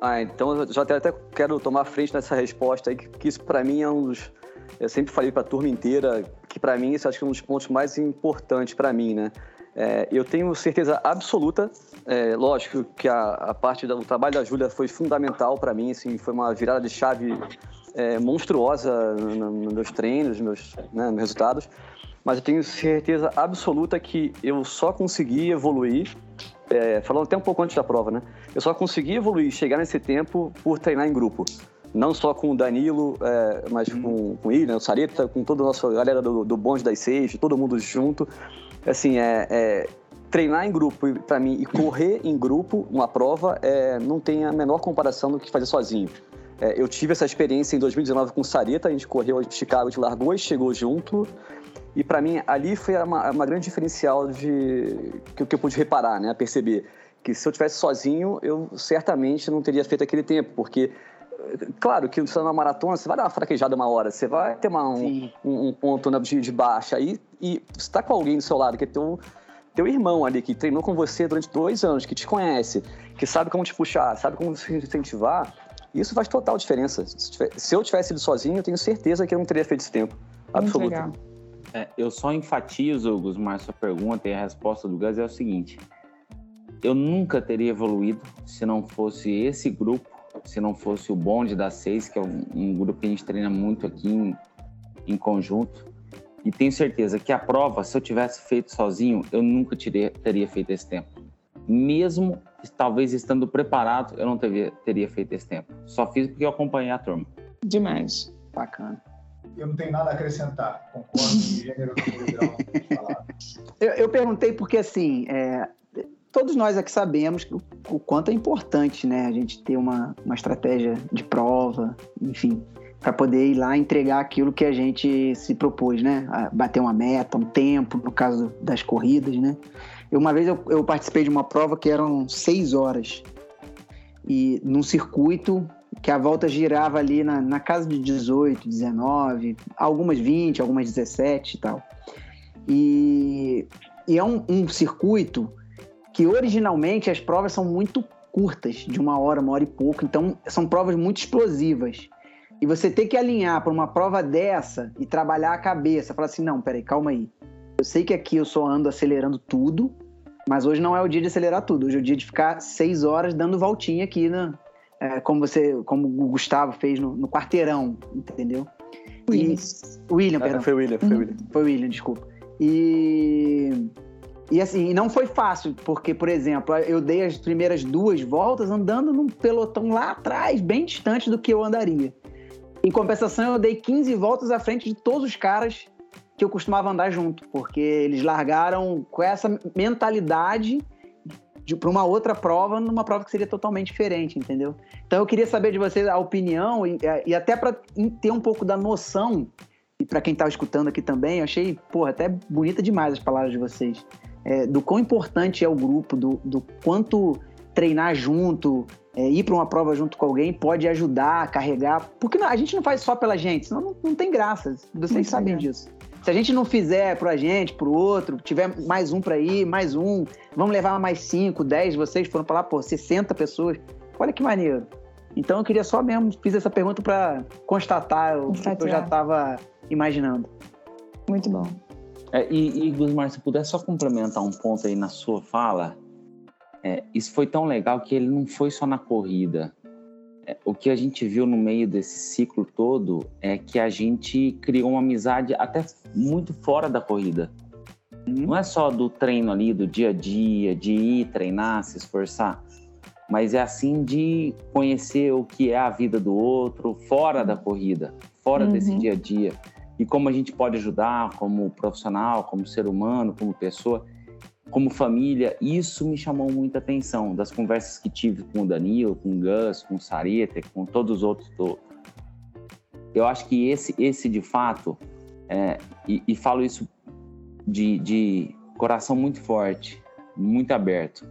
[0.00, 3.62] Ah, então eu já até quero tomar frente nessa resposta aí, que, que isso para
[3.62, 4.32] mim é um dos
[4.80, 7.30] eu sempre falei para a turma inteira que, para mim, isso acho que é um
[7.30, 9.32] dos pontos mais importantes para mim, né?
[9.74, 11.70] É, eu tenho certeza absoluta,
[12.04, 16.18] é, lógico que a, a, parte do trabalho da Júlia foi fundamental para mim, assim,
[16.18, 17.32] foi uma virada de chave
[17.94, 21.70] é, monstruosa nos meus treinos, meus, né, meus resultados,
[22.22, 26.14] mas eu tenho certeza absoluta que eu só consegui evoluir,
[26.68, 28.22] é, falando até um pouco antes da prova, né?
[28.54, 31.44] Eu só consegui evoluir, chegar nesse tempo por treinar em grupo
[31.94, 34.02] não só com o Danilo, é, mas hum.
[34.02, 36.98] com, com o William, o Sareta, com toda a nossa galera do, do Bonde das
[36.98, 38.26] Seis, todo mundo junto.
[38.86, 39.88] Assim, é, é
[40.32, 44.52] treinar em grupo para mim e correr em grupo uma prova é, não tem a
[44.52, 46.08] menor comparação do que fazer sozinho.
[46.58, 49.90] É, eu tive essa experiência em 2019 com o Sareta, a gente correu de Chicago,
[49.90, 51.28] de largou e chegou junto.
[51.94, 54.96] E para mim ali foi uma, uma grande diferencial de
[55.36, 56.86] que, que eu pude reparar, né, perceber
[57.22, 60.90] que se eu tivesse sozinho eu certamente não teria feito aquele tempo, porque
[61.80, 64.68] claro que você na maratona, você vai dar uma fraquejada uma hora, você vai ter
[64.68, 66.96] uma, um, um, ponto né, de, de baixa.
[66.96, 69.18] Aí, e você está com alguém do seu lado, que é teu,
[69.74, 72.82] teu irmão ali, que treinou com você durante dois anos, que te conhece,
[73.16, 75.54] que sabe como te puxar, sabe como te incentivar,
[75.94, 77.04] isso faz total diferença.
[77.06, 80.16] Se eu tivesse ido sozinho, eu tenho certeza que eu não teria feito esse tempo.
[80.52, 81.12] Absoluto.
[81.74, 85.78] É, eu só enfatizo, Gusmar, sua pergunta e a resposta do Gus é o seguinte.
[86.82, 90.11] Eu nunca teria evoluído se não fosse esse grupo
[90.44, 93.24] se não fosse o bonde da seis, que é um, um grupo que a gente
[93.24, 94.36] treina muito aqui em,
[95.06, 95.90] em, conjunto.
[96.44, 100.48] E tenho certeza que a prova, se eu tivesse feito sozinho, eu nunca teria, teria
[100.48, 101.08] feito esse tempo.
[101.68, 102.42] Mesmo
[102.76, 105.72] talvez estando preparado, eu não teria, teria feito esse tempo.
[105.86, 107.26] Só fiz porque eu acompanhei a turma.
[107.64, 108.34] Demais.
[108.52, 109.00] Bacana.
[109.56, 110.90] Eu não tenho nada a acrescentar.
[110.92, 111.94] Concordo em gênero
[113.80, 115.68] eu, eu perguntei porque, assim, é,
[116.30, 120.34] todos nós aqui sabemos o, o, quanto é importante, né, a gente ter uma, uma
[120.34, 122.62] estratégia de prova, enfim,
[123.00, 126.92] para poder ir lá entregar aquilo que a gente se propôs, né, a bater uma
[126.92, 129.56] meta, um tempo, no caso das corridas, né.
[130.10, 133.22] Eu, uma vez eu, eu participei de uma prova que eram seis horas
[134.28, 135.66] e num circuito
[136.00, 141.56] que a volta girava ali na, na casa de 18, 19, algumas 20, algumas 17
[141.56, 141.82] e tal.
[142.68, 143.66] E,
[144.06, 145.50] e é um, um circuito
[146.12, 150.38] que originalmente as provas são muito curtas, de uma hora, uma hora e pouco, então
[150.46, 152.08] são provas muito explosivas.
[152.60, 156.42] E você ter que alinhar para uma prova dessa e trabalhar a cabeça, falar assim,
[156.42, 157.28] não, peraí, calma aí.
[157.78, 159.92] Eu sei que aqui eu só ando acelerando tudo,
[160.48, 161.86] mas hoje não é o dia de acelerar tudo.
[161.86, 164.54] Hoje é o dia de ficar seis horas dando voltinha aqui, né?
[165.00, 168.66] É, como você, como o Gustavo fez no, no quarteirão, entendeu?
[169.28, 169.54] William.
[169.54, 170.62] E, William, ah, perdão.
[170.62, 171.36] foi William, foi William.
[171.50, 172.28] Foi William, desculpa.
[172.60, 173.90] E
[174.52, 179.10] e assim, não foi fácil, porque, por exemplo, eu dei as primeiras duas voltas andando
[179.10, 182.14] num pelotão lá atrás, bem distante do que eu andaria.
[182.84, 185.86] Em compensação, eu dei 15 voltas à frente de todos os caras
[186.36, 190.84] que eu costumava andar junto, porque eles largaram com essa mentalidade
[191.80, 194.74] para uma outra prova, numa prova que seria totalmente diferente, entendeu?
[195.06, 197.72] Então eu queria saber de vocês a opinião e, e até para
[198.20, 199.48] ter um pouco da noção,
[199.98, 203.50] e para quem estava escutando aqui também, eu achei, porra, até bonita demais as palavras
[203.50, 204.04] de vocês
[204.44, 207.38] é, do quão importante é o grupo, do, do quanto
[207.74, 208.86] treinar junto,
[209.16, 212.10] é, ir para uma prova junto com alguém pode ajudar, carregar.
[212.18, 214.76] Porque não, a gente não faz só pela gente, senão não, não tem graça.
[214.94, 215.88] Vocês sabem disso.
[216.22, 219.38] Se a gente não fizer para a gente, para o outro, tiver mais um para
[219.38, 220.24] ir, mais um,
[220.56, 223.76] vamos levar mais cinco, dez, vocês foram para lá, pô, 60 pessoas.
[224.18, 224.86] Olha que maneiro.
[225.34, 229.56] Então eu queria só mesmo, fiz essa pergunta para constatar o que eu já estava
[229.90, 230.48] imaginando.
[231.28, 231.66] Muito bom.
[232.32, 235.96] É, e, e Gusmar, se puder só complementar um ponto aí na sua fala,
[236.82, 239.72] é, isso foi tão legal que ele não foi só na corrida.
[240.46, 244.52] É, o que a gente viu no meio desse ciclo todo é que a gente
[244.62, 245.84] criou uma amizade até
[246.14, 247.50] muito fora da corrida.
[248.26, 248.46] Uhum.
[248.46, 252.64] Não é só do treino ali, do dia a dia, de ir treinar, se esforçar,
[253.28, 258.14] mas é assim de conhecer o que é a vida do outro fora da corrida,
[258.42, 258.72] fora uhum.
[258.72, 259.52] desse dia a dia.
[260.02, 264.04] E como a gente pode ajudar como profissional, como ser humano, como pessoa,
[264.68, 265.56] como família.
[265.60, 269.84] Isso me chamou muita atenção das conversas que tive com o Danilo, com o Gus,
[269.84, 271.48] com o Sareta, com todos os outros.
[271.50, 271.78] Do...
[273.14, 274.98] Eu acho que esse, esse de fato,
[275.48, 276.88] é, e, e, falo isso
[277.64, 280.02] de, de coração muito forte,
[280.36, 281.24] muito aberto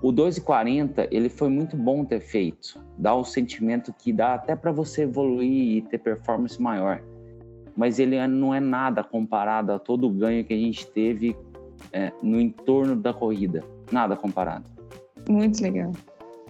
[0.00, 2.78] o 2,40 ele foi muito bom ter feito.
[2.96, 7.02] Dá o sentimento que dá até para você evoluir e ter performance maior.
[7.76, 11.36] Mas ele não é nada comparado a todo o ganho que a gente teve
[11.92, 13.64] é, no entorno da corrida.
[13.90, 14.64] Nada comparado.
[15.28, 15.92] Muito legal.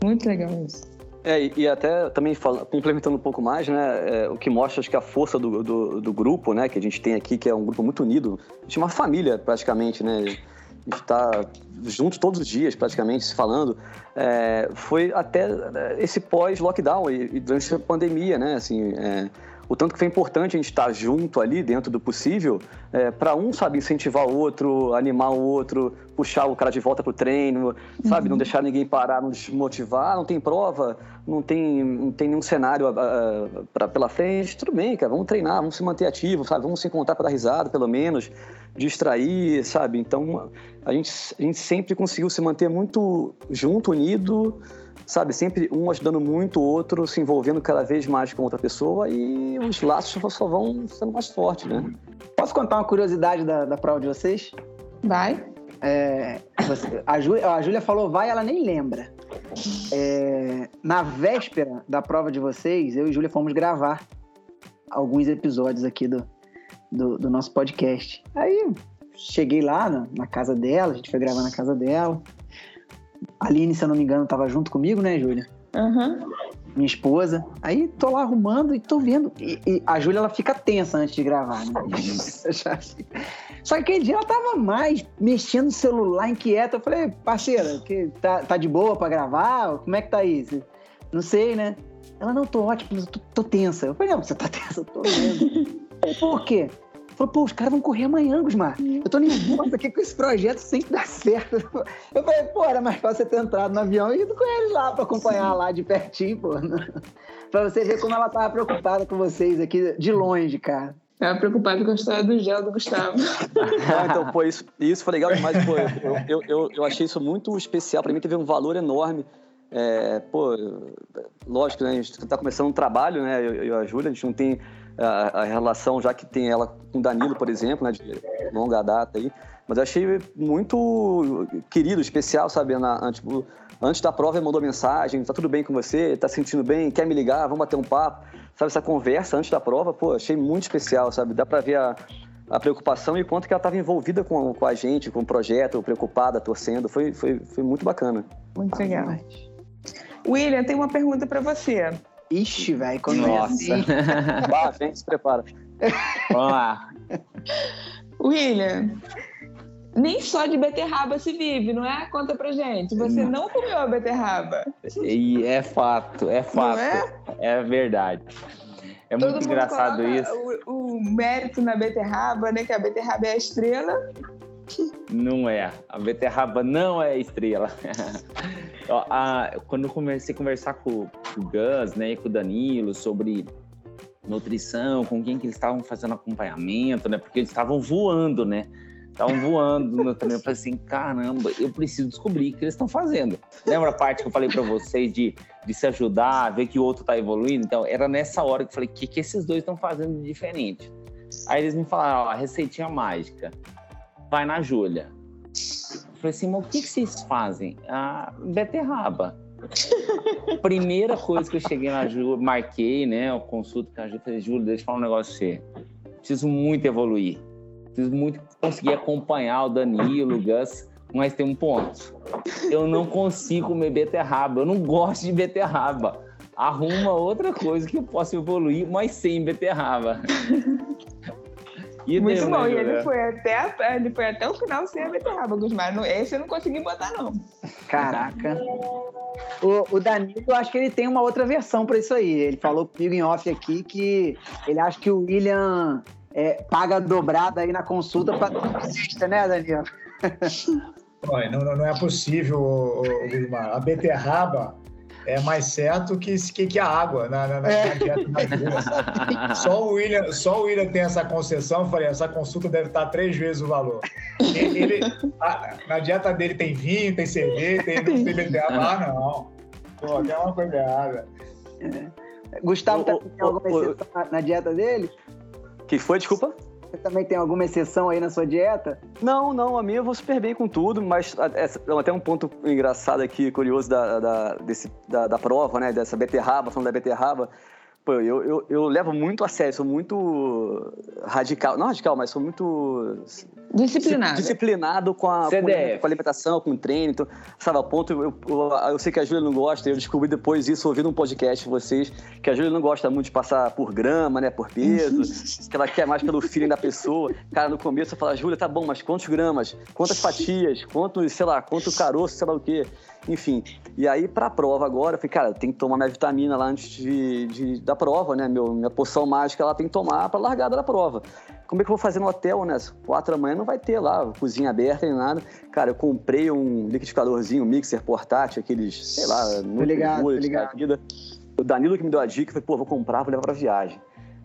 [0.03, 0.91] Muito legal isso.
[1.25, 4.91] É, e, até também fala, complementando um pouco mais, né, é, o que mostra acho
[4.91, 7.55] que a força do, do, do, grupo, né, que a gente tem aqui, que é
[7.55, 10.43] um grupo muito unido, a gente é uma família praticamente, né, a gente
[10.89, 11.45] está
[11.85, 13.77] junto todos os dias, praticamente, se falando,
[14.17, 18.55] é, foi até é, esse pós-lockdown e, e, durante a pandemia, né?
[18.55, 19.31] Assim, é,
[19.69, 22.61] o tanto que foi importante a gente estar junto ali, dentro do possível,
[22.93, 27.03] é, para um, sabe, incentivar o outro, animar o outro, puxar o cara de volta
[27.03, 27.75] pro treino,
[28.05, 28.31] sabe, uhum.
[28.31, 32.91] não deixar ninguém parar, não desmotivar, não tem prova, não tem, não tem nenhum cenário
[32.91, 36.81] uh, pra, pela frente, tudo bem, cara, vamos treinar, vamos se manter ativo, sabe, vamos
[36.81, 38.31] se encontrar para dar risada, pelo menos,
[38.77, 40.51] distrair, sabe, então
[40.85, 44.61] a gente, a gente sempre conseguiu se manter muito junto, unido,
[45.13, 49.09] sabe, sempre um ajudando muito o outro, se envolvendo cada vez mais com outra pessoa
[49.09, 51.93] e os laços só vão sendo mais fortes, né?
[52.37, 54.51] Posso contar uma curiosidade da, da prova de vocês?
[55.05, 55.45] Vai.
[55.83, 59.13] É, você, a, Júlia, a Júlia falou vai, ela nem lembra.
[59.93, 64.07] É, na véspera da prova de vocês, eu e Júlia fomos gravar
[64.91, 66.27] alguns episódios aqui do,
[66.91, 68.25] do, do nosso podcast.
[68.35, 68.73] Aí
[69.15, 72.23] cheguei lá na, na, casa dela, a gente foi gravar na casa dela.
[73.41, 75.49] A Aline, se eu não me engano, estava junto comigo, né, Júlia?
[75.75, 76.31] Uhum.
[76.75, 77.45] Minha esposa.
[77.61, 79.33] Aí tô lá arrumando e tô vendo.
[79.39, 81.73] E, e a Júlia, ela fica tensa antes de gravar, né?
[83.63, 86.77] Só que aquele dia ela tava mais mexendo no celular, inquieta.
[86.77, 89.79] Eu falei, parceira, que tá, tá de boa pra gravar?
[89.79, 90.63] Como é que tá isso?
[91.13, 91.77] Não sei, né?
[92.19, 93.87] Ela, não, tô ótimo, tô, tô tensa.
[93.87, 95.83] Eu falei, não, você tá tensa, eu tô vendo.
[96.19, 96.69] Por quê?
[97.23, 98.77] Falou, pô, os caras vão correr amanhã, Gusmar.
[98.81, 101.55] Eu tô nervoso aqui com esse projeto sem dar certo.
[102.13, 104.73] Eu falei, pô, era mais fácil você ter entrado no avião e ido com eles
[104.73, 105.59] lá pra acompanhar Sim.
[105.59, 106.51] lá de pertinho, pô.
[107.53, 110.97] pra você ver como ela tava preocupada com vocês aqui de longe, cara.
[111.17, 113.13] Tava preocupado com a história do gel do Gustavo.
[113.17, 115.65] ah, então, pô, isso, isso foi legal demais.
[115.65, 118.03] Pô, eu, eu, eu, eu achei isso muito especial.
[118.03, 119.25] Pra mim teve um valor enorme.
[119.71, 120.57] É, pô,
[121.47, 124.27] lógico, né, a gente tá começando um trabalho, né, eu, e a Júlia, a gente
[124.27, 124.61] não tem
[124.99, 128.03] a, a, relação, já que tem ela com Danilo, por exemplo, né, de
[128.53, 129.33] longa data aí.
[129.67, 132.77] Mas eu achei muito querido, especial, sabe?
[132.77, 133.45] Na, tipo,
[133.81, 136.91] antes da prova ele mandou mensagem, tá tudo bem com você, tá se sentindo bem,
[136.91, 138.27] quer me ligar, vamos bater um papo.
[138.57, 141.33] Sabe, essa conversa antes da prova, pô, achei muito especial, sabe?
[141.33, 141.97] Dá pra ver a,
[142.51, 145.83] a preocupação e quanto que ela estava envolvida com, com a gente, com o projeto,
[145.83, 146.89] preocupada, torcendo.
[146.89, 148.25] Foi, foi, foi muito bacana.
[148.55, 149.17] Muito legal.
[150.29, 151.93] William, tem uma pergunta para você.
[152.33, 153.53] Ixi, velho, quando Nossa.
[153.53, 153.85] assim.
[154.51, 155.45] Bah, gente, se prepara.
[156.31, 156.89] Vamos lá.
[158.21, 158.91] William,
[159.95, 162.07] nem só de beterraba se vive, não é?
[162.07, 162.97] Conta pra gente.
[162.97, 164.65] Você não comeu a beterraba.
[165.03, 166.79] E é fato, é fato.
[166.79, 167.15] É?
[167.41, 167.63] é?
[167.63, 168.23] verdade.
[169.11, 170.33] É Todo muito engraçado isso.
[170.67, 172.65] O, o, mérito na beterraba, né?
[172.65, 174.11] Que a beterraba é a estrela.
[175.11, 175.73] Não é.
[175.89, 177.71] A beterraba não é a estrela.
[179.09, 182.93] A, quando eu comecei a conversar com, com, o Gus, né, e com o Danilo
[182.93, 183.47] sobre
[184.27, 188.67] nutrição, com quem que eles estavam fazendo acompanhamento, né, porque eles estavam voando, né,
[189.09, 190.37] estavam voando no treino.
[190.37, 193.39] Eu falei assim, caramba, eu preciso descobrir o que eles estão fazendo.
[193.65, 195.35] Lembra a parte que eu falei para vocês de,
[195.65, 197.65] de se ajudar, ver que o outro está evoluindo?
[197.65, 200.27] Então, era nessa hora que eu falei, o que, que esses dois estão fazendo de
[200.27, 200.93] diferente?
[201.49, 203.51] Aí eles me falaram, ó, a receitinha mágica,
[204.33, 205.11] vai na Júlia.
[206.15, 207.77] Falei assim, mas o que, que vocês fazem?
[207.87, 209.37] Ah, beterraba.
[210.63, 213.31] Primeira coisa que eu cheguei na Ju, marquei, né?
[213.35, 215.63] O consulto com a Ju, falei, Júlio, deixa eu falar um negócio pra você.
[216.17, 217.39] Preciso muito evoluir.
[217.85, 222.17] Preciso muito conseguir acompanhar o Danilo, o Gus, mas tem um ponto.
[222.71, 224.63] Eu não consigo comer beterraba.
[224.63, 226.19] Eu não gosto de beterraba.
[226.57, 230.23] Arruma outra coisa que eu possa evoluir, mas sem beterraba.
[232.07, 235.03] E Muito deu, bom, né, e ele foi, até, ele foi até o final sem
[235.03, 235.97] a beterraba, Gusmar.
[236.05, 237.33] Esse eu não consegui botar, não.
[237.89, 238.61] Caraca.
[239.63, 242.31] O, o Danilo, eu acho que ele tem uma outra versão para isso aí.
[242.31, 246.03] Ele falou comigo em off aqui que ele acha que o William
[246.35, 248.51] é, paga dobrada aí na consulta para
[249.29, 249.85] né, Daniel?
[251.53, 253.01] Não, não, é possível,
[253.31, 253.77] Gilmar.
[253.77, 254.75] A beterraba
[255.27, 257.95] é mais certo que, que, que a água na, na, na é.
[257.95, 261.83] dieta só o William Só o William tem essa concessão.
[261.83, 264.01] Eu falei, essa consulta deve estar três vezes o valor.
[264.41, 265.01] Ele,
[265.41, 268.77] a, na dieta dele tem vinho, tem cerveja, tem, tem beterraba.
[268.77, 269.53] Ah, não.
[270.01, 271.29] Pô, tem uma coisa errada.
[271.81, 272.61] É.
[272.63, 275.11] Gustavo, tá, tem alguma exceção na, na dieta dele?
[275.87, 276.55] Que foi, desculpa?
[276.93, 278.99] Você também tem alguma exceção aí na sua dieta?
[279.23, 281.65] Não, não, a minha eu vou super bem com tudo, mas é,
[281.99, 286.71] até um ponto engraçado aqui, curioso da, da, desse, da, da prova, né, dessa beterraba,
[286.71, 287.49] falando da beterraba,
[288.05, 290.93] Pô, eu, eu, eu, levo muito a sério, sou muito
[291.23, 293.23] radical, não radical, mas sou muito
[293.75, 297.13] disciplinado, disciplinado com a, com, com a alimentação, com o treino.
[297.13, 297.27] Então,
[297.59, 300.69] sabe, a ponto, eu, eu, eu, sei que a Júlia não gosta, eu descobri depois
[300.69, 302.13] isso ouvindo um podcast de vocês,
[302.43, 305.23] que a Júlia não gosta muito de passar por grama, né, por peso,
[305.69, 307.35] que ela quer mais pelo feeling da pessoa.
[307.53, 309.77] Cara, no começo eu falo, Júlia, tá bom, mas quantos gramas?
[309.95, 310.85] Quantas fatias?
[310.85, 312.87] Quanto, sei lá, quanto caroço, sei lá o quê?
[313.29, 313.63] Enfim,
[313.97, 316.89] e aí pra prova agora, eu falei, cara, tem que tomar minha vitamina lá antes
[316.91, 318.49] de, de da prova, né?
[318.49, 321.23] Meu, minha poção mágica ela tem que tomar pra largada da prova.
[321.73, 322.77] Como é que eu vou fazer no hotel, né?
[323.07, 325.41] Quatro da manhã não vai ter lá cozinha aberta nem nada.
[325.73, 330.77] Cara, eu comprei um liquidificadorzinho, um mixer portátil, aqueles, sei lá, no ligado.
[330.77, 331.01] Vida.
[331.59, 333.99] O Danilo que me deu a dica, falei, pô, vou comprar, vou levar pra viagem.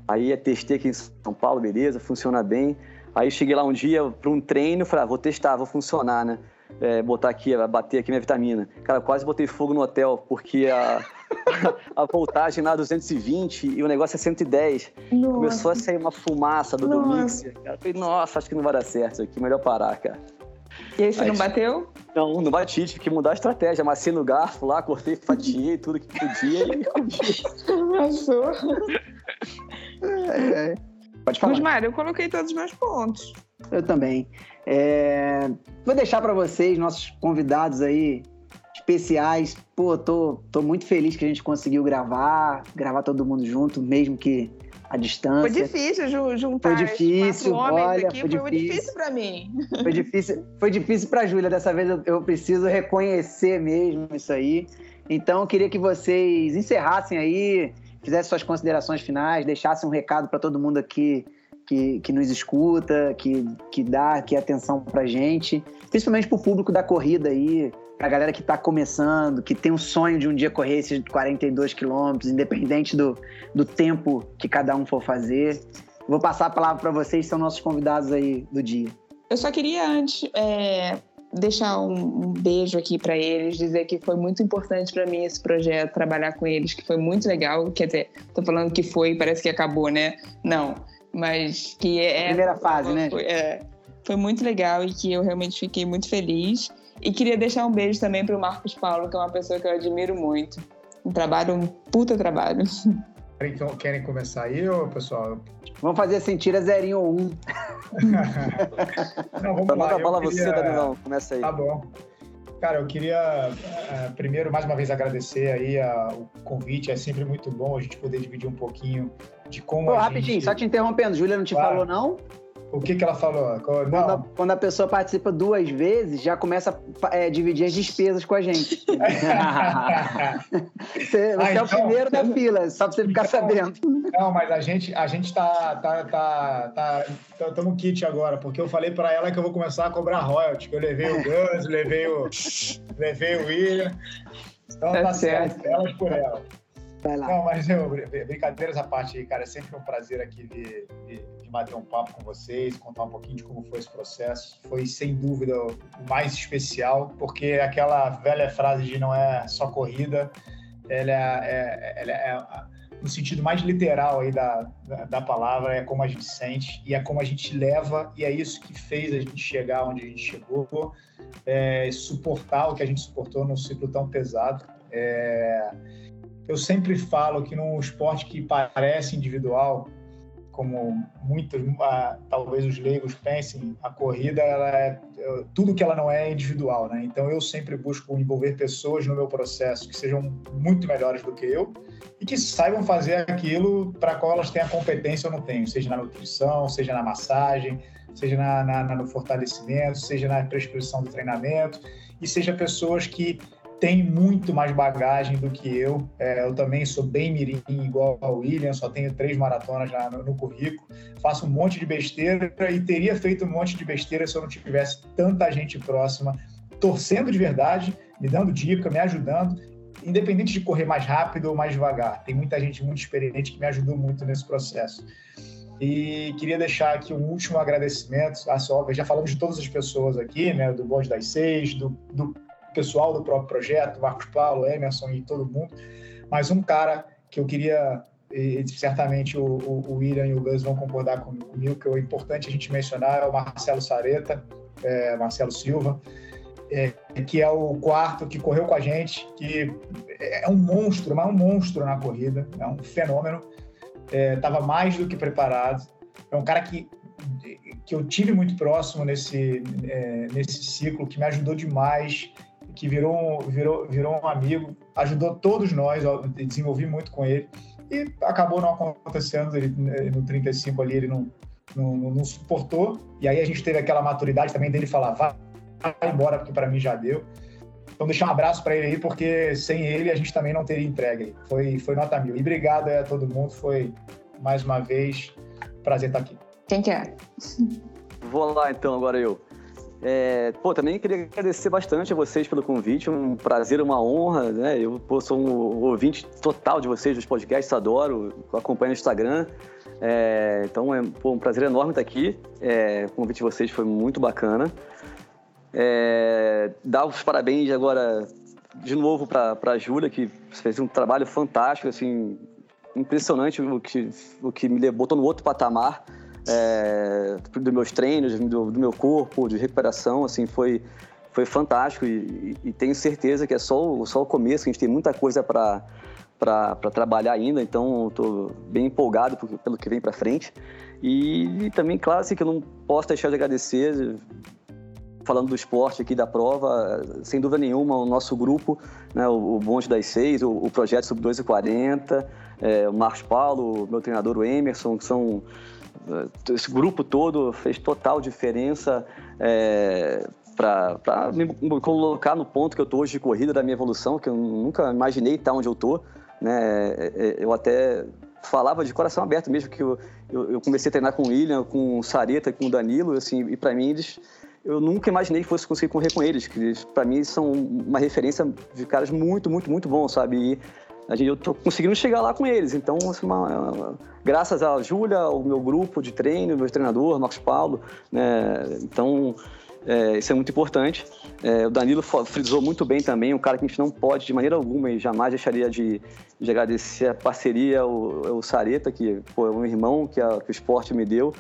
[0.08, 2.78] Aí testei aqui em São Paulo, beleza, funciona bem.
[3.14, 6.40] Aí cheguei lá um dia para um treino, falei, ah, vou testar, vou funcionar, né?
[6.82, 8.68] é, botar aqui, bater aqui minha vitamina.
[8.84, 11.04] Cara, quase botei fogo no hotel, porque a,
[11.96, 14.92] a voltagem lá 220 e o negócio é 110.
[15.12, 15.34] Nossa.
[15.34, 17.54] Começou a sair uma fumaça do, do mixer.
[17.64, 17.78] Cara.
[17.78, 20.20] Falei, nossa, acho que não vai dar certo isso aqui, melhor parar, cara.
[20.98, 21.88] E aí você aí, não bateu?
[22.16, 23.82] Não, não bati, tive que mudar a estratégia.
[23.82, 27.14] Amassei no garfo lá, cortei, fatiei tudo que podia e comi.
[30.02, 30.76] É, é.
[31.26, 31.60] Pode falar.
[31.60, 33.34] Mário, eu coloquei todos os meus pontos.
[33.72, 34.28] Eu também.
[34.66, 35.50] É...
[35.86, 38.24] Vou deixar para vocês, nossos convidados aí
[38.78, 39.58] especiais.
[39.76, 44.18] Pô, tô, tô muito feliz que a gente conseguiu gravar, gravar todo mundo junto, mesmo
[44.18, 44.50] que
[44.90, 45.42] a distância.
[45.42, 48.70] Foi difícil juntar foi difícil, olha, aqui, foi, foi difícil.
[48.70, 49.52] difícil para mim.
[49.84, 51.50] Foi difícil, foi difícil para Júlia.
[51.50, 54.68] Dessa vez eu, eu, preciso reconhecer mesmo isso aí.
[55.10, 60.40] Então eu queria que vocês encerrassem aí, fizessem suas considerações finais, deixassem um recado para
[60.40, 61.26] todo mundo aqui
[61.66, 66.82] que, que nos escuta, que, que dá aqui atenção pra gente, principalmente pro público da
[66.82, 70.78] corrida aí, pra galera que tá começando, que tem um sonho de um dia correr
[70.78, 73.18] esses 42 quilômetros, independente do,
[73.54, 75.60] do tempo que cada um for fazer.
[76.08, 78.90] Vou passar a palavra para vocês, são nossos convidados aí do dia.
[79.30, 80.98] Eu só queria antes é,
[81.34, 85.42] deixar um, um, beijo aqui para eles, dizer que foi muito importante para mim esse
[85.42, 87.70] projeto, trabalhar com eles, que foi muito legal.
[87.72, 90.16] Quer dizer, tô falando que foi, parece que acabou, né?
[90.44, 90.76] Não
[91.18, 93.10] mas que é primeira fase, né?
[93.10, 93.62] Foi, é,
[94.04, 96.70] foi muito legal e que eu realmente fiquei muito feliz.
[97.02, 99.68] E queria deixar um beijo também para o Marcos Paulo, que é uma pessoa que
[99.68, 100.62] eu admiro muito.
[101.06, 102.64] Um trabalho, um puta trabalho.
[103.40, 105.38] Então, querem começar aí, ou, pessoal?
[105.80, 107.30] Vamos fazer assim, tira zerinho ou um.
[109.44, 109.96] Não, vamos lá.
[109.96, 110.44] a bola queria...
[110.44, 110.98] você, Danilão.
[111.04, 111.42] Começa aí.
[111.42, 111.84] Tá bom.
[112.60, 116.92] Cara, eu queria uh, primeiro mais uma vez agradecer aí a, o convite.
[116.92, 119.12] É sempre muito bom a gente poder dividir um pouquinho
[119.48, 119.92] de como.
[119.92, 120.46] Pô, rapidinho, gente...
[120.46, 121.70] só te interrompendo, Júlia não te claro.
[121.70, 122.18] falou, não?
[122.72, 123.60] O que, que ela falou?
[123.62, 128.26] Quando a, quando, a, pessoa participa duas vezes, já começa a é, dividir as despesas
[128.26, 128.84] com a gente.
[130.94, 133.74] você, ah, é o então- primeiro da fila, só pra você ficar então, sabendo.
[134.12, 137.06] Não, mas a gente, a gente tá, tá, tá, tá,
[137.40, 139.90] tá, tá no kit agora, porque eu falei pra ela que eu vou começar a
[139.90, 142.30] cobrar royalties, eu levei o Gus, levei o,
[143.00, 143.98] levei o William.
[144.70, 146.42] Então tá, tá certo, elas por elas.
[147.02, 147.28] Vai lá.
[147.28, 151.22] Não, mas eu, brincadeiras à parte aí, cara, é sempre um prazer aqui de, de,
[151.42, 154.60] de bater um papo com vocês, contar um pouquinho de como foi esse processo.
[154.68, 155.78] Foi, sem dúvida, o
[156.10, 160.32] mais especial, porque aquela velha frase de não é só corrida,
[160.90, 165.84] ela é, é, ela é no sentido mais literal aí da, da, da, palavra, é
[165.84, 169.14] como a gente sente e é como a gente leva, e é isso que fez
[169.14, 170.94] a gente chegar onde a gente chegou,
[171.46, 174.66] é, suportar o que a gente suportou num ciclo tão pesado.
[174.92, 175.72] É,
[176.48, 179.88] eu sempre falo que num esporte que parece individual,
[180.52, 185.00] como muitos, ah, talvez os leigos pensem, a corrida ela é
[185.54, 187.04] tudo que ela não é individual, né?
[187.04, 191.46] Então eu sempre busco envolver pessoas no meu processo que sejam muito melhores do que
[191.46, 191.74] eu
[192.20, 195.90] e que saibam fazer aquilo para qual elas têm a competência ou não têm, seja
[195.90, 197.80] na nutrição, seja na massagem,
[198.16, 201.80] seja na, na, no fortalecimento, seja na prescrição do treinamento
[202.20, 203.40] e seja pessoas que
[203.80, 206.10] tem muito mais bagagem do que eu.
[206.18, 210.24] É, eu também sou bem mirim, igual ao William, só tenho três maratonas já no,
[210.24, 210.88] no, currículo.
[211.22, 214.50] Faço um monte de besteira e teria feito um monte de besteira se eu não
[214.50, 216.36] tivesse tanta gente próxima,
[216.80, 219.62] torcendo de verdade, me dando dica, me ajudando,
[220.04, 222.24] independente de correr mais rápido ou mais devagar.
[222.24, 225.06] Tem muita gente muito experiente que me ajudou muito nesse processo.
[225.80, 228.40] E queria deixar aqui um último agradecimento.
[228.50, 230.74] Ah, só, já falamos de todas as pessoas aqui, né?
[230.74, 232.34] Do Bonde das Seis, do, do
[232.78, 235.74] pessoal do próprio projeto, Marcos Paulo, Emerson e todo mundo.
[236.30, 240.62] Mas um cara que eu queria, e certamente o, o, o William e o Gus
[240.62, 244.44] vão concordar comigo, que é importante a gente mencionar, é o Marcelo Sareta,
[244.84, 246.00] é, Marcelo Silva,
[246.70, 246.90] é,
[247.26, 249.74] que é o quarto que correu com a gente, que
[250.20, 253.42] é um monstro, mas um monstro na corrida, é um fenômeno
[254.36, 255.88] estava é, mais do que preparado.
[256.32, 256.88] É um cara que,
[257.86, 262.32] que eu tive muito próximo nesse, é, nesse ciclo, que me ajudou demais,
[262.78, 267.50] que virou, virou, virou um amigo, ajudou todos nós, eu desenvolvi muito com ele.
[267.90, 269.70] E acabou não acontecendo, ele,
[270.12, 271.28] no 35 ali ele não,
[271.76, 273.00] não, não, suportou.
[273.20, 275.34] E aí a gente teve aquela maturidade também dele falar, vai,
[275.80, 277.24] vai embora, porque para mim já deu.
[277.96, 280.86] Então, deixar um abraço para ele aí, porque sem ele a gente também não teria
[280.86, 281.34] entregue.
[281.50, 282.38] Foi, foi nota mil.
[282.38, 283.52] E obrigado a todo mundo.
[283.52, 283.92] Foi,
[284.40, 285.34] mais uma vez,
[285.84, 286.38] prazer estar aqui.
[286.68, 287.16] Quem quer?
[288.30, 289.42] Vou lá, então, agora eu.
[290.02, 294.78] É, pô, também queria agradecer bastante a vocês pelo convite, um prazer, uma honra, né?
[294.78, 299.48] Eu pô, sou um ouvinte total de vocês, dos podcasts, adoro, acompanho no Instagram.
[300.00, 302.38] É, então é pô, um prazer enorme estar aqui.
[302.62, 304.72] É, o convite de vocês foi muito bacana.
[305.74, 308.28] É, dar os parabéns agora
[308.76, 312.38] de novo para a Júlia, que fez um trabalho fantástico, assim,
[312.96, 314.10] impressionante o que,
[314.44, 316.06] o que me botou no outro patamar
[316.48, 320.82] é, dos meus treinos, do, do, meu corpo, de recuperação, assim, foi,
[321.32, 324.74] foi fantástico e, e, tenho certeza que é só o, só o começo, que a
[324.74, 325.84] gente tem muita coisa para
[326.40, 330.54] para trabalhar ainda, então estou bem empolgado pelo que vem para frente.
[331.02, 334.16] E, e, também, claro, assim, que eu não posso deixar de agradecer
[335.28, 338.80] falando do esporte aqui da prova, sem dúvida nenhuma, o nosso grupo,
[339.14, 342.28] né, o, Bonde das Seis, o, o Projeto Sub 2 e 40,
[342.62, 345.44] é, o Marcos Paulo, o meu treinador, o Emerson, que são.
[346.54, 349.06] Esse grupo todo fez total diferença
[349.40, 351.48] é, para me
[351.82, 354.92] colocar no ponto que eu estou hoje de corrida da minha evolução, que eu nunca
[354.92, 356.04] imaginei estar onde eu estou.
[356.42, 356.90] Né?
[356.98, 358.06] É, é, eu até
[358.44, 359.98] falava de coração aberto mesmo que eu,
[360.30, 363.58] eu, comecei a treinar com o William, com o Sareta, com o Danilo, assim, e
[363.58, 364.20] para mim eles
[364.68, 368.46] eu nunca imaginei que fosse conseguir correr com eles, que para mim são uma referência
[368.74, 370.38] de caras muito, muito, muito bons, sabe?
[370.38, 370.60] E
[371.10, 372.74] eu tô conseguindo chegar lá com eles.
[372.74, 377.38] Então, assim, uma, uma, graças a Júlia, ao meu grupo de treino, meu treinador, Marcos
[377.38, 377.82] Paulo,
[378.12, 378.78] né?
[378.82, 379.36] Então,
[379.86, 381.06] é, isso é muito importante.
[381.42, 384.34] É, o Danilo frisou muito bem também, um cara que a gente não pode, de
[384.34, 386.02] maneira alguma, e jamais deixaria de,
[386.40, 390.50] de agradecer a parceria, o, o Sareta, que pô, é um irmão que, a, que
[390.50, 391.34] o esporte me deu.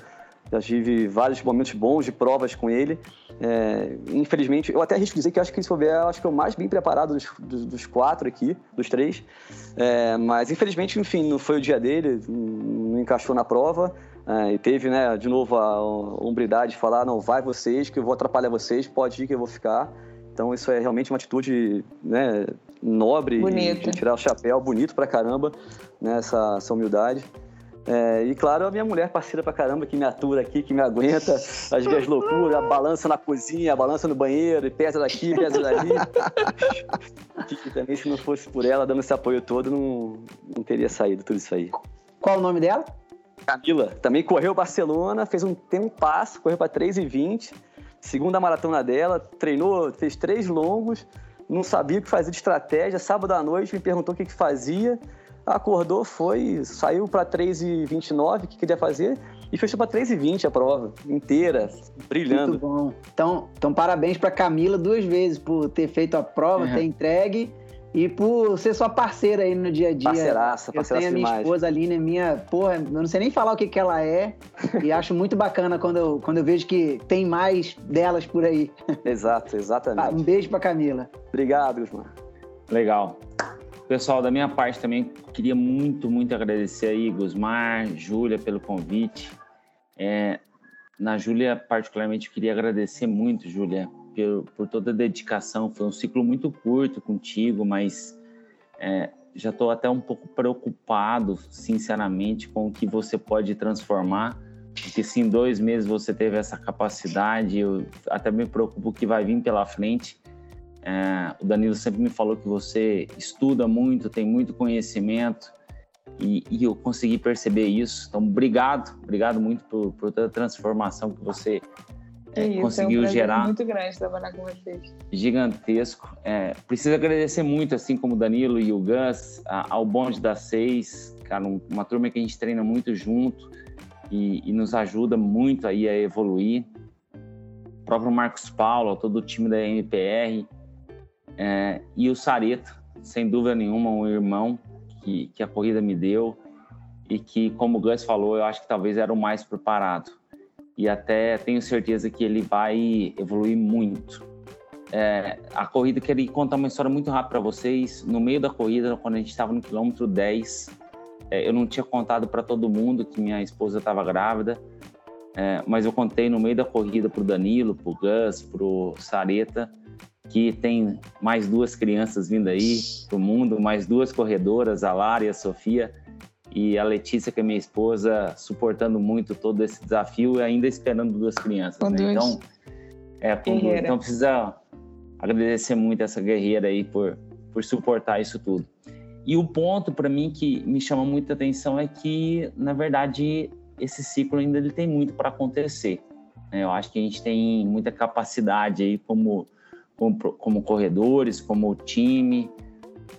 [0.51, 2.99] Já tive vários momentos bons de provas com ele.
[3.39, 6.29] É, infelizmente, eu até arrisco dizer que acho que se for ver, acho que é
[6.29, 9.23] o mais bem preparado dos, dos, dos quatro aqui, dos três.
[9.75, 13.93] É, mas infelizmente, enfim, não foi o dia dele, não encaixou na prova.
[14.25, 18.03] É, e teve, né, de novo, a hombridade de falar: não, vai vocês, que eu
[18.03, 19.91] vou atrapalhar vocês, pode ir que eu vou ficar.
[20.33, 22.45] Então, isso é realmente uma atitude né,
[22.81, 23.41] nobre,
[23.73, 25.51] de tirar o chapéu, bonito pra caramba,
[25.99, 27.23] né, essa, essa humildade.
[27.87, 30.81] É, e claro, a minha mulher parceira pra caramba, que me atura aqui, que me
[30.81, 35.33] aguenta as minhas loucuras, a balança na cozinha, a balança no banheiro, e pesa daqui,
[35.33, 35.91] pesa dali.
[37.47, 40.17] que também, se não fosse por ela dando esse apoio todo, não,
[40.53, 41.71] não teria saído tudo isso aí.
[42.19, 42.83] Qual o nome dela?
[43.45, 43.93] Camila.
[44.01, 47.53] Também correu Barcelona, fez um, tem um passo, correu para 3,20.
[48.01, 51.07] Segunda maratona dela, treinou, fez três longos,
[51.49, 52.99] não sabia o que fazer de estratégia.
[52.99, 54.99] Sábado à noite me perguntou o que, que fazia
[55.47, 59.17] acordou, foi, saiu para 3,29, o que queria fazer,
[59.51, 61.69] e fechou para 3,20 a prova inteira,
[62.07, 62.49] brilhando.
[62.49, 62.93] Muito bom.
[63.13, 66.73] Então, então parabéns para Camila duas vezes por ter feito a prova, uhum.
[66.73, 67.53] ter entregue
[67.93, 70.03] e por ser sua parceira aí no dia a dia.
[70.03, 71.41] Parceiraça, parceiraça Eu tenho a minha demais.
[71.41, 71.97] esposa ali, né?
[71.97, 74.35] Minha, porra, eu não sei nem falar o que, que ela é
[74.83, 78.71] e acho muito bacana quando eu, quando eu vejo que tem mais delas por aí.
[79.05, 80.13] Exato, exatamente.
[80.13, 81.09] um beijo para Camila.
[81.29, 82.13] Obrigado, Gusmar.
[82.69, 83.17] Legal.
[83.87, 89.31] Pessoal, da minha parte também queria muito, muito agradecer aí, Gusmar, Júlia, pelo convite.
[89.97, 90.41] É,
[90.99, 95.73] na Júlia, particularmente, queria agradecer muito, Júlia, por, por, toda a dedicação.
[95.73, 98.19] Foi um ciclo muito curto contigo, mas
[98.77, 104.37] é, já estou até um pouco preocupado, sinceramente, com o que você pode transformar.
[104.73, 109.05] Porque se em dois meses você teve essa capacidade, eu até me preocupo o que
[109.05, 110.19] vai vir pela frente.
[110.83, 115.51] É, o Danilo sempre me falou que você estuda muito, tem muito conhecimento
[116.19, 118.07] e, e eu consegui perceber isso.
[118.09, 121.61] Então, obrigado, obrigado muito por, por toda a transformação que você
[122.35, 123.45] é, isso, conseguiu é um gerar.
[123.45, 124.95] muito grande trabalhar com vocês.
[125.11, 126.15] Gigantesco.
[126.23, 131.15] É, preciso agradecer muito, assim como o Danilo e o Gus, ao Bonde das Seis,
[131.23, 133.49] cara, uma turma que a gente treina muito junto
[134.11, 136.63] e, e nos ajuda muito aí a evoluir.
[137.13, 140.45] O próprio Marcos Paulo, todo o time da MPR
[141.37, 144.57] é, e o Sareta, sem dúvida nenhuma, um irmão
[145.03, 146.37] que, que a corrida me deu
[147.09, 150.11] e que, como o Gus falou, eu acho que talvez era o mais preparado.
[150.77, 154.25] E até tenho certeza que ele vai evoluir muito.
[154.91, 158.03] É, a corrida, queria contar uma história muito rápida para vocês.
[158.03, 160.69] No meio da corrida, quando a gente estava no quilômetro 10,
[161.31, 164.59] é, eu não tinha contado para todo mundo que minha esposa estava grávida,
[165.35, 168.63] é, mas eu contei no meio da corrida para o Danilo, para o Gus, para
[168.63, 169.71] o Sareta,
[170.29, 175.29] que tem mais duas crianças vindo aí pro mundo, mais duas corredoras, a Lara e
[175.29, 175.93] a Sofia,
[176.53, 181.17] e a Letícia, que é minha esposa, suportando muito todo esse desafio e ainda esperando
[181.17, 181.79] duas crianças.
[181.91, 182.11] Né?
[182.11, 182.39] Então,
[183.19, 184.55] é, com, então precisa
[185.19, 187.17] agradecer muito essa guerreira aí por,
[187.51, 188.65] por suportar isso tudo.
[189.25, 193.49] E o ponto para mim que me chama muita atenção é que, na verdade,
[193.79, 196.01] esse ciclo ainda ele tem muito para acontecer.
[196.51, 196.63] Né?
[196.63, 199.47] Eu acho que a gente tem muita capacidade aí como,
[199.97, 202.49] como, como corredores, como time,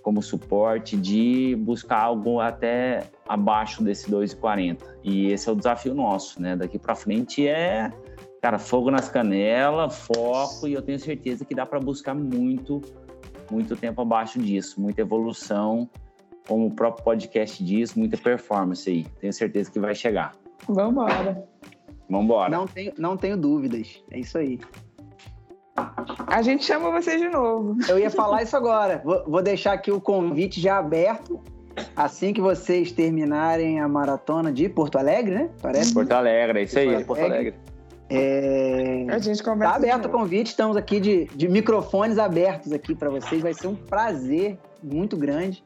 [0.02, 4.82] como suporte, de buscar algo até abaixo desse 2,40.
[5.02, 6.56] E esse é o desafio nosso, né?
[6.56, 7.92] Daqui para frente é,
[8.40, 12.80] cara, fogo nas canelas, foco, e eu tenho certeza que dá para buscar muito
[13.50, 15.88] muito tempo abaixo disso, muita evolução,
[16.46, 19.06] como o próprio podcast diz, muita performance aí.
[19.20, 20.34] Tenho certeza que vai chegar.
[20.66, 21.48] Vamos embora.
[22.08, 22.50] Vamos embora.
[22.50, 24.02] Não tenho, não tenho dúvidas.
[24.10, 24.58] É isso aí.
[26.26, 27.76] A gente chama você de novo.
[27.88, 29.02] Eu ia falar isso agora.
[29.04, 31.40] Vou, deixar aqui o convite já aberto.
[31.94, 35.50] Assim que vocês terminarem a maratona de Porto Alegre, né?
[35.62, 35.94] Parece.
[35.94, 37.04] Porto Alegre, é isso aí.
[37.04, 37.54] Porto Alegre.
[38.10, 39.06] É...
[39.08, 39.74] A gente conversa.
[39.74, 43.42] Tá aberto o convite, estamos aqui de, de microfones abertos aqui para vocês.
[43.42, 45.62] Vai ser um prazer muito grande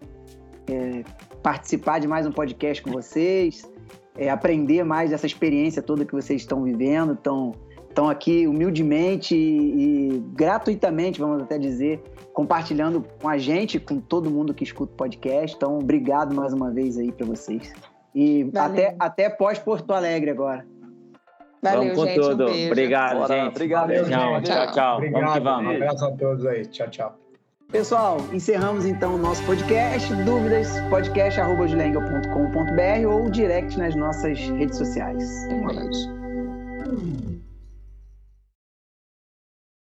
[0.68, 1.04] é,
[1.42, 3.70] participar de mais um podcast com vocês,
[4.16, 7.54] é, aprender mais dessa experiência toda que vocês estão vivendo, estão,
[7.92, 12.02] estão aqui humildemente e, e gratuitamente, vamos até dizer,
[12.32, 15.56] compartilhando com a gente, com todo mundo que escuta o podcast.
[15.56, 17.72] Então, obrigado mais uma vez aí para vocês.
[18.14, 20.66] E até, até pós Porto Alegre agora.
[21.62, 22.48] Valeu, vamos com gente, tudo.
[22.48, 23.50] Um obrigado, Bora, gente.
[23.50, 24.96] Obrigado, Tchau, tchau, tchau.
[24.96, 25.72] Obrigado, vamos que vamos.
[25.72, 26.66] Um abraço a todos aí.
[26.66, 27.18] Tchau, tchau.
[27.70, 30.12] Pessoal, encerramos então o nosso podcast.
[30.24, 35.24] Dúvidas, podcast.com.br ou direct nas nossas redes sociais.
[35.50, 37.31] Um beijo.